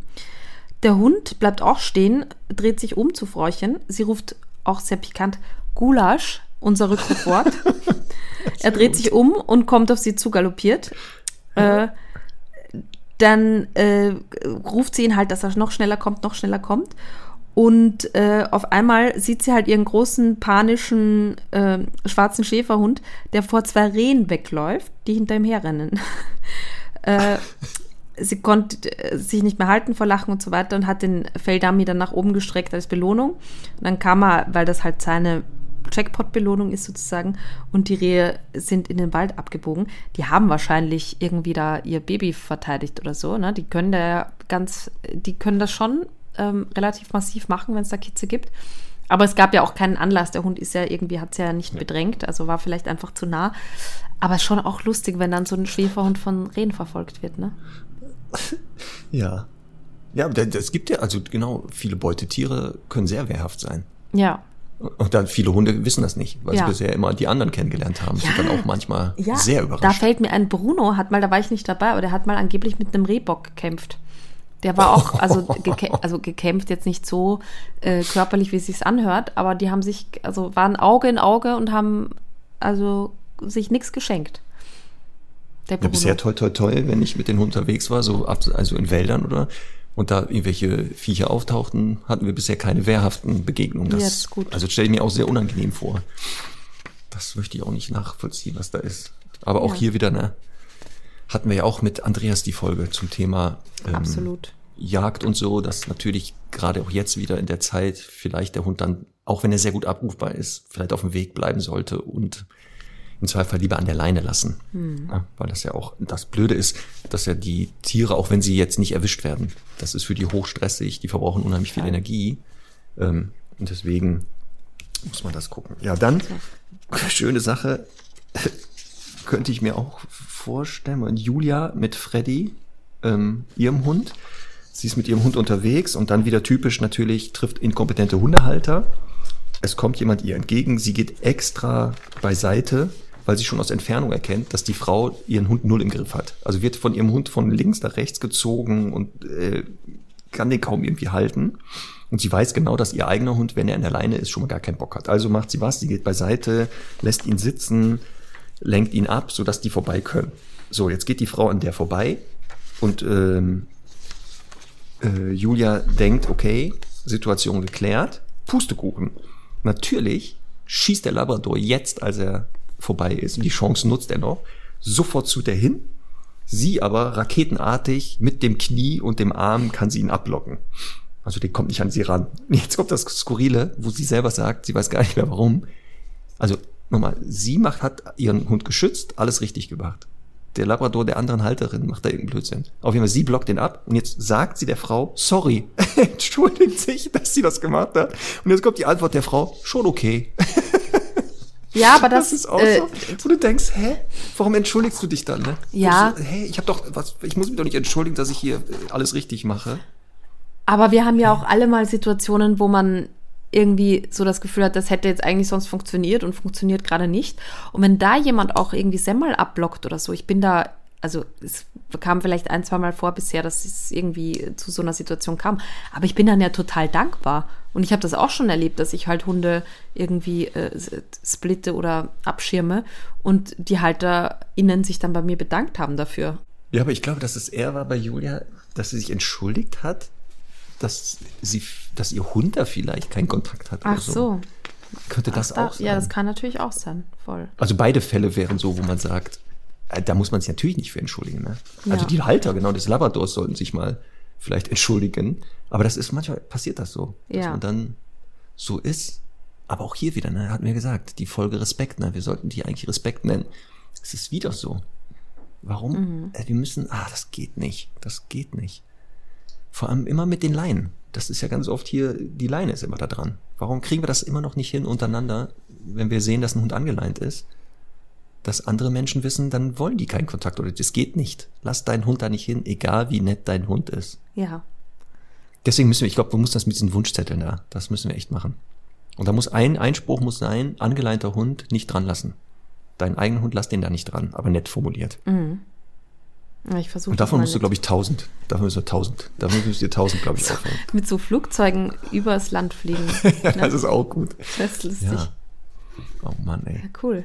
Der 0.84 0.98
Hund 0.98 1.40
bleibt 1.40 1.62
auch 1.62 1.80
stehen, 1.80 2.26
dreht 2.50 2.78
sich 2.78 2.98
um 2.98 3.14
zu 3.14 3.26
Fräuchen. 3.26 3.80
Sie 3.88 4.04
ruft 4.04 4.36
auch 4.66 4.82
sehr 4.82 4.98
pikant 4.98 5.40
Gulasch, 5.74 6.42
unser 6.60 6.90
Rückrufwort. 6.90 7.54
er 8.62 8.72
dreht 8.72 8.98
sich 8.98 9.14
um 9.14 9.32
und 9.32 9.68
kommt 9.68 9.90
auf 9.90 10.00
sie 10.00 10.18
zugaloppiert. 10.18 10.94
Äh, 11.56 11.88
dann 13.20 13.74
äh, 13.76 14.16
ruft 14.46 14.96
sie 14.96 15.06
ihn 15.06 15.16
halt, 15.16 15.32
dass 15.32 15.46
er 15.46 15.58
noch 15.58 15.72
schneller 15.72 15.96
kommt, 15.96 16.24
noch 16.24 16.34
schneller 16.34 16.60
kommt. 16.60 16.94
Und 17.54 18.16
äh, 18.16 18.46
auf 18.50 18.72
einmal 18.72 19.20
sieht 19.20 19.44
sie 19.44 19.52
halt 19.52 19.68
ihren 19.68 19.86
großen 19.86 20.40
panischen 20.40 21.36
äh, 21.52 21.80
schwarzen 22.06 22.44
Schäferhund, 22.44 23.02
der 23.34 23.44
vor 23.44 23.64
zwei 23.64 23.88
Rehen 23.88 24.30
wegläuft, 24.30 24.92
die 25.08 25.16
hinter 25.16 25.36
ihm 25.36 25.44
herrennen. 25.44 26.00
äh, 27.02 27.38
sie 28.18 28.42
konnte 28.42 28.90
äh, 28.98 29.18
sich 29.18 29.44
nicht 29.44 29.60
mehr 29.60 29.68
halten 29.68 29.96
vor 29.96 30.06
Lachen 30.06 30.32
und 30.32 30.42
so 30.42 30.52
weiter 30.52 30.76
und 30.78 30.88
hat 30.88 31.02
den 31.02 31.26
Feldami 31.42 31.84
dann 31.84 31.98
nach 31.98 32.14
oben 32.14 32.34
gestreckt 32.34 32.74
als 32.74 32.88
Belohnung. 32.88 33.32
Und 33.32 33.82
dann 33.82 34.00
kam 34.00 34.24
er, 34.24 34.48
weil 34.52 34.66
das 34.66 34.84
halt 34.84 35.02
seine 35.02 35.44
Jackpot-Belohnung 35.92 36.72
ist 36.72 36.86
sozusagen. 36.86 37.38
Und 37.74 37.90
die 37.90 37.96
Rehe 37.96 38.40
sind 38.54 38.88
in 38.88 38.98
den 38.98 39.14
Wald 39.14 39.38
abgebogen. 39.38 39.88
Die 40.16 40.26
haben 40.26 40.48
wahrscheinlich 40.48 41.18
irgendwie 41.20 41.54
da 41.54 41.80
ihr 41.80 42.00
Baby 42.00 42.32
verteidigt 42.32 43.02
oder 43.02 43.14
so. 43.14 43.38
Ne? 43.38 43.52
Die 43.52 43.66
können 43.66 43.92
da 43.92 44.32
ganz, 44.48 44.90
die 45.12 45.34
können 45.34 45.60
das 45.60 45.72
schon 45.72 46.06
ähm, 46.38 46.68
relativ 46.76 47.14
massiv 47.14 47.48
machen, 47.48 47.76
wenn 47.76 47.82
es 47.84 47.90
da 47.90 47.98
Kitze 47.98 48.28
gibt. 48.28 48.52
Aber 49.12 49.26
es 49.26 49.36
gab 49.36 49.54
ja 49.54 49.62
auch 49.62 49.76
keinen 49.76 49.98
Anlass. 49.98 50.32
Der 50.32 50.44
Hund 50.44 50.58
ist 50.58 50.74
ja 50.74 50.90
irgendwie, 50.90 51.20
hat 51.20 51.34
es 51.34 51.38
ja 51.38 51.52
nicht 51.52 51.78
bedrängt, 51.78 52.26
also 52.26 52.48
war 52.48 52.60
vielleicht 52.60 52.88
einfach 52.88 53.14
zu 53.14 53.26
nah. 53.26 53.54
Aber 54.22 54.40
schon 54.40 54.60
auch 54.60 54.84
lustig, 54.84 55.20
wenn 55.20 55.32
dann 55.32 55.46
so 55.46 55.56
ein 55.58 55.66
Schäferhund 55.66 56.18
von 56.18 56.48
Rehen 56.48 56.72
verfolgt 56.72 57.22
wird, 57.22 57.38
ne? 57.38 57.52
Ja. 59.12 59.48
Ja, 60.14 60.28
es 60.28 60.72
gibt 60.72 60.90
ja, 60.90 61.00
also 61.00 61.20
genau, 61.22 61.66
viele 61.72 61.96
Beutetiere 61.96 62.80
können 62.90 63.08
sehr 63.08 63.30
wehrhaft 63.30 63.60
sein. 63.60 63.84
Ja. 64.14 64.44
Und 64.80 65.14
dann 65.14 65.28
viele 65.28 65.54
Hunde 65.54 65.86
wissen 65.86 66.02
das 66.02 66.16
nicht, 66.16 66.40
weil 66.44 66.56
ja. 66.56 66.64
sie 66.64 66.72
bisher 66.72 66.94
immer 66.94 67.14
die 67.14 67.28
anderen 67.28 67.52
kennengelernt 67.52 68.06
haben. 68.06 68.18
Ja. 68.18 68.24
Sind 68.24 68.40
dann 68.40 68.60
auch 68.60 68.66
manchmal 68.66 69.14
ja. 69.18 69.36
sehr 69.36 69.64
überrascht. 69.64 69.84
Da 69.84 69.92
fällt 69.92 70.22
mir 70.22 70.32
ein, 70.32 70.50
Bruno 70.50 70.98
hat 70.98 71.12
mal, 71.12 71.22
da 71.22 71.30
war 71.30 71.40
ich 71.40 71.52
nicht 71.52 71.68
dabei, 71.68 71.92
aber 71.92 72.02
der 72.02 72.12
hat 72.12 72.28
mal 72.28 72.38
angeblich 72.38 72.80
mit 72.80 72.94
einem 72.94 73.06
Rehbock 73.06 73.44
gekämpft. 73.44 74.00
Der 74.64 74.78
war 74.78 74.94
auch, 74.94 75.16
also, 75.20 75.44
gekä 75.64 75.90
also 76.02 76.20
gekämpft 76.20 76.70
jetzt 76.70 76.86
nicht 76.86 77.06
so 77.06 77.40
äh, 77.82 78.04
körperlich, 78.04 78.52
wie 78.52 78.58
es 78.58 78.68
sich 78.68 78.86
anhört, 78.86 79.32
aber 79.36 79.56
die 79.56 79.72
haben 79.72 79.82
sich, 79.82 80.06
also 80.22 80.56
waren 80.56 80.76
Auge 80.76 81.08
in 81.08 81.18
Auge 81.18 81.56
und 81.56 81.72
haben 81.72 82.12
also 82.60 83.12
sich 83.42 83.72
nichts 83.72 83.92
geschenkt. 83.92 84.42
Der 85.70 85.80
ja, 85.82 85.88
bisher 85.88 86.18
toll, 86.18 86.36
toll, 86.36 86.54
toll, 86.54 86.84
wenn 86.88 87.02
ich 87.02 87.16
mit 87.16 87.28
den 87.28 87.38
Hunden 87.38 87.58
unterwegs 87.58 87.90
war, 87.90 88.04
so 88.04 88.26
ab, 88.28 88.44
also 88.54 88.76
in 88.76 88.90
Wäldern 88.90 89.26
oder 89.26 89.48
und 89.96 90.10
da 90.12 90.22
irgendwelche 90.22 90.86
Viecher 90.86 91.30
auftauchten, 91.30 91.98
hatten 92.06 92.26
wir 92.26 92.34
bisher 92.34 92.56
keine 92.56 92.86
wehrhaften 92.86 93.44
Begegnungen. 93.44 93.90
Das, 93.90 94.00
ja, 94.00 94.06
das 94.06 94.18
ist 94.18 94.30
gut. 94.30 94.54
Also 94.54 94.68
stelle 94.70 94.86
ich 94.86 94.92
mir 94.92 95.04
auch 95.04 95.10
sehr 95.10 95.28
unangenehm 95.28 95.72
vor. 95.72 96.02
Das 97.10 97.36
möchte 97.36 97.58
ich 97.58 97.64
auch 97.64 97.72
nicht 97.72 97.92
nachvollziehen, 97.92 98.56
was 98.58 98.72
da 98.72 98.80
ist. 98.80 99.12
Aber 99.42 99.62
auch 99.62 99.74
ja. 99.74 99.80
hier 99.80 99.94
wieder, 99.94 100.12
ne, 100.12 100.34
hatten 101.32 101.50
wir 101.50 101.58
ja 101.58 101.64
auch 101.64 101.82
mit 101.82 102.04
Andreas 102.04 102.44
die 102.44 102.52
Folge 102.52 102.90
zum 102.90 103.10
Thema 103.10 103.60
ähm, 103.88 103.96
Absolut. 103.96 104.54
Jagd 104.78 105.24
und 105.24 105.36
so, 105.36 105.62
dass 105.62 105.88
natürlich 105.88 106.34
gerade 106.52 106.82
auch 106.82 106.92
jetzt 106.92 107.18
wieder 107.18 107.38
in 107.38 107.46
der 107.46 107.60
Zeit 107.60 107.98
vielleicht 107.98 108.56
der 108.56 108.66
Hund 108.66 108.82
dann, 108.82 109.06
auch 109.26 109.44
wenn 109.44 109.52
er 109.52 109.60
sehr 109.60 109.72
gut 109.72 109.86
abrufbar 109.86 110.36
ist, 110.36 110.66
vielleicht 110.70 110.92
auf 110.92 111.02
dem 111.02 111.14
Weg 111.14 111.34
bleiben 111.34 111.62
sollte 111.62 112.02
und 112.02 112.46
im 113.22 113.28
Zweifel 113.28 113.60
lieber 113.60 113.78
an 113.78 113.86
der 113.86 113.94
Leine 113.94 114.20
lassen. 114.20 114.60
Hm. 114.72 115.08
Ja, 115.10 115.28
weil 115.38 115.48
das 115.48 115.64
ja 115.64 115.74
auch 115.74 115.94
das 116.00 116.26
Blöde 116.26 116.56
ist, 116.56 116.76
dass 117.10 117.28
ja 117.28 117.36
die 117.36 117.70
Tiere, 117.84 118.16
auch 118.16 118.32
wenn 118.32 118.42
sie 118.42 118.58
jetzt 118.58 118.80
nicht 118.80 118.94
erwischt 118.94 119.24
werden, 119.24 119.54
das 119.78 119.94
ist 119.94 120.04
für 120.04 120.16
die 120.16 120.26
hochstressig, 120.26 121.00
die 121.00 121.08
verbrauchen 121.08 121.44
unheimlich 121.44 121.72
viel 121.72 121.84
ja. 121.84 121.90
Energie. 121.90 122.40
Ähm, 122.98 123.32
und 123.60 123.70
deswegen 123.70 124.26
muss 125.04 125.24
man 125.24 125.34
das 125.34 125.52
gucken. 125.52 125.76
Ja, 125.82 125.96
dann, 125.96 126.24
schöne 127.10 127.40
Sache, 127.40 127.86
könnte 129.26 129.52
ich 129.52 129.62
mir 129.62 129.78
auch 129.78 130.02
vorstellen. 130.42 131.04
Und 131.04 131.18
Julia 131.18 131.72
mit 131.76 131.96
Freddy, 131.96 132.54
ähm, 133.04 133.46
ihrem 133.56 133.86
Hund. 133.86 134.14
Sie 134.74 134.88
ist 134.88 134.98
mit 134.98 135.08
ihrem 135.08 135.24
Hund 135.24 135.36
unterwegs 135.36 135.96
und 135.96 136.10
dann 136.10 136.26
wieder 136.26 136.44
typisch 136.44 136.82
natürlich 136.82 137.34
trifft 137.34 137.60
inkompetente 137.60 138.20
Hundehalter. 138.20 138.88
Es 139.62 139.76
kommt 139.76 139.98
jemand 139.98 140.24
ihr 140.24 140.36
entgegen, 140.36 140.80
sie 140.80 140.94
geht 140.94 141.22
extra 141.22 141.94
beiseite, 142.22 142.90
weil 143.26 143.38
sie 143.38 143.44
schon 143.44 143.60
aus 143.60 143.70
Entfernung 143.70 144.12
erkennt, 144.12 144.54
dass 144.54 144.64
die 144.64 144.74
Frau 144.74 145.20
ihren 145.28 145.50
Hund 145.50 145.66
null 145.66 145.82
im 145.82 145.90
Griff 145.90 146.16
hat. 146.16 146.36
Also 146.44 146.64
wird 146.64 146.76
von 146.76 146.96
ihrem 146.96 147.12
Hund 147.12 147.30
von 147.30 147.52
links 147.52 147.84
nach 147.84 147.98
rechts 147.98 148.20
gezogen 148.20 148.94
und 148.94 149.24
äh, 149.26 149.64
kann 150.32 150.50
den 150.50 150.62
kaum 150.62 150.84
irgendwie 150.84 151.10
halten. 151.10 151.60
Und 152.10 152.20
sie 152.20 152.32
weiß 152.32 152.54
genau, 152.54 152.76
dass 152.76 152.94
ihr 152.94 153.08
eigener 153.08 153.36
Hund, 153.36 153.56
wenn 153.56 153.68
er 153.68 153.76
in 153.76 153.82
der 153.82 153.92
Leine 153.92 154.18
ist, 154.18 154.32
schon 154.32 154.42
mal 154.42 154.48
gar 154.48 154.60
keinen 154.60 154.78
Bock 154.78 154.96
hat. 154.96 155.10
Also 155.10 155.30
macht 155.30 155.52
sie 155.52 155.62
was, 155.62 155.80
sie 155.80 155.88
geht 155.88 156.04
beiseite, 156.04 156.68
lässt 157.02 157.26
ihn 157.28 157.38
sitzen, 157.38 158.00
lenkt 158.62 158.94
ihn 158.94 159.08
ab, 159.08 159.32
sodass 159.32 159.62
die 159.62 159.70
vorbei 159.70 160.02
können. 160.02 160.32
So, 160.70 160.90
jetzt 160.90 161.06
geht 161.06 161.20
die 161.20 161.28
Frau 161.28 161.50
an 161.50 161.60
der 161.60 161.74
vorbei 161.74 162.18
Und 162.80 163.02
ähm, 163.04 163.68
äh, 165.04 165.32
Julia 165.32 165.80
denkt, 165.80 166.30
okay, 166.30 166.74
Situation 167.06 167.62
geklärt, 167.62 168.22
Pustekuchen. 168.46 169.12
Natürlich 169.64 170.38
schießt 170.66 171.06
der 171.06 171.12
Labrador 171.12 171.58
jetzt, 171.58 172.02
als 172.02 172.18
er 172.18 172.48
vorbei 172.80 173.14
ist, 173.14 173.38
und 173.38 173.44
die 173.44 173.50
Chance 173.50 173.88
nutzt 173.88 174.12
er 174.12 174.18
noch, 174.18 174.42
sofort 174.80 175.28
zu 175.28 175.42
der 175.42 175.56
hin. 175.56 175.82
Sie 176.46 176.82
aber 176.82 177.18
raketenartig 177.18 178.18
mit 178.20 178.44
dem 178.44 178.58
Knie 178.58 179.00
und 179.00 179.20
dem 179.20 179.32
Arm 179.32 179.72
kann 179.72 179.90
sie 179.90 180.00
ihn 180.00 180.10
ablocken. 180.10 180.58
Also 181.24 181.40
der 181.40 181.52
kommt 181.52 181.70
nicht 181.70 181.82
an 181.82 181.92
sie 181.92 182.02
ran. 182.02 182.28
Jetzt 182.50 182.78
kommt 182.78 182.92
das 182.92 183.02
Skurrile, 183.02 183.76
wo 183.78 183.90
sie 183.90 184.04
selber 184.04 184.32
sagt, 184.32 184.66
sie 184.66 184.74
weiß 184.74 184.90
gar 184.90 185.02
nicht 185.02 185.16
mehr 185.16 185.30
warum. 185.30 185.68
Also 186.40 186.58
nochmal, 186.92 187.18
sie 187.22 187.58
macht, 187.58 187.82
hat 187.82 188.04
ihren 188.18 188.50
Hund 188.50 188.66
geschützt, 188.66 189.14
alles 189.18 189.42
richtig 189.42 189.70
gemacht. 189.70 190.08
Der 190.58 190.66
Labrador 190.66 191.06
der 191.06 191.18
anderen 191.18 191.44
Halterin 191.44 191.88
macht 191.88 192.04
da 192.04 192.10
irgendeinen 192.10 192.32
Blödsinn. 192.32 192.66
Auf 192.82 192.94
jeden 192.94 193.06
Fall, 193.06 193.12
sie 193.12 193.24
blockt 193.24 193.48
den 193.48 193.58
ab 193.58 193.84
und 193.86 193.96
jetzt 193.96 194.22
sagt 194.22 194.58
sie 194.58 194.66
der 194.66 194.76
Frau, 194.76 195.14
sorry, 195.16 195.66
entschuldigt 195.96 196.80
sich, 196.80 197.12
dass 197.12 197.34
sie 197.34 197.42
das 197.42 197.62
gemacht 197.62 197.96
hat. 197.96 198.14
Und 198.44 198.52
jetzt 198.52 198.62
kommt 198.62 198.78
die 198.78 198.86
Antwort 198.86 199.14
der 199.14 199.24
Frau, 199.24 199.58
schon 199.64 199.86
okay. 199.86 200.34
Ja, 201.74 201.96
aber 201.96 202.10
das, 202.10 202.32
Das 202.32 202.40
ist 202.40 202.50
auch 202.50 202.60
äh, 202.60 202.80
so, 202.80 202.90
wo 203.24 203.30
du 203.30 203.38
denkst, 203.38 203.72
hä, 203.76 203.96
warum 204.38 204.56
entschuldigst 204.56 205.02
du 205.02 205.08
dich 205.08 205.24
dann, 205.24 205.42
ne? 205.42 205.58
Ja. 205.72 206.14
So, 206.18 206.24
hä, 206.24 206.44
ich 206.44 206.58
habe 206.58 206.66
doch, 206.66 206.84
was, 206.94 207.16
ich 207.22 207.38
muss 207.38 207.48
mich 207.48 207.56
doch 207.56 207.64
nicht 207.64 207.76
entschuldigen, 207.76 208.16
dass 208.16 208.30
ich 208.30 208.38
hier 208.38 208.58
äh, 208.58 208.92
alles 208.92 209.14
richtig 209.14 209.46
mache. 209.46 209.80
Aber 210.66 210.92
wir 210.92 211.06
haben 211.06 211.20
ja 211.20 211.32
auch 211.32 211.44
alle 211.44 211.68
mal 211.68 211.86
Situationen, 211.86 212.60
wo 212.60 212.68
man 212.68 213.08
irgendwie 213.52 214.08
so 214.10 214.24
das 214.24 214.42
Gefühl 214.42 214.64
hat, 214.64 214.76
das 214.76 214.90
hätte 214.90 215.08
jetzt 215.08 215.24
eigentlich 215.24 215.50
sonst 215.50 215.68
funktioniert 215.68 216.24
und 216.24 216.34
funktioniert 216.34 216.84
gerade 216.84 217.08
nicht. 217.08 217.40
Und 217.74 217.82
wenn 217.82 218.00
da 218.00 218.16
jemand 218.16 218.56
auch 218.56 218.74
irgendwie 218.74 218.98
Semmel 218.98 219.36
abblockt 219.36 219.86
oder 219.86 220.00
so, 220.00 220.14
ich 220.14 220.26
bin 220.26 220.40
da, 220.40 220.70
also 221.02 221.26
es 221.42 221.66
kam 222.00 222.22
vielleicht 222.22 222.50
ein, 222.50 222.64
zwei 222.64 222.78
Mal 222.78 222.94
vor 222.94 223.12
bisher, 223.12 223.44
dass 223.44 223.66
es 223.66 223.92
irgendwie 223.92 224.56
zu 224.56 224.72
so 224.72 224.82
einer 224.82 224.94
Situation 224.94 225.38
kam. 225.38 225.60
Aber 225.92 226.06
ich 226.06 226.16
bin 226.16 226.28
dann 226.28 226.40
ja 226.40 226.50
total 226.50 226.88
dankbar. 226.88 227.50
Und 227.74 227.84
ich 227.84 227.92
habe 227.92 228.02
das 228.02 228.14
auch 228.14 228.30
schon 228.30 228.50
erlebt, 228.50 228.80
dass 228.80 228.94
ich 228.94 229.08
halt 229.08 229.26
Hunde 229.26 229.64
irgendwie 229.94 230.48
äh, 230.48 230.78
splitte 231.26 231.74
oder 231.74 232.10
abschirme 232.26 232.84
und 233.24 233.56
die 233.58 233.80
HalterInnen 233.80 234.84
sich 234.84 235.00
dann 235.00 235.14
bei 235.14 235.22
mir 235.22 235.38
bedankt 235.38 235.80
haben 235.80 235.96
dafür. 235.96 236.38
Ja, 236.72 236.82
aber 236.82 236.92
ich 236.92 237.02
glaube, 237.02 237.20
dass 237.20 237.36
es 237.36 237.50
eher 237.50 237.74
war 237.74 237.86
bei 237.86 237.96
Julia, 237.96 238.42
dass 238.74 238.90
sie 238.90 239.00
sich 239.00 239.12
entschuldigt 239.12 239.84
hat, 239.84 240.10
dass 240.84 241.18
sie, 241.42 241.62
dass 241.96 242.12
ihr 242.12 242.34
Hund 242.34 242.58
da 242.58 242.66
vielleicht 242.66 243.12
keinen 243.12 243.28
Kontakt 243.28 243.72
hat. 243.72 243.82
Ach 243.84 243.94
oder 243.94 244.02
so. 244.02 244.42
Könnte 245.10 245.32
das 245.32 245.50
Da, 245.50 245.68
auch 245.68 245.74
sein? 245.74 245.88
ja, 245.88 245.96
das 245.96 246.10
kann 246.10 246.26
natürlich 246.26 246.60
auch 246.60 246.72
sein. 246.74 247.04
Voll. 247.24 247.48
Also 247.58 247.76
beide 247.76 248.02
Fälle 248.02 248.36
wären 248.36 248.58
so, 248.60 248.78
wo 248.78 248.84
man 248.84 248.98
sagt, 248.98 249.40
äh, 249.90 250.02
da 250.02 250.14
muss 250.16 250.32
man 250.32 250.42
sich 250.42 250.50
natürlich 250.50 250.78
nicht 250.78 250.92
für 250.92 251.00
entschuldigen. 251.00 251.44
Ne? 251.44 251.58
Also 251.90 252.04
Ja. 252.04 252.08
die 252.10 252.22
Halter 252.22 252.54
genau 252.54 252.72
des 252.74 252.88
Labradors 252.88 253.34
sollten 253.34 253.56
sich 253.56 253.74
mal 253.74 254.02
vielleicht 254.38 254.68
entschuldigen. 254.68 255.42
Aber 255.70 255.84
das 255.86 255.96
ist 255.98 256.12
manchmal 256.12 256.38
passiert 256.42 256.80
das 256.80 256.92
so, 256.92 257.16
dass 257.30 257.46
Ja. 257.46 257.52
man 257.52 257.60
dann 257.62 257.96
so 258.58 258.80
ist. 258.80 259.22
Aber 259.70 259.86
auch 259.86 259.96
hier 259.96 260.16
wieder, 260.16 260.30
ne, 260.30 260.50
hatten 260.50 260.66
wir 260.66 260.74
gesagt, 260.74 261.20
die 261.20 261.26
Folge 261.26 261.62
Respekt, 261.62 262.00
ne? 262.02 262.14
Wir 262.14 262.22
sollten 262.22 262.50
die 262.50 262.66
eigentlich 262.66 262.88
Respekt 262.90 263.24
nennen. 263.24 263.46
Es 264.04 264.14
ist 264.14 264.32
wieder 264.32 264.52
so. 264.52 264.82
Warum? 265.62 265.92
Mhm. 265.94 266.30
Äh, 266.34 266.48
wir 266.48 266.56
müssen, 266.56 266.92
ah, 266.92 267.08
das 267.10 267.32
geht 267.32 267.56
nicht. 267.56 267.90
Das 268.02 268.28
geht 268.28 268.56
nicht. 268.56 268.84
Vor 269.72 269.90
allem 269.90 270.08
immer 270.08 270.26
mit 270.26 270.44
den 270.44 270.54
Leinen. 270.54 270.92
Das 271.12 271.30
ist 271.30 271.42
ja 271.42 271.48
ganz 271.48 271.68
oft 271.68 271.88
hier, 271.88 272.14
die 272.14 272.48
Leine 272.48 272.72
ist 272.72 272.84
immer 272.84 272.98
da 272.98 273.08
dran. 273.08 273.38
Warum 273.58 273.82
kriegen 273.82 274.04
wir 274.04 274.08
das 274.08 274.24
immer 274.24 274.42
noch 274.42 274.56
nicht 274.56 274.70
hin 274.70 274.86
untereinander, 274.86 275.50
wenn 275.86 276.10
wir 276.10 276.22
sehen, 276.22 276.42
dass 276.42 276.56
ein 276.56 276.62
Hund 276.62 276.74
angeleint 276.74 277.20
ist? 277.20 277.46
Dass 278.44 278.66
andere 278.66 278.90
Menschen 278.90 279.24
wissen, 279.24 279.50
dann 279.50 279.78
wollen 279.78 279.98
die 279.98 280.06
keinen 280.06 280.26
Kontakt 280.26 280.60
oder 280.60 280.72
das 280.72 280.94
geht 280.94 281.16
nicht. 281.16 281.48
Lass 281.62 281.84
deinen 281.84 282.06
Hund 282.06 282.22
da 282.22 282.30
nicht 282.30 282.46
hin, 282.46 282.66
egal 282.66 283.10
wie 283.10 283.22
nett 283.22 283.48
dein 283.48 283.68
Hund 283.68 283.90
ist. 283.90 284.20
Ja. 284.36 284.64
Deswegen 285.66 285.90
müssen 285.90 286.02
wir, 286.02 286.08
ich 286.08 286.16
glaube, 286.16 286.34
wir 286.34 286.40
müssen 286.40 286.54
das 286.54 286.66
mit 286.66 286.76
diesen 286.76 286.94
Wunschzetteln 286.94 287.40
da, 287.40 287.64
das 287.70 287.90
müssen 287.90 288.10
wir 288.10 288.16
echt 288.16 288.32
machen. 288.32 288.56
Und 289.18 289.28
da 289.28 289.34
muss 289.34 289.48
ein 289.48 289.78
Einspruch 289.78 290.22
muss 290.22 290.40
sein, 290.40 290.76
angeleinter 290.80 291.36
Hund 291.36 291.66
nicht 291.72 291.88
dran 291.88 292.06
lassen. 292.06 292.34
Deinen 292.98 293.18
eigenen 293.18 293.44
Hund 293.44 293.54
lass 293.54 293.70
den 293.70 293.82
da 293.82 293.90
nicht 293.90 294.06
dran, 294.06 294.30
aber 294.34 294.50
nett 294.50 294.70
formuliert. 294.70 295.20
Ja, 295.26 295.58
Ich 296.78 296.90
versuche 296.90 297.12
Und 297.12 297.20
davon 297.20 297.40
musst 297.42 297.56
du, 297.56 297.60
glaube 297.60 297.74
ich, 297.74 297.82
tausend. 297.82 298.28
Davon 298.48 298.66
müssen 298.66 298.78
wir 298.78 298.86
tausend. 298.86 299.32
Davon 299.40 299.66
müsst 299.66 299.82
ihr 299.82 299.90
tausend, 299.90 300.22
glaube 300.22 300.38
ich, 300.38 300.52
aufhören. 300.52 300.76
mit 300.94 301.08
so 301.08 301.18
Flugzeugen 301.18 301.94
übers 302.12 302.52
Land 302.52 302.74
fliegen. 302.74 303.08
Ja, 303.44 303.52
Ne? 303.56 303.58
das 303.62 303.74
ist 303.74 303.86
auch 303.86 304.04
gut. 304.04 304.36
Das 304.60 304.72
ist 304.74 304.84
lustig. 304.84 305.12
Ja. 305.12 305.28
Oh 306.24 306.34
Mann, 306.44 306.64
ey. 306.68 306.76
Ja, 306.84 306.90
cool. 307.02 307.24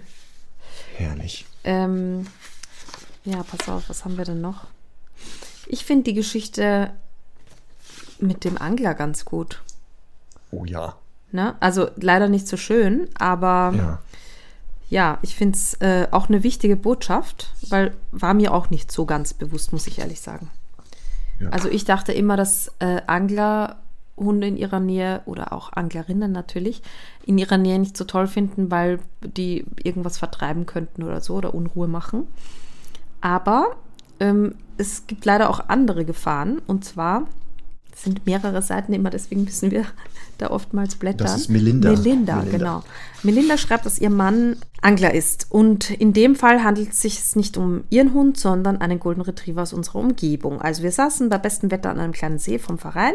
Herrlich. 0.97 1.45
Ähm, 1.65 2.27
ja, 3.25 3.43
pass 3.43 3.69
auf, 3.69 3.89
was 3.91 4.05
haben 4.05 4.17
wir 4.17 4.25
denn 4.25 4.41
noch? 4.41 4.65
Ich 5.67 5.85
finde 5.85 6.05
die 6.05 6.15
Geschichte 6.15 6.91
mit 8.19 8.45
dem 8.45 8.57
Angler 8.57 8.95
ganz 8.95 9.25
gut. 9.27 9.61
Oh 10.51 10.65
ja. 10.65 10.97
Ne? 11.33 11.57
Also 11.61 11.91
leider 11.97 12.29
nicht 12.29 12.49
so 12.49 12.57
schön, 12.57 13.09
aber 13.19 13.75
ja, 13.77 13.99
Ja. 14.89 15.19
ich 15.23 15.35
finde 15.35 15.57
es 15.57 15.75
äh, 15.75 16.07
auch 16.11 16.29
eine 16.29 16.43
wichtige 16.43 16.77
Botschaft, 16.77 17.53
weil 17.69 17.95
war 18.13 18.35
mir 18.35 18.55
auch 18.55 18.71
nicht 18.71 18.93
so 18.93 19.05
ganz 19.05 19.35
bewusst, 19.35 19.73
muss 19.73 19.87
ich 19.87 19.99
ehrlich 19.99 20.21
sagen. 20.21 20.51
ja. 21.41 21.51
Also 21.51 21.69
ich 21.69 21.85
dachte 21.85 22.13
immer, 22.13 22.37
dass 22.37 22.73
äh, 22.79 23.01
Anglerhunde 23.07 24.47
in 24.47 24.57
ihrer 24.57 24.81
Nähe 24.81 25.23
oder 25.27 25.53
auch 25.53 25.73
Anglerinnen 25.73 26.31
natürlich 26.31 26.83
in 27.25 27.39
ihrer 27.39 27.59
Nähe 27.59 27.79
nicht 27.79 27.97
so 27.97 28.05
toll 28.05 28.27
finden, 28.27 28.71
weil 28.71 29.01
die 29.23 29.65
irgendwas 29.83 30.19
vertreiben 30.19 30.67
könnten 30.67 31.03
oder 31.03 31.21
so 31.21 31.35
oder 31.35 31.55
Unruhe 31.55 31.89
machen. 31.89 32.29
Aber 33.21 33.77
ähm, 34.21 34.55
es 34.79 35.07
gibt 35.07 35.25
leider 35.25 35.51
auch 35.51 35.69
andere 35.69 36.05
Gefahren 36.05 36.61
und 36.67 36.85
zwar 36.85 37.27
sind 37.97 38.27
mehrere 38.27 38.61
Seiten 38.61 38.93
immer, 38.93 39.11
deswegen 39.11 39.45
müssen 39.45 39.71
wir 39.71 39.87
da 40.39 40.51
oftmals 40.51 40.97
blättern. 40.97 41.27
Das 41.27 41.37
ist 41.37 41.49
Melinda. 41.49 41.91
Melinda, 41.91 42.37
Melinda. 42.37 42.59
genau. 42.59 42.83
Melinda 43.23 43.57
schreibt, 43.57 43.87
dass 43.87 43.99
ihr 43.99 44.11
Mann 44.11 44.57
Angler 44.83 45.15
ist. 45.15 45.47
Und 45.49 45.91
in 45.91 46.13
dem 46.13 46.37
Fall 46.37 46.63
handelt 46.63 46.93
es 46.93 47.01
sich 47.01 47.35
nicht 47.37 47.57
um 47.57 47.85
ihren 47.89 48.13
Hund, 48.13 48.39
sondern 48.39 48.81
einen 48.83 49.01
Golden 49.01 49.23
Retriever 49.23 49.63
aus 49.63 49.73
unserer 49.73 50.01
Umgebung. 50.01 50.61
Also 50.61 50.83
wir 50.83 50.93
saßen 50.93 51.31
bei 51.31 51.39
bestem 51.39 51.71
Wetter 51.71 51.91
an 51.91 51.99
einem 51.99 52.13
kleinen 52.13 52.39
See 52.39 52.59
vom 52.59 52.79
Verein 52.79 53.15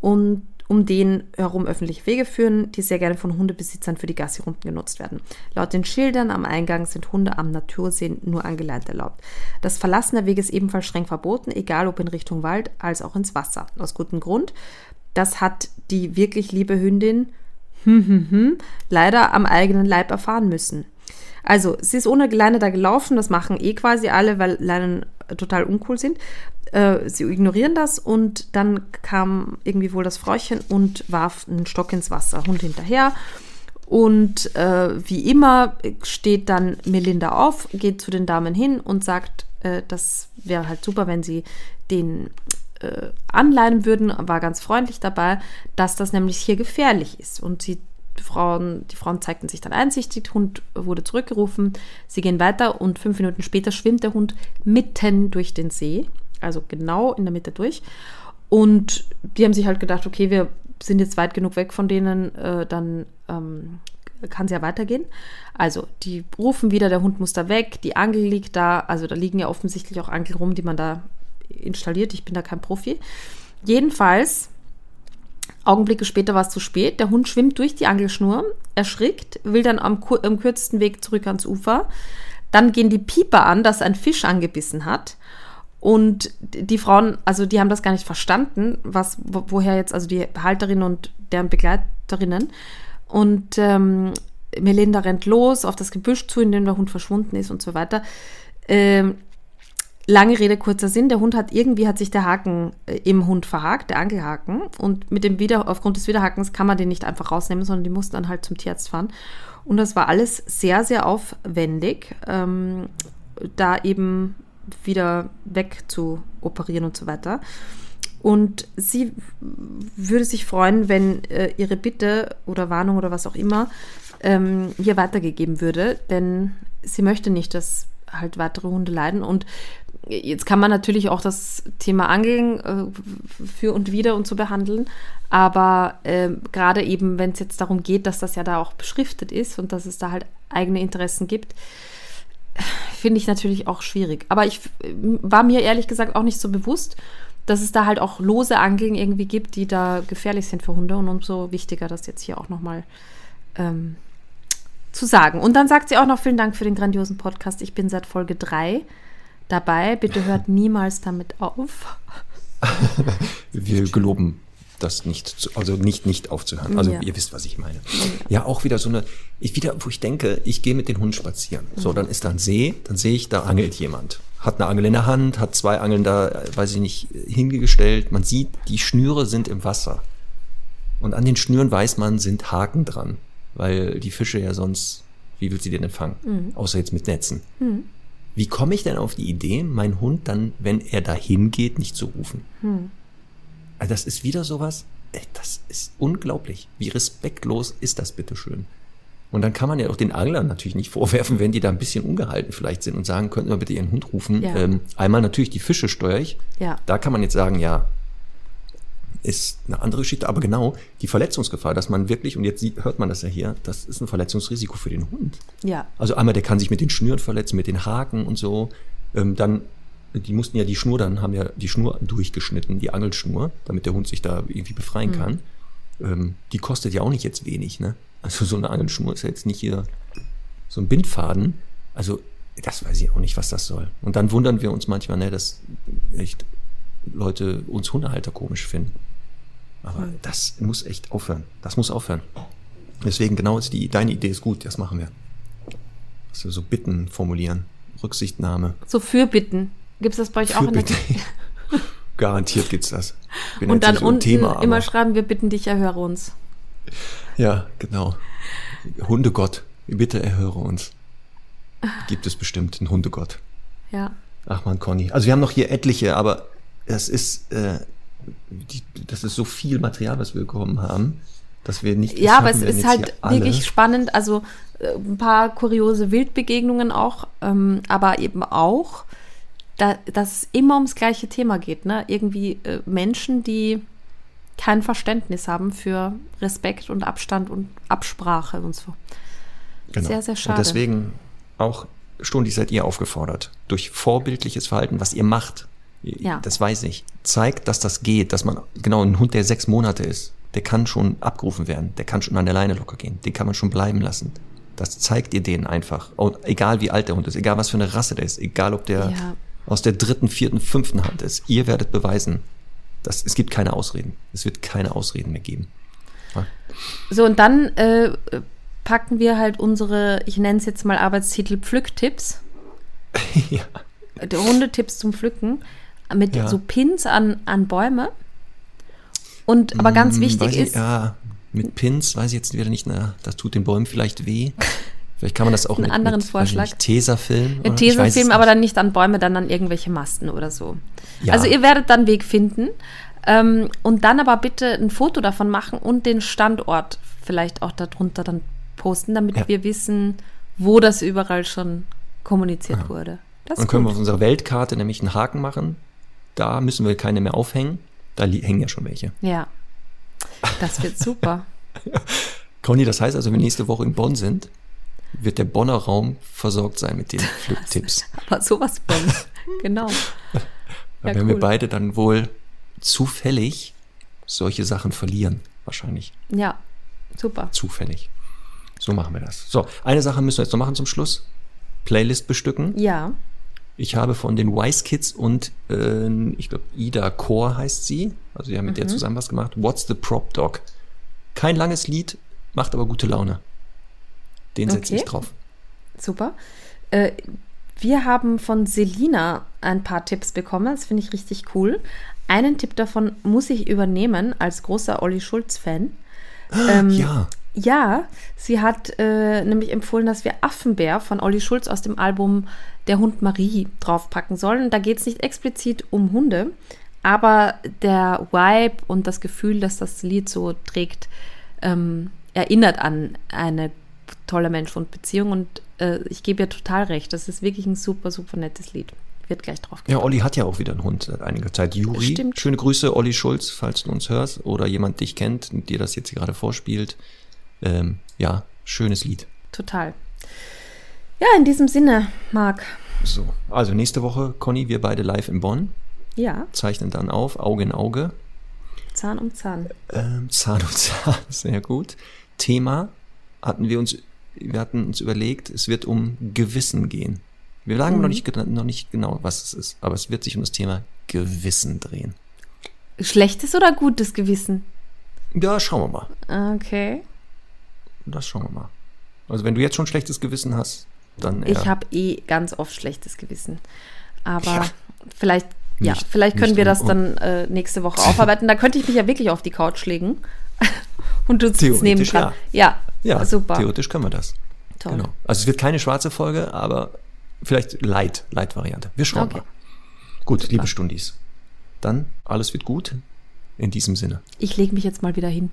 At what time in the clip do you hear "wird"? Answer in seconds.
314.44-314.62, 360.82-360.98, 365.12-365.38, 429.28-429.42, 455.68-455.84, 460.10-460.22, 485.46-485.58, 492.52-492.64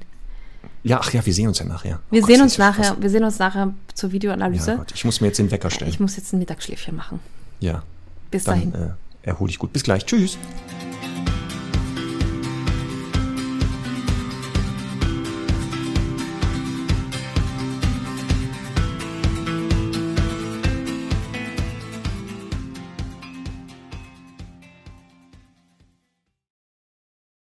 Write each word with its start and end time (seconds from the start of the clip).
Ja, 0.83 0.99
ach 1.01 1.13
ja, 1.13 1.23
wir 1.25 1.33
sehen 1.33 1.47
uns 1.47 1.59
ja 1.59 1.65
nachher. 1.65 1.99
Wir 2.09 2.23
Oh 2.23 2.25
sehen 2.25 2.35
Gott, 2.37 2.43
uns 2.43 2.57
ja 2.57 2.69
nachher, 2.69 2.97
wir 2.99 3.09
sehen 3.09 3.23
uns 3.23 3.37
nachher 3.39 3.73
zur 3.93 4.09
Ja, 4.09 4.13
Videoanalyse. 4.13 4.77
Gott, 4.77 4.91
ich 4.93 5.05
muss 5.05 5.21
mir 5.21 5.27
jetzt 5.27 5.37
den 5.39 5.51
Wecker 5.51 5.69
stellen. 5.69 5.89
ich 5.91 5.99
muss 5.99 6.15
jetzt 6.17 6.33
ein 6.33 6.39
Mittagsschläfchen 6.39 6.95
machen. 6.95 7.19
ja, 7.59 7.83
Bis 8.31 8.45
dann 8.45 8.71
dahin. 8.71 8.89
äh, 8.89 9.27
erhole 9.29 9.49
ich 9.51 9.59
gut. 9.59 9.73
Bis 9.73 9.83
gleich. 9.83 10.05
Tschüss. 10.05 10.37